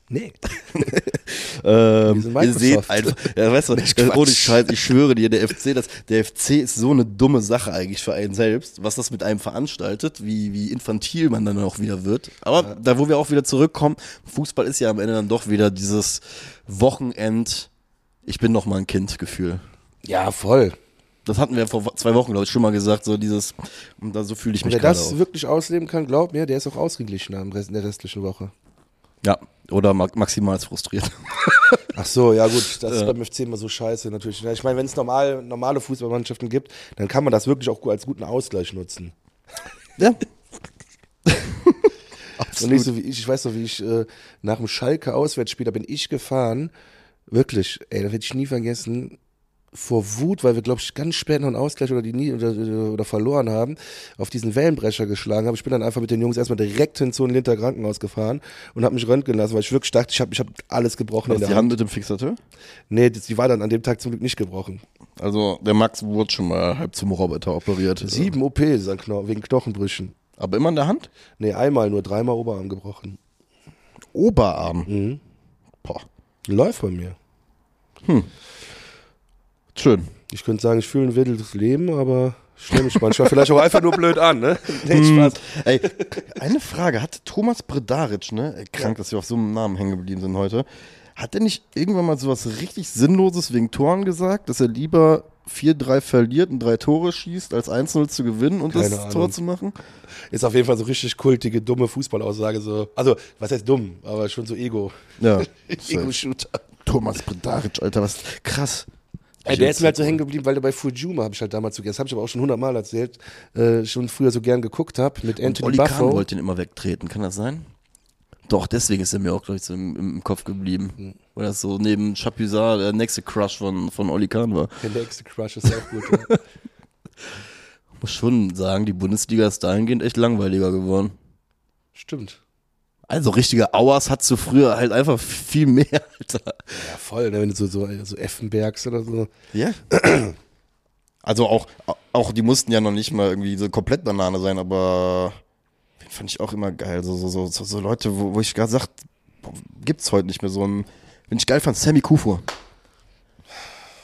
nee. 0.10 0.34
Ähm, 1.64 2.36
ihr 2.42 2.54
seht 2.54 2.90
einfach, 2.90 3.16
ja, 3.36 3.52
weißt 3.52 3.70
du, 3.70 3.74
ohne 4.16 4.32
Scheiß, 4.32 4.68
ich 4.72 4.80
schwöre 4.80 5.16
dir, 5.16 5.30
der 5.30 5.48
FC, 5.48 5.74
das, 5.74 5.88
der 6.08 6.24
FC 6.24 6.52
ist 6.52 6.76
so 6.76 6.92
eine 6.92 7.06
dumme 7.06 7.42
Sache 7.42 7.74
eigentlich 7.74 8.02
für 8.02 8.14
einen 8.14 8.34
selbst, 8.34 8.84
was 8.84 8.96
das 8.96 9.12
mit 9.12 9.24
einem 9.24 9.40
veranstaltet, 9.40 10.24
wie, 10.24 10.54
wie 10.54 10.72
infantil 10.72 11.30
man 11.30 11.46
dann 11.46 11.58
auch 11.60 11.80
wieder 11.80 12.06
wird. 12.06 12.32
Aber 12.42 12.78
da, 12.82 12.98
wo 12.98 13.10
wir 13.10 13.18
auch 13.18 13.32
wieder 13.32 13.44
zurückkommen, 13.44 13.96
Fußball 14.26 14.66
ist 14.66 14.80
ja 14.80 14.90
am 14.90 15.00
Ende 15.00 15.14
dann 15.14 15.28
doch 15.28 15.48
wieder 15.48 15.72
dieses 15.72 16.22
Wochenend, 16.68 17.70
ich 18.24 18.40
bin 18.40 18.52
noch 18.52 18.66
mal 18.66 18.78
ein 18.78 18.88
Kind 18.88 19.18
Gefühl. 19.18 19.60
Ja, 20.06 20.32
voll. 20.32 20.74
Das 21.28 21.38
hatten 21.38 21.56
wir 21.56 21.68
vor 21.68 21.96
zwei 21.96 22.14
Wochen, 22.14 22.32
glaube 22.32 22.46
ich, 22.46 22.50
schon 22.50 22.62
mal 22.62 22.72
gesagt, 22.72 23.04
so 23.04 23.18
dieses, 23.18 23.54
und 24.00 24.16
da 24.16 24.24
so 24.24 24.34
fühle 24.34 24.56
ich 24.56 24.64
mich 24.64 24.74
wer 24.74 24.82
das 24.82 25.14
auch. 25.14 25.18
wirklich 25.20 25.46
ausleben 25.46 25.88
kann, 25.88 26.08
glaub 26.08 26.32
mir, 26.32 26.46
der 26.46 26.58
ist 26.58 26.68
auch 26.68 26.78
ausgeglichen 26.78 27.36
am 27.36 27.52
Rest, 27.52 27.68
in 27.68 27.74
der 27.74 27.84
restlichen 27.84 28.24
Woche. 28.24 28.52
Ja, 29.26 29.38
oder 29.70 29.94
ma 29.94 30.08
maximal 30.16 30.58
frustriert. 30.60 31.12
Ach 31.96 32.06
so, 32.06 32.32
ja 32.32 32.48
gut, 32.48 32.78
das 32.82 32.92
ist 32.92 33.06
beim 33.06 33.26
FC 33.26 33.42
immer 33.42 33.58
so 33.58 33.68
scheiße 33.68 34.10
natürlich. 34.10 34.46
Ich 34.46 34.64
meine, 34.64 34.78
wenn 34.78 34.86
es 34.86 34.96
normal, 34.96 35.44
normale 35.44 35.82
Fußballmannschaften 35.82 36.48
gibt, 36.48 36.72
dann 36.96 37.08
kann 37.08 37.24
man 37.24 37.32
das 37.32 37.48
wirklich 37.48 37.70
auch 37.70 37.86
als 37.88 38.06
guten 38.06 38.24
Ausgleich 38.24 38.72
nutzen. 38.74 39.12
ja. 39.98 40.14
Und 42.62 42.70
nicht 42.70 42.84
so 42.84 42.96
wie 42.96 43.02
ich, 43.02 43.20
ich 43.20 43.28
weiß 43.28 43.46
noch, 43.46 43.54
wie 43.54 43.64
ich 43.64 43.84
äh, 43.84 44.06
nach 44.42 44.58
dem 44.58 44.68
Schalke 44.68 45.16
Auswärtsspiel, 45.16 45.66
da 45.66 45.72
bin 45.72 45.84
ich 45.88 46.08
gefahren, 46.08 46.72
wirklich, 47.26 47.80
ey, 47.90 48.04
da 48.04 48.12
werde 48.12 48.24
ich 48.24 48.34
nie 48.34 48.46
vergessen, 48.46 49.18
vor 49.74 50.04
Wut, 50.20 50.44
weil 50.44 50.56
wir, 50.56 50.62
glaube 50.62 50.82
ich, 50.82 50.94
ganz 50.94 51.16
spät 51.16 51.42
noch 51.42 51.48
einen 51.48 51.56
Ausgleich 51.56 51.92
oder, 51.92 52.02
die 52.02 52.14
nie, 52.14 52.34
oder, 52.34 52.52
oder 52.92 53.04
verloren 53.04 53.50
haben, 53.50 53.76
auf 54.18 54.30
diesen 54.30 54.56
Wellenbrecher 54.56 55.06
geschlagen 55.06 55.48
habe. 55.48 55.58
Ich 55.58 55.64
bin 55.64 55.72
dann 55.72 55.84
einfach 55.84 56.02
mit 56.02 56.10
den 56.10 56.22
Jungs 56.22 56.38
erstmal 56.38 56.58
direkt 56.58 56.98
hin 56.98 57.14
zu 57.14 57.24
einem 57.24 57.34
Linter 57.34 57.58
Krankenhaus 57.58 58.00
gefahren 58.00 58.42
und 58.74 58.86
habe 58.86 58.96
mich 58.96 59.08
röntgen 59.08 59.36
lassen, 59.36 59.54
weil 59.54 59.62
ich 59.62 59.72
wirklich 59.72 59.92
dachte, 59.92 60.12
ich 60.12 60.22
habe 60.22 60.34
ich 60.34 60.40
hab 60.40 60.48
alles 60.70 60.98
gebrochen 60.98 61.32
der 61.32 61.40
die 61.40 61.46
Hand. 61.46 61.56
Hand 61.56 61.72
mit 61.72 61.80
dem 61.80 61.88
Fixateur? 61.90 62.36
Nee, 62.90 63.10
das, 63.10 63.26
die 63.28 63.38
war 63.38 63.48
dann 63.48 63.62
an 63.62 63.70
dem 63.70 63.84
Tag 63.84 64.02
zum 64.02 64.12
Glück 64.12 64.22
nicht 64.22 64.38
gebrochen. 64.38 64.82
Also 65.20 65.60
der 65.62 65.74
Max 65.74 66.04
wurde 66.04 66.32
schon 66.32 66.48
mal 66.48 66.78
halb 66.78 66.96
zum 66.96 67.12
Roboter 67.12 67.56
operiert. 67.56 68.04
Sieben 68.06 68.42
OPs 68.42 68.88
an 68.88 68.98
Kno 68.98 69.28
wegen 69.28 69.42
Knochenbrüchen. 69.42 70.14
Aber 70.38 70.58
immer 70.58 70.70
in 70.70 70.76
der 70.76 70.88
Hand? 70.88 71.10
Nee, 71.40 71.54
einmal 71.54 71.90
nur, 71.90 72.02
dreimal 72.02 72.36
Oberarm 72.36 72.70
gebrochen. 72.70 73.18
Oberarm. 74.14 74.86
Mhm. 74.88 75.20
Boah. 75.84 76.02
Läuft 76.48 76.82
bei 76.82 76.90
mir. 76.90 77.16
Schön. 79.78 80.08
Ich 80.32 80.44
könnte 80.44 80.62
sagen, 80.62 80.80
ich 80.80 80.88
fühle 80.88 81.06
ein 81.08 81.16
wildes 81.16 81.54
Leben, 81.54 81.94
aber 81.94 82.36
ich 82.58 82.66
stelle 82.66 82.84
mich 82.84 83.00
manchmal 83.00 83.30
vielleicht 83.30 83.52
auch 83.52 83.60
einfach 83.60 83.82
nur 83.82 83.92
blöd 83.92 84.18
an, 84.18 84.40
ne? 84.40 84.58
Nee, 84.86 85.04
Spaß. 85.04 85.34
Ey, 85.66 85.80
eine 86.40 86.60
Frage. 86.60 87.02
Hat 87.02 87.22
Thomas 87.26 87.64
Bredaric, 87.64 88.32
ne? 88.32 88.66
Krank, 88.74 88.98
dass 88.98 89.12
wir 89.12 89.20
auf 89.20 89.26
so 89.26 89.36
einem 89.36 89.54
Namen 89.54 89.78
hängen 89.78 89.92
geblieben 89.92 90.22
sind 90.22 90.36
heute. 90.36 90.66
Hat 91.16 91.36
er 91.36 91.42
nicht 91.42 91.64
irgendwann 91.76 92.06
mal 92.06 92.18
sowas 92.18 92.48
richtig 92.62 92.90
Sinnloses 92.90 93.54
wegen 93.54 93.72
Toren 93.72 94.06
gesagt, 94.06 94.50
dass 94.50 94.60
er 94.60 94.68
lieber 94.68 95.24
4-3 95.50 96.02
verliert 96.02 96.50
und 96.50 96.60
drei 96.60 96.78
Tore 96.78 97.12
schießt, 97.12 97.54
als 97.54 97.70
1-0 97.70 98.08
zu 98.08 98.24
gewinnen 98.24 98.62
und 98.62 98.74
Keine 98.74 98.90
das 98.90 99.00
Ahnung. 99.00 99.12
Tor 99.12 99.32
zu 99.32 99.42
machen? 99.42 99.74
Ist 100.32 100.44
auf 100.44 100.54
jeden 100.54 100.66
Fall 100.66 100.78
so 100.78 100.84
richtig 100.84 101.16
kultige, 101.18 101.62
dumme 101.62 101.88
Fußballaussage. 101.88 102.60
So. 102.60 102.90
Also, 102.96 103.16
was 103.40 103.52
heißt 103.52 103.68
dumm, 103.68 103.98
aber 104.04 104.28
schon 104.30 104.46
so 104.46 104.56
Ego. 104.56 104.92
Ja. 105.20 105.42
Ego-Shooter. 105.88 106.50
Thomas 106.86 107.22
Bredaric, 107.22 107.82
Alter, 107.82 108.02
was 108.02 108.18
krass. 108.44 108.86
Ey, 109.48 109.58
der 109.58 109.70
ist 109.70 109.82
mir 109.82 109.88
halt 109.88 109.96
so 109.96 110.04
hängen 110.04 110.18
geblieben, 110.18 110.46
weil 110.46 110.54
der 110.54 110.62
bei 110.62 110.72
Fujuma, 110.72 111.24
habe 111.24 111.34
ich 111.34 111.42
halt 111.42 111.54
damals 111.54 111.76
so 111.76 111.84
gern, 111.84 111.92
das 111.92 112.00
habe 112.00 112.08
ich 112.08 112.14
aber 112.14 112.24
auch 112.24 112.28
schon 112.28 112.42
hundertmal 112.42 112.76
erzählt, 112.76 113.18
äh, 113.54 113.86
schon 113.86 114.10
früher 114.10 114.32
so 114.32 114.42
gern 114.42 114.62
geguckt 114.62 115.00
habe 115.00 115.26
mit 115.26 115.42
Anthony 115.42 115.78
Kahn 115.78 115.88
Buffo. 115.88 116.12
wollte 116.14 116.36
ihn 116.36 116.40
immer 116.40 116.58
wegtreten, 116.58 117.10
kann 117.10 117.22
das 117.22 117.36
sein? 117.36 117.66
Doch, 118.50 118.68
deswegen 118.68 119.04
ist 119.04 119.14
er 119.14 119.20
mir 119.20 119.34
auch, 119.34 119.44
glaube 119.44 119.58
ich, 119.58 119.64
so 119.64 119.74
im, 119.74 119.96
im 119.96 120.24
Kopf 120.24 120.44
geblieben. 120.46 121.16
Weil 121.36 121.46
das 121.46 121.60
so 121.60 121.78
neben 121.78 122.16
Chapuisat 122.16 122.80
der 122.80 122.94
nächste 122.94 123.22
Crush 123.22 123.58
von, 123.58 123.92
von 123.92 124.10
Oli 124.10 124.28
Kahn 124.28 124.56
war. 124.56 124.70
Der 124.84 124.90
nächste 124.90 125.24
Crush 125.24 125.58
ist 125.58 125.66
auch 125.66 125.90
gut. 125.90 126.04
Ja. 126.12 126.38
Muss 128.02 128.12
schon 128.12 128.56
sagen, 128.56 128.86
die 128.86 128.94
Bundesliga 128.94 129.48
ist 129.48 129.64
dahingehend 129.64 130.04
echt 130.04 130.18
langweiliger 130.18 130.72
geworden. 130.72 131.12
Stimmt. 131.94 132.42
Also 133.10 133.30
richtige 133.30 133.74
Auers 133.74 134.10
hat 134.10 134.22
zu 134.22 134.36
früher 134.36 134.76
halt 134.76 134.92
einfach 134.92 135.18
viel 135.20 135.66
mehr, 135.66 136.04
Alter. 136.20 136.42
Ja, 136.46 136.98
voll, 136.98 137.32
ne, 137.32 137.40
wenn 137.40 137.50
du 137.50 137.56
so, 137.56 137.66
so, 137.68 137.88
so 138.04 138.18
Effenbergs 138.18 138.86
oder 138.86 139.02
so. 139.04 139.28
Ja. 139.54 139.72
Also 141.24 141.48
auch, 141.48 141.68
auch 142.12 142.32
die 142.34 142.42
mussten 142.42 142.72
ja 142.72 142.82
noch 142.82 142.92
nicht 142.92 143.12
mal 143.12 143.30
irgendwie 143.30 143.56
so 143.58 143.70
komplett 143.70 144.04
Banane 144.04 144.40
sein, 144.40 144.58
aber 144.58 145.32
den 146.02 146.10
fand 146.10 146.30
ich 146.30 146.40
auch 146.40 146.52
immer 146.52 146.72
geil. 146.72 147.04
So, 147.04 147.16
so, 147.16 147.28
so, 147.30 147.48
so, 147.48 147.64
so 147.64 147.80
Leute, 147.80 148.18
wo, 148.18 148.34
wo 148.34 148.42
ich 148.42 148.54
gerade 148.54 148.72
sagt, 148.72 148.90
gibt's 149.84 150.12
heute 150.12 150.28
nicht 150.28 150.42
mehr 150.42 150.50
so 150.52 150.64
einen. 150.64 150.86
Wenn 151.30 151.38
ich 151.38 151.46
geil 151.46 151.60
fand, 151.60 151.78
Sammy 151.78 152.02
Kufur. 152.02 152.42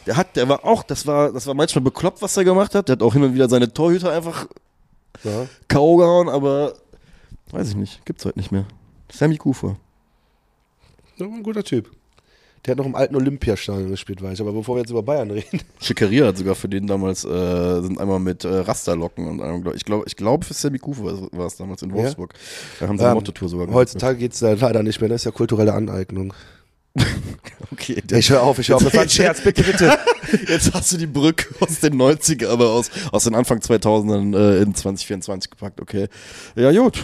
Der 0.05 0.17
hat, 0.17 0.35
der 0.35 0.49
war 0.49 0.65
auch, 0.65 0.83
das 0.83 1.07
war, 1.07 1.31
das 1.31 1.47
war 1.47 1.53
manchmal 1.53 1.81
bekloppt, 1.83 2.21
was 2.21 2.35
er 2.35 2.43
gemacht 2.43 2.75
hat. 2.75 2.89
Der 2.89 2.93
hat 2.93 3.03
auch 3.03 3.13
hin 3.13 3.23
und 3.23 3.33
wieder 3.33 3.47
seine 3.47 3.71
Torhüter 3.71 4.11
einfach 4.11 4.47
Ja. 5.23 5.47
K.O. 5.69 5.95
gehauen, 5.97 6.27
aber 6.27 6.73
weiß 7.51 7.69
ich 7.69 7.75
nicht, 7.75 8.05
gibt's 8.05 8.25
heute 8.25 8.39
nicht 8.39 8.51
mehr. 8.51 8.65
Sammy 9.13 9.37
Kufur. 9.37 9.77
Ja, 11.17 11.25
ein 11.27 11.43
guter 11.43 11.63
Typ. 11.63 11.91
Der 12.65 12.71
hat 12.71 12.77
noch 12.77 12.85
im 12.85 12.95
alten 12.95 13.15
Olympiastadion 13.17 13.89
gespielt, 13.89 14.21
weiß 14.21 14.35
ich. 14.35 14.41
Aber 14.41 14.53
bevor 14.53 14.75
wir 14.75 14.79
jetzt 14.81 14.89
über 14.89 15.03
Bayern 15.03 15.29
reden. 15.31 15.61
Schickeria 15.81 16.27
hat 16.27 16.37
sogar 16.37 16.55
für 16.55 16.69
den 16.69 16.87
damals, 16.87 17.25
äh, 17.25 17.81
sind 17.81 17.99
einmal 17.99 18.19
mit 18.19 18.45
äh, 18.45 18.47
Rasterlocken 18.47 19.27
und 19.27 19.41
einem, 19.41 19.61
glaub- 19.63 19.75
ich 19.75 19.83
glaube, 19.83 20.05
ich 20.07 20.15
glaube 20.15 20.45
für 20.45 20.53
Sammy 20.53 20.79
Kufa 20.79 21.03
war 21.33 21.45
es 21.47 21.57
damals 21.57 21.81
in 21.81 21.91
Wolfsburg. 21.91 22.33
Da 22.79 22.87
haben 22.87 22.97
sie 22.97 23.03
eine 23.03 23.11
Ähm, 23.11 23.15
Mottotour 23.17 23.49
sogar 23.49 23.65
gemacht. 23.67 23.79
Heutzutage 23.81 24.17
geht 24.17 24.33
es 24.33 24.39
da 24.39 24.53
leider 24.53 24.81
nicht 24.81 25.01
mehr. 25.01 25.09
Das 25.09 25.21
ist 25.21 25.25
ja 25.25 25.31
kulturelle 25.31 25.73
Aneignung. 25.73 26.33
Okay, 27.71 28.01
Ich 28.11 28.29
höre 28.29 28.43
auf, 28.43 28.59
ich 28.59 28.69
höre 28.69 28.75
auf. 28.77 28.83
Das 28.83 28.93
war 28.93 29.01
ein 29.01 29.09
Scherz, 29.09 29.41
bitte, 29.41 29.63
bitte. 29.63 29.97
Jetzt 30.47 30.73
hast 30.73 30.91
du 30.91 30.97
die 30.97 31.07
Brücke 31.07 31.47
aus 31.59 31.79
den 31.79 31.95
90er, 31.99 32.47
aber 32.47 32.69
aus, 32.69 32.91
aus 33.11 33.23
den 33.23 33.33
Anfang 33.35 33.59
2000ern 33.59 34.37
äh, 34.37 34.61
in 34.61 34.75
2024 34.75 35.49
gepackt, 35.51 35.81
okay. 35.81 36.07
Ja, 36.55 36.71
gut. 36.71 37.03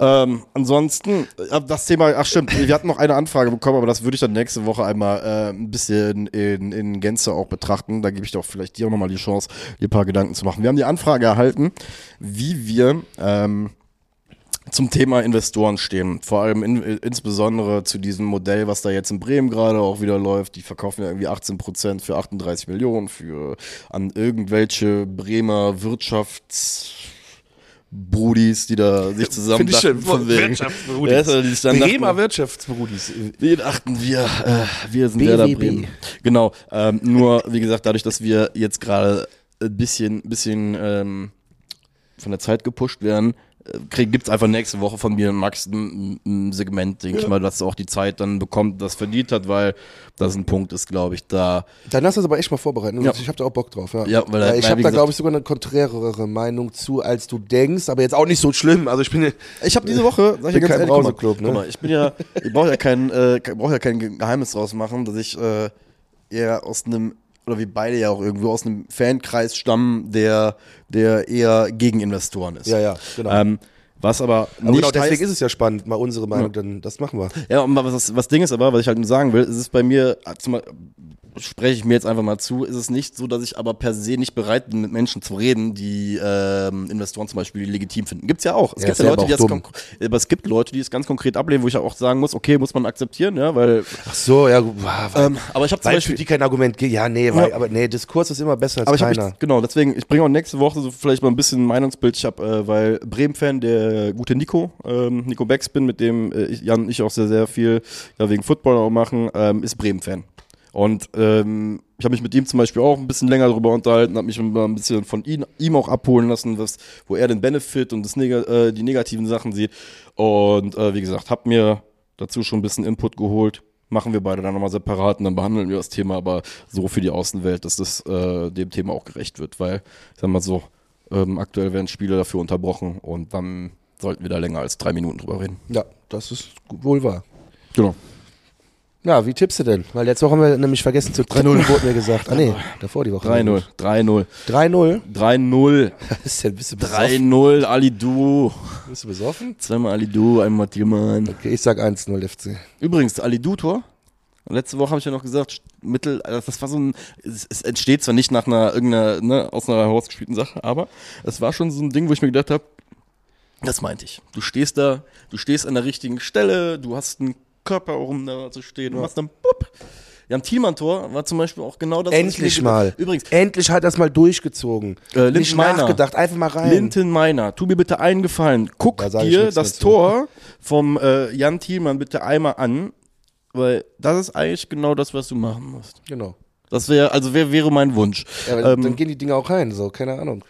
Ähm, 0.00 0.42
ansonsten, 0.54 1.26
äh, 1.50 1.60
das 1.66 1.86
Thema, 1.86 2.14
ach 2.16 2.26
stimmt, 2.26 2.56
wir 2.56 2.74
hatten 2.74 2.88
noch 2.88 2.98
eine 2.98 3.14
Anfrage 3.14 3.50
bekommen, 3.50 3.78
aber 3.78 3.86
das 3.86 4.02
würde 4.02 4.14
ich 4.14 4.20
dann 4.20 4.32
nächste 4.32 4.66
Woche 4.66 4.84
einmal 4.84 5.20
äh, 5.20 5.50
ein 5.50 5.70
bisschen 5.70 6.26
in, 6.28 6.72
in 6.72 7.00
Gänze 7.00 7.32
auch 7.32 7.46
betrachten. 7.46 8.02
Da 8.02 8.10
gebe 8.10 8.24
ich 8.24 8.32
doch 8.32 8.44
vielleicht 8.44 8.78
dir 8.78 8.86
auch 8.86 8.90
nochmal 8.90 9.08
die 9.08 9.16
Chance, 9.16 9.48
dir 9.80 9.86
ein 9.86 9.90
paar 9.90 10.04
Gedanken 10.04 10.34
zu 10.34 10.44
machen. 10.44 10.62
Wir 10.62 10.68
haben 10.68 10.76
die 10.76 10.84
Anfrage 10.84 11.26
erhalten, 11.26 11.72
wie 12.18 12.66
wir 12.66 13.02
ähm, 13.18 13.70
zum 14.70 14.90
Thema 14.90 15.20
Investoren 15.20 15.78
stehen. 15.78 16.20
Vor 16.22 16.42
allem 16.42 16.62
in, 16.62 16.82
insbesondere 16.82 17.84
zu 17.84 17.98
diesem 17.98 18.26
Modell, 18.26 18.66
was 18.66 18.82
da 18.82 18.90
jetzt 18.90 19.10
in 19.10 19.20
Bremen 19.20 19.50
gerade 19.50 19.78
auch 19.78 20.00
wieder 20.00 20.18
läuft. 20.18 20.56
Die 20.56 20.62
verkaufen 20.62 21.02
ja 21.02 21.08
irgendwie 21.08 21.28
18 21.28 21.58
Prozent 21.58 22.02
für 22.02 22.16
38 22.16 22.68
Millionen 22.68 23.08
für 23.08 23.56
an 23.90 24.10
irgendwelche 24.14 25.06
Bremer 25.06 25.82
Wirtschafts 25.82 27.13
Brudis, 27.96 28.66
die 28.66 28.74
da 28.74 29.12
sich 29.12 29.30
zusammen 29.30 29.58
Finde 29.58 29.72
ich 29.72 29.78
schön. 29.78 29.96
dachten, 30.00 30.06
von 30.10 30.28
wegen- 30.28 30.48
Wirtschaftsbrudis. 30.48 31.62
Ja, 31.62 31.72
die 31.72 31.78
Bremer 31.78 32.06
dachten, 32.08 32.18
Wirtschaftsbrudis. 32.18 33.12
wir 33.38 33.56
dachten, 33.56 34.00
wir, 34.02 34.24
äh, 34.24 34.64
wir 34.92 35.08
sind 35.08 35.20
Werder. 35.20 35.46
Bremen. 35.46 35.86
Genau. 36.24 36.52
Ähm, 36.72 36.98
nur, 37.04 37.44
wie 37.46 37.60
gesagt, 37.60 37.86
dadurch, 37.86 38.02
dass 38.02 38.20
wir 38.20 38.50
jetzt 38.54 38.80
gerade 38.80 39.28
ein 39.62 39.76
bisschen, 39.76 40.22
bisschen 40.22 40.76
ähm, 40.78 41.30
von 42.18 42.32
der 42.32 42.40
Zeit 42.40 42.64
gepusht 42.64 43.00
werden, 43.02 43.34
gibt 43.90 44.24
es 44.24 44.30
einfach 44.30 44.46
nächste 44.46 44.80
Woche 44.80 44.98
von 44.98 45.14
mir 45.14 45.30
und 45.30 45.36
Max 45.36 45.64
ein, 45.66 46.20
ein 46.26 46.52
Segment, 46.52 47.02
denke 47.02 47.20
ich 47.20 47.28
mal, 47.28 47.40
dass 47.40 47.62
auch 47.62 47.74
die 47.74 47.86
Zeit 47.86 48.20
dann 48.20 48.38
bekommt, 48.38 48.82
das 48.82 48.94
verdient 48.94 49.32
hat, 49.32 49.48
weil 49.48 49.74
das 50.16 50.34
ein 50.36 50.44
Punkt 50.44 50.72
ist, 50.74 50.86
glaube 50.86 51.14
ich, 51.14 51.26
da. 51.26 51.64
Dann 51.90 52.04
lass 52.04 52.16
das 52.16 52.24
aber 52.26 52.38
echt 52.38 52.50
mal 52.50 52.56
vorbereiten. 52.58 53.00
Ja. 53.02 53.12
Ich 53.18 53.26
habe 53.26 53.36
da 53.38 53.44
auch 53.44 53.50
Bock 53.50 53.70
drauf. 53.70 53.94
Ja, 53.94 54.06
Ja, 54.06 54.22
weil- 54.28 54.32
Weil 54.42 54.50
weil, 54.52 54.58
ich 54.58 54.70
habe 54.70 54.82
da, 54.82 54.90
glaube 54.90 55.10
ich, 55.10 55.16
sogar 55.16 55.32
eine 55.32 55.40
konträrere 55.42 56.28
Meinung 56.28 56.72
zu, 56.74 57.00
als 57.00 57.26
du 57.26 57.38
denkst. 57.38 57.88
Aber 57.88 58.02
jetzt 58.02 58.14
auch 58.14 58.26
nicht 58.26 58.40
so 58.40 58.52
schlimm. 58.52 58.86
Also 58.86 59.00
ich 59.02 59.10
bin 59.10 59.32
Ich 59.64 59.76
habe 59.76 59.86
diese 59.86 60.04
Woche, 60.04 60.38
sag 60.42 60.48
ich 60.54 60.60
Bin 60.60 60.68
ganz 60.68 60.70
kein 60.72 60.80
ehrlich, 60.80 60.88
guck 60.94 61.02
mal, 61.02 61.10
Brauseclub, 61.12 61.40
ne? 61.40 61.52
mal, 61.52 61.68
ich 61.68 61.78
bin 61.78 61.90
ja, 61.90 62.12
ich 62.42 62.52
brauche 62.52 62.68
ja 62.68 62.76
kein, 62.76 63.10
äh, 63.10 63.40
brauche 63.56 63.72
ja 63.72 63.78
kein 63.78 64.18
Geheimnis 64.18 64.50
draus 64.52 64.74
machen, 64.74 65.04
dass 65.06 65.16
ich 65.16 65.38
äh, 65.38 65.70
eher 66.30 66.66
aus 66.66 66.84
einem 66.84 67.14
oder 67.46 67.58
wir 67.58 67.72
beide 67.72 67.98
ja 67.98 68.10
auch 68.10 68.20
irgendwo 68.20 68.50
aus 68.50 68.64
einem 68.64 68.86
Fankreis 68.88 69.56
stammen, 69.56 70.10
der, 70.10 70.56
der 70.88 71.28
eher 71.28 71.70
gegen 71.72 72.00
Investoren 72.00 72.56
ist. 72.56 72.66
Ja, 72.66 72.78
ja, 72.78 72.96
genau. 73.16 73.30
Ähm, 73.30 73.58
was 74.04 74.20
aber, 74.20 74.46
aber 74.60 74.70
nicht 74.70 74.76
genau 74.76 74.90
deswegen 74.92 75.12
heißt, 75.14 75.22
ist 75.22 75.30
es 75.30 75.40
ja 75.40 75.48
spannend, 75.48 75.86
mal 75.88 75.96
unsere 75.96 76.28
Meinung, 76.28 76.52
dann 76.52 76.80
das 76.80 77.00
machen 77.00 77.18
wir. 77.18 77.28
ja, 77.48 77.60
und 77.62 77.74
was, 77.74 78.14
was 78.14 78.28
Ding 78.28 78.42
ist 78.42 78.52
aber, 78.52 78.72
was 78.72 78.80
ich 78.82 78.86
halt 78.86 78.98
nur 78.98 79.06
sagen 79.08 79.32
will, 79.32 79.42
ist 79.42 79.56
es 79.56 79.68
bei 79.68 79.82
mir, 79.82 80.18
spreche 81.36 81.74
ich 81.78 81.84
mir 81.84 81.94
jetzt 81.94 82.06
einfach 82.06 82.22
mal 82.22 82.38
zu, 82.38 82.62
ist 82.64 82.76
es 82.76 82.90
nicht 82.90 83.16
so, 83.16 83.26
dass 83.26 83.42
ich 83.42 83.58
aber 83.58 83.74
per 83.74 83.92
se 83.92 84.12
nicht 84.16 84.36
bereit 84.36 84.70
bin, 84.70 84.82
mit 84.82 84.92
Menschen 84.92 85.20
zu 85.20 85.34
reden, 85.34 85.74
die 85.74 86.16
ähm, 86.22 86.88
Investoren 86.90 87.26
zum 87.26 87.38
Beispiel 87.38 87.68
legitim 87.68 88.06
finden. 88.06 88.28
Gibt's 88.28 88.44
ja 88.44 88.54
auch. 88.54 88.74
Es 88.76 88.82
Ja, 88.82 88.88
gibt 88.90 88.98
ja 88.98 89.04
ja 89.06 89.10
Leute, 89.10 89.26
die 89.26 89.34
aber 89.34 89.60
das 89.60 90.06
aber 90.06 90.16
es 90.16 90.28
gibt 90.28 90.46
Leute, 90.46 90.72
die 90.72 90.78
es 90.78 90.90
ganz 90.92 91.08
konkret 91.08 91.36
ablehnen, 91.36 91.64
wo 91.64 91.68
ich 91.68 91.76
auch 91.76 91.94
sagen 91.96 92.20
muss, 92.20 92.34
okay, 92.36 92.56
muss 92.56 92.72
man 92.72 92.86
akzeptieren, 92.86 93.36
ja, 93.36 93.52
weil 93.52 93.84
Ach 94.08 94.14
so, 94.14 94.48
ja, 94.48 94.62
weil, 94.64 95.26
ähm, 95.26 95.38
aber 95.52 95.64
ich 95.64 95.72
habe 95.72 95.82
zum 95.82 95.88
weil 95.88 95.94
für 95.94 95.96
Beispiel 95.96 96.14
die 96.14 96.24
kein 96.24 96.40
Argument. 96.42 96.80
Ja, 96.80 97.08
nee, 97.08 97.34
weil, 97.34 97.50
Ja. 97.50 97.56
aber 97.56 97.68
nee, 97.68 97.88
Diskurs 97.88 98.30
ist 98.30 98.40
immer 98.40 98.56
besser 98.56 98.82
als 98.82 98.86
aber 98.88 98.96
ich 98.96 99.02
keiner. 99.02 99.34
genau, 99.40 99.60
deswegen, 99.60 99.98
ich 99.98 100.06
bringe 100.06 100.22
auch 100.22 100.28
nächste 100.28 100.60
Woche 100.60 100.80
so 100.80 100.92
vielleicht 100.92 101.22
mal 101.22 101.30
ein 101.30 101.36
bisschen 101.36 101.64
Meinungsbild. 101.64 102.16
Ich 102.16 102.24
habe, 102.24 102.44
äh, 102.46 102.66
weil 102.68 102.98
Bremen-Fan, 103.00 103.60
der 103.60 103.90
gute 104.16 104.34
Nico, 104.34 104.72
ähm, 104.84 105.24
Nico 105.26 105.44
Becks 105.44 105.68
bin, 105.68 105.84
mit 105.86 106.00
dem 106.00 106.32
äh, 106.32 106.46
ich, 106.46 106.62
Jan 106.62 106.82
und 106.82 106.90
ich 106.90 107.02
auch 107.02 107.10
sehr, 107.10 107.28
sehr 107.28 107.46
viel 107.46 107.82
ja, 108.18 108.28
wegen 108.28 108.42
Football 108.42 108.76
auch 108.76 108.90
machen, 108.90 109.30
ähm, 109.34 109.62
ist 109.62 109.76
Bremen-Fan. 109.76 110.24
Und 110.72 111.08
ähm, 111.16 111.80
ich 111.98 112.04
habe 112.04 112.14
mich 112.14 112.22
mit 112.22 112.34
ihm 112.34 112.46
zum 112.46 112.58
Beispiel 112.58 112.82
auch 112.82 112.98
ein 112.98 113.06
bisschen 113.06 113.28
länger 113.28 113.46
darüber 113.46 113.72
unterhalten, 113.72 114.16
habe 114.16 114.26
mich 114.26 114.40
ein 114.40 114.74
bisschen 114.74 115.04
von 115.04 115.22
ihm, 115.22 115.46
ihm 115.58 115.76
auch 115.76 115.88
abholen 115.88 116.28
lassen, 116.28 116.58
was, 116.58 116.78
wo 117.06 117.14
er 117.14 117.28
den 117.28 117.40
Benefit 117.40 117.92
und 117.92 118.02
das 118.02 118.16
Neg 118.16 118.32
äh, 118.32 118.72
die 118.72 118.82
negativen 118.82 119.26
Sachen 119.26 119.52
sieht. 119.52 119.70
Und 120.16 120.76
äh, 120.76 120.92
wie 120.92 121.00
gesagt, 121.00 121.30
habe 121.30 121.48
mir 121.48 121.82
dazu 122.16 122.42
schon 122.42 122.58
ein 122.58 122.62
bisschen 122.62 122.84
Input 122.84 123.16
geholt. 123.16 123.62
Machen 123.88 124.12
wir 124.12 124.20
beide 124.20 124.42
dann 124.42 124.54
nochmal 124.54 124.70
separat 124.70 125.18
und 125.18 125.24
dann 125.26 125.36
behandeln 125.36 125.68
wir 125.68 125.76
das 125.76 125.90
Thema 125.90 126.16
aber 126.16 126.42
so 126.66 126.88
für 126.88 127.00
die 127.00 127.10
Außenwelt, 127.10 127.64
dass 127.64 127.76
das 127.76 128.00
äh, 128.00 128.50
dem 128.50 128.70
Thema 128.70 128.94
auch 128.94 129.04
gerecht 129.04 129.38
wird. 129.38 129.60
Weil, 129.60 129.82
ich 130.14 130.20
sag 130.20 130.28
mal 130.28 130.40
so, 130.40 130.64
ähm, 131.12 131.38
aktuell 131.38 131.72
werden 131.72 131.86
Spiele 131.86 132.16
dafür 132.16 132.40
unterbrochen 132.40 132.98
und 132.98 133.32
dann 133.32 133.70
sollten 134.04 134.22
wir 134.22 134.30
da 134.30 134.38
länger 134.38 134.60
als 134.60 134.78
drei 134.78 134.92
Minuten 134.92 135.18
drüber 135.18 135.40
reden. 135.40 135.56
Ja, 135.68 135.84
das 136.08 136.30
ist 136.30 136.50
wohl 136.68 137.02
wahr. 137.02 137.24
Genau. 137.72 137.94
Ja, 139.02 139.26
wie 139.26 139.34
tippst 139.34 139.58
du 139.58 139.64
denn? 139.64 139.84
Weil 139.92 140.06
letzte 140.06 140.24
Woche 140.24 140.32
haben 140.32 140.40
wir 140.40 140.56
nämlich 140.56 140.82
vergessen 140.82 141.12
zu 141.12 141.24
tippen, 141.24 141.68
wurde 141.68 141.86
mir 141.86 141.92
gesagt. 141.92 142.30
Ah 142.30 142.34
nee, 142.34 142.54
davor 142.80 143.04
die 143.04 143.12
Woche. 143.12 143.28
3-0. 143.28 143.62
3-0. 143.78 144.24
3-0? 144.48 145.00
3-0. 145.12 145.92
Was 146.08 146.18
ist 146.24 146.44
denn, 146.44 146.54
bist 146.54 146.72
du 146.72 146.76
besoffen? 146.76 147.32
3-0, 147.32 147.64
Ali 147.64 147.90
Du. 147.90 148.50
Bist 148.88 149.04
du 149.04 149.08
besoffen? 149.08 149.56
Zweimal 149.58 149.92
Ali 149.92 150.06
Du, 150.06 150.40
einmal 150.40 150.68
Tillmann. 150.68 151.28
Okay, 151.28 151.52
ich 151.52 151.60
sag 151.60 151.78
1-0 151.78 152.26
FC. 152.26 152.56
Übrigens, 152.80 153.20
Ali 153.20 153.38
Du-Tor. 153.38 153.82
Letzte 154.48 154.78
Woche 154.78 154.90
habe 154.90 154.98
ich 154.98 155.04
ja 155.04 155.10
noch 155.10 155.22
gesagt, 155.22 155.60
Mittel, 155.82 156.20
also 156.22 156.40
das 156.44 156.60
war 156.60 156.68
so 156.68 156.78
ein, 156.78 156.94
es, 157.22 157.46
es 157.48 157.62
entsteht 157.62 158.02
zwar 158.02 158.14
nicht 158.14 158.30
nach 158.30 158.46
einer 158.46 158.74
irgendeiner, 158.74 159.20
ne, 159.22 159.52
aus 159.52 159.68
einer 159.68 159.78
herausgespielten 159.78 160.34
Sache, 160.34 160.62
aber 160.62 160.88
es 161.24 161.40
war 161.40 161.54
schon 161.54 161.70
so 161.70 161.82
ein 161.82 161.90
Ding, 161.90 162.08
wo 162.08 162.12
ich 162.12 162.20
mir 162.20 162.28
gedacht 162.28 162.50
habe, 162.50 162.64
das 163.64 163.82
meinte 163.82 164.04
ich. 164.04 164.20
Du 164.32 164.40
stehst 164.40 164.78
da, 164.78 165.02
du 165.30 165.36
stehst 165.36 165.66
an 165.66 165.74
der 165.74 165.84
richtigen 165.84 166.20
Stelle, 166.20 166.78
du 166.78 166.96
hast 166.96 167.20
einen 167.20 167.34
Körper, 167.64 167.98
um 167.98 168.26
da 168.26 168.50
zu 168.50 168.62
stehen, 168.62 168.92
du 168.92 169.00
machst 169.00 169.16
dann 169.18 169.28
Pup. 169.28 169.70
Ja, 170.28 170.38
ein 170.38 170.42
Thielmann-Tor 170.42 171.12
war 171.12 171.24
zum 171.26 171.36
Beispiel 171.36 171.62
auch 171.62 171.78
genau 171.78 172.02
das. 172.02 172.12
was 172.12 172.18
ich 172.18 172.24
Endlich 172.24 172.62
mal. 172.62 172.94
Übrigens, 172.96 173.24
Endlich 173.30 173.68
hat 173.70 173.84
das 173.84 173.98
mal 173.98 174.08
durchgezogen. 174.08 174.96
Äh, 175.14 175.24
Linden 175.24 175.38
Nicht 175.40 175.54
Meiner. 175.54 175.76
nachgedacht, 175.82 176.14
einfach 176.14 176.36
mal 176.36 176.46
rein. 176.46 176.70
Linton 176.70 177.10
Meiner, 177.10 177.54
tu 177.54 177.66
mir 177.66 177.76
bitte 177.76 178.00
einen 178.00 178.22
Gefallen. 178.22 178.70
Guck 178.78 178.98
Da 178.98 179.22
dir 179.22 179.44
das 179.50 179.54
dazu. 179.54 179.80
Tor 179.80 180.28
vom 180.60 180.96
äh, 180.96 181.30
Jan 181.32 181.60
Thielmann 181.60 181.98
bitte 181.98 182.22
einmal 182.22 182.54
an, 182.56 182.94
weil 183.52 183.84
das 183.98 184.18
ist 184.18 184.30
eigentlich 184.34 184.68
genau 184.70 184.94
das, 184.94 185.12
was 185.12 185.28
du 185.28 185.34
machen 185.34 185.66
musst. 185.66 186.00
Genau. 186.08 186.34
Das 186.70 186.88
wäre, 186.88 187.12
also 187.12 187.34
wär, 187.34 187.52
wäre 187.52 187.70
mein 187.70 187.94
Wunsch. 187.94 188.24
Ja, 188.48 188.72
Ähm, 188.72 188.80
dann 188.82 188.96
gehen 188.96 189.08
die 189.08 189.16
Dinge 189.18 189.34
auch 189.34 189.50
rein, 189.50 189.72
so, 189.72 189.90
keine 189.90 190.18
Ahnung. 190.18 190.42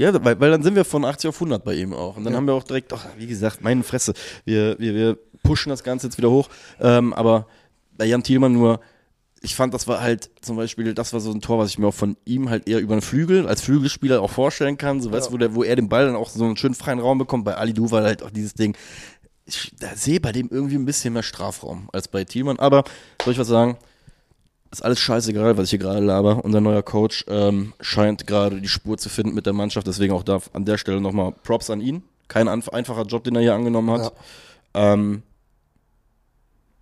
Ja, 0.00 0.24
weil, 0.24 0.40
weil 0.40 0.50
dann 0.50 0.62
sind 0.62 0.76
wir 0.76 0.86
von 0.86 1.04
80 1.04 1.28
auf 1.28 1.36
100 1.36 1.62
bei 1.62 1.74
ihm 1.74 1.92
auch. 1.92 2.16
Und 2.16 2.24
dann 2.24 2.34
haben 2.34 2.46
wir 2.46 2.54
auch 2.54 2.62
direkt, 2.62 2.90
ach, 2.94 3.04
wie 3.18 3.26
gesagt, 3.26 3.60
meine 3.60 3.82
Fresse, 3.82 4.14
wir, 4.46 4.78
wir, 4.78 4.94
wir 4.94 5.18
pushen 5.42 5.68
das 5.68 5.84
Ganze 5.84 6.06
jetzt 6.06 6.16
wieder 6.16 6.30
hoch. 6.30 6.48
Ähm, 6.80 7.12
aber 7.12 7.46
bei 7.98 8.06
Jan 8.06 8.22
Thielmann 8.22 8.54
nur, 8.54 8.80
ich 9.42 9.54
fand, 9.54 9.74
das 9.74 9.86
war 9.88 10.00
halt 10.00 10.30
zum 10.40 10.56
Beispiel, 10.56 10.94
das 10.94 11.12
war 11.12 11.20
so 11.20 11.30
ein 11.30 11.42
Tor, 11.42 11.58
was 11.58 11.68
ich 11.68 11.78
mir 11.78 11.86
auch 11.86 11.94
von 11.94 12.16
ihm 12.24 12.48
halt 12.48 12.66
eher 12.66 12.80
über 12.80 12.96
den 12.96 13.02
Flügel, 13.02 13.46
als 13.46 13.60
Flügelspieler 13.60 14.22
auch 14.22 14.30
vorstellen 14.30 14.78
kann. 14.78 15.02
So, 15.02 15.12
weißt 15.12 15.28
du, 15.28 15.32
wo, 15.34 15.36
der, 15.36 15.54
wo 15.54 15.64
er 15.64 15.76
den 15.76 15.90
Ball 15.90 16.06
dann 16.06 16.16
auch 16.16 16.30
so 16.30 16.46
einen 16.46 16.56
schönen 16.56 16.74
freien 16.74 16.98
Raum 16.98 17.18
bekommt. 17.18 17.44
Bei 17.44 17.56
Ali 17.56 17.74
Du 17.74 17.90
war 17.90 18.02
halt 18.02 18.22
auch 18.22 18.30
dieses 18.30 18.54
Ding. 18.54 18.74
Ich 19.44 19.70
da 19.78 19.94
sehe 19.94 20.18
bei 20.18 20.32
dem 20.32 20.48
irgendwie 20.50 20.76
ein 20.76 20.86
bisschen 20.86 21.12
mehr 21.12 21.22
Strafraum 21.22 21.90
als 21.92 22.08
bei 22.08 22.24
Thielmann. 22.24 22.58
Aber 22.58 22.84
soll 23.22 23.34
ich 23.34 23.38
was 23.38 23.48
sagen? 23.48 23.76
Ist 24.70 24.84
alles 24.84 25.00
scheißegal, 25.00 25.56
was 25.56 25.64
ich 25.64 25.70
hier 25.70 25.78
gerade 25.80 26.00
laber. 26.00 26.44
Unser 26.44 26.60
neuer 26.60 26.82
Coach 26.82 27.24
ähm, 27.28 27.72
scheint 27.80 28.26
gerade 28.26 28.60
die 28.60 28.68
Spur 28.68 28.98
zu 28.98 29.08
finden 29.08 29.34
mit 29.34 29.46
der 29.46 29.52
Mannschaft. 29.52 29.86
Deswegen 29.86 30.12
auch 30.14 30.22
da 30.22 30.40
an 30.52 30.64
der 30.64 30.78
Stelle 30.78 31.00
nochmal 31.00 31.32
Props 31.42 31.70
an 31.70 31.80
ihn. 31.80 32.02
Kein 32.28 32.46
einfacher 32.46 33.02
Job, 33.02 33.24
den 33.24 33.34
er 33.34 33.42
hier 33.42 33.54
angenommen 33.54 33.90
hat. 33.90 34.12
Ähm, 34.74 35.22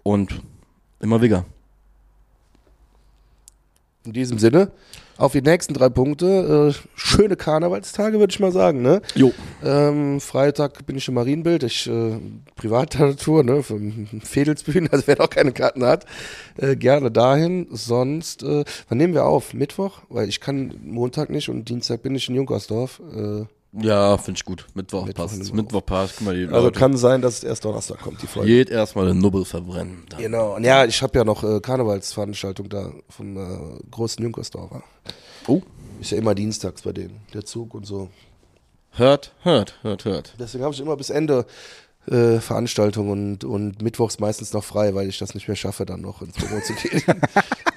und 0.02 0.42
immer 1.00 1.20
Wigger. 1.22 1.46
In 4.04 4.12
diesem 4.12 4.38
Sinne, 4.38 4.70
auf 5.18 5.32
die 5.32 5.42
nächsten 5.42 5.74
drei 5.74 5.88
Punkte. 5.88 6.72
Äh, 6.74 6.88
schöne 6.94 7.36
Karnevalstage, 7.36 8.18
würde 8.18 8.30
ich 8.30 8.40
mal 8.40 8.52
sagen. 8.52 8.80
Ne? 8.82 9.02
Jo. 9.14 9.32
Ähm, 9.62 10.20
Freitag 10.20 10.86
bin 10.86 10.96
ich 10.96 11.08
im 11.08 11.14
Marienbild, 11.14 11.64
ich 11.64 11.88
äh, 11.88 12.18
privater 12.56 13.08
Natur, 13.08 13.42
ne, 13.42 13.62
vom 13.62 14.06
Fedelsbühnen, 14.22 14.88
also 14.92 15.06
wer 15.06 15.18
noch 15.18 15.30
keine 15.30 15.52
Karten 15.52 15.84
hat, 15.84 16.06
äh, 16.56 16.76
gerne 16.76 17.10
dahin. 17.10 17.66
Sonst, 17.70 18.42
äh, 18.42 18.64
wann 18.88 18.98
nehmen 18.98 19.14
wir 19.14 19.26
auf? 19.26 19.52
Mittwoch? 19.52 20.00
Weil 20.08 20.28
ich 20.28 20.40
kann 20.40 20.74
Montag 20.82 21.30
nicht 21.30 21.48
und 21.48 21.68
Dienstag 21.68 22.02
bin 22.02 22.14
ich 22.14 22.28
in 22.28 22.36
Junkersdorf. 22.36 23.02
Äh, 23.14 23.44
Ja, 23.72 24.16
finde 24.16 24.38
ich 24.38 24.44
gut. 24.44 24.66
Mittwoch, 24.74 25.04
Mittwoch 25.04 25.24
passt. 25.28 25.52
Mittwoch. 25.54 25.84
Passt. 25.84 26.14
Guck 26.16 26.26
mal, 26.26 26.34
die 26.36 26.46
also 26.46 26.66
Leute. 26.66 26.78
kann 26.78 26.96
sein, 26.96 27.20
dass 27.20 27.34
es 27.38 27.44
erst 27.44 27.64
Donnerstag 27.64 28.00
kommt, 28.00 28.22
die 28.22 28.26
Folge. 28.26 28.48
Geht 28.50 28.70
erstmal 28.70 29.06
den 29.06 29.18
Nubbel 29.18 29.44
verbrennen. 29.44 30.04
Dann. 30.08 30.20
Genau. 30.20 30.56
Und 30.56 30.64
ja, 30.64 30.84
ich 30.86 31.02
habe 31.02 31.18
ja 31.18 31.24
noch 31.24 31.44
äh, 31.44 31.60
Karnevalsveranstaltung 31.60 32.68
da 32.70 32.92
vom 33.10 33.36
äh, 33.36 33.78
großen 33.90 34.22
Junkersdorfer. 34.22 34.82
Oh. 35.46 35.60
Ist 36.00 36.12
ja 36.12 36.18
immer 36.18 36.34
dienstags 36.34 36.82
bei 36.82 36.92
denen, 36.92 37.20
der 37.34 37.44
Zug 37.44 37.74
und 37.74 37.84
so. 37.86 38.08
Hört, 38.92 39.32
hört, 39.42 39.74
hört, 39.82 40.04
hört. 40.06 40.34
Deswegen 40.38 40.64
habe 40.64 40.72
ich 40.74 40.80
immer 40.80 40.96
bis 40.96 41.10
Ende 41.10 41.44
äh, 42.10 42.38
Veranstaltung 42.40 43.10
und, 43.10 43.44
und 43.44 43.82
mittwochs 43.82 44.18
meistens 44.18 44.52
noch 44.54 44.64
frei, 44.64 44.94
weil 44.94 45.08
ich 45.08 45.18
das 45.18 45.34
nicht 45.34 45.46
mehr 45.46 45.56
schaffe, 45.56 45.84
dann 45.84 46.00
noch 46.00 46.22
ins 46.22 46.36
Büro 46.36 46.58
zu 46.60 46.72
gehen. 46.72 47.02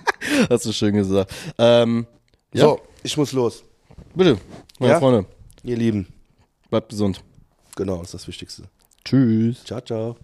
Hast 0.50 0.66
du 0.66 0.72
schön 0.72 0.96
gesagt. 0.96 1.34
Ähm, 1.58 2.08
ja, 2.54 2.62
So, 2.62 2.80
ich 3.04 3.18
muss 3.18 3.34
los. 3.34 3.64
bitte, 4.16 4.38
meine 4.80 4.94
Ja? 4.94 5.00
Freunde. 5.00 5.26
Ihr 5.64 5.78
Lieben. 5.78 6.08
Bleibt 6.70 6.90
gesund. 6.90 7.24
Genau, 7.76 7.98
das 7.98 8.08
ist 8.08 8.14
das 8.14 8.28
Wichtigste. 8.28 8.64
Tschüss. 9.04 9.64
Ciao, 9.64 9.82
ciao. 9.82 10.18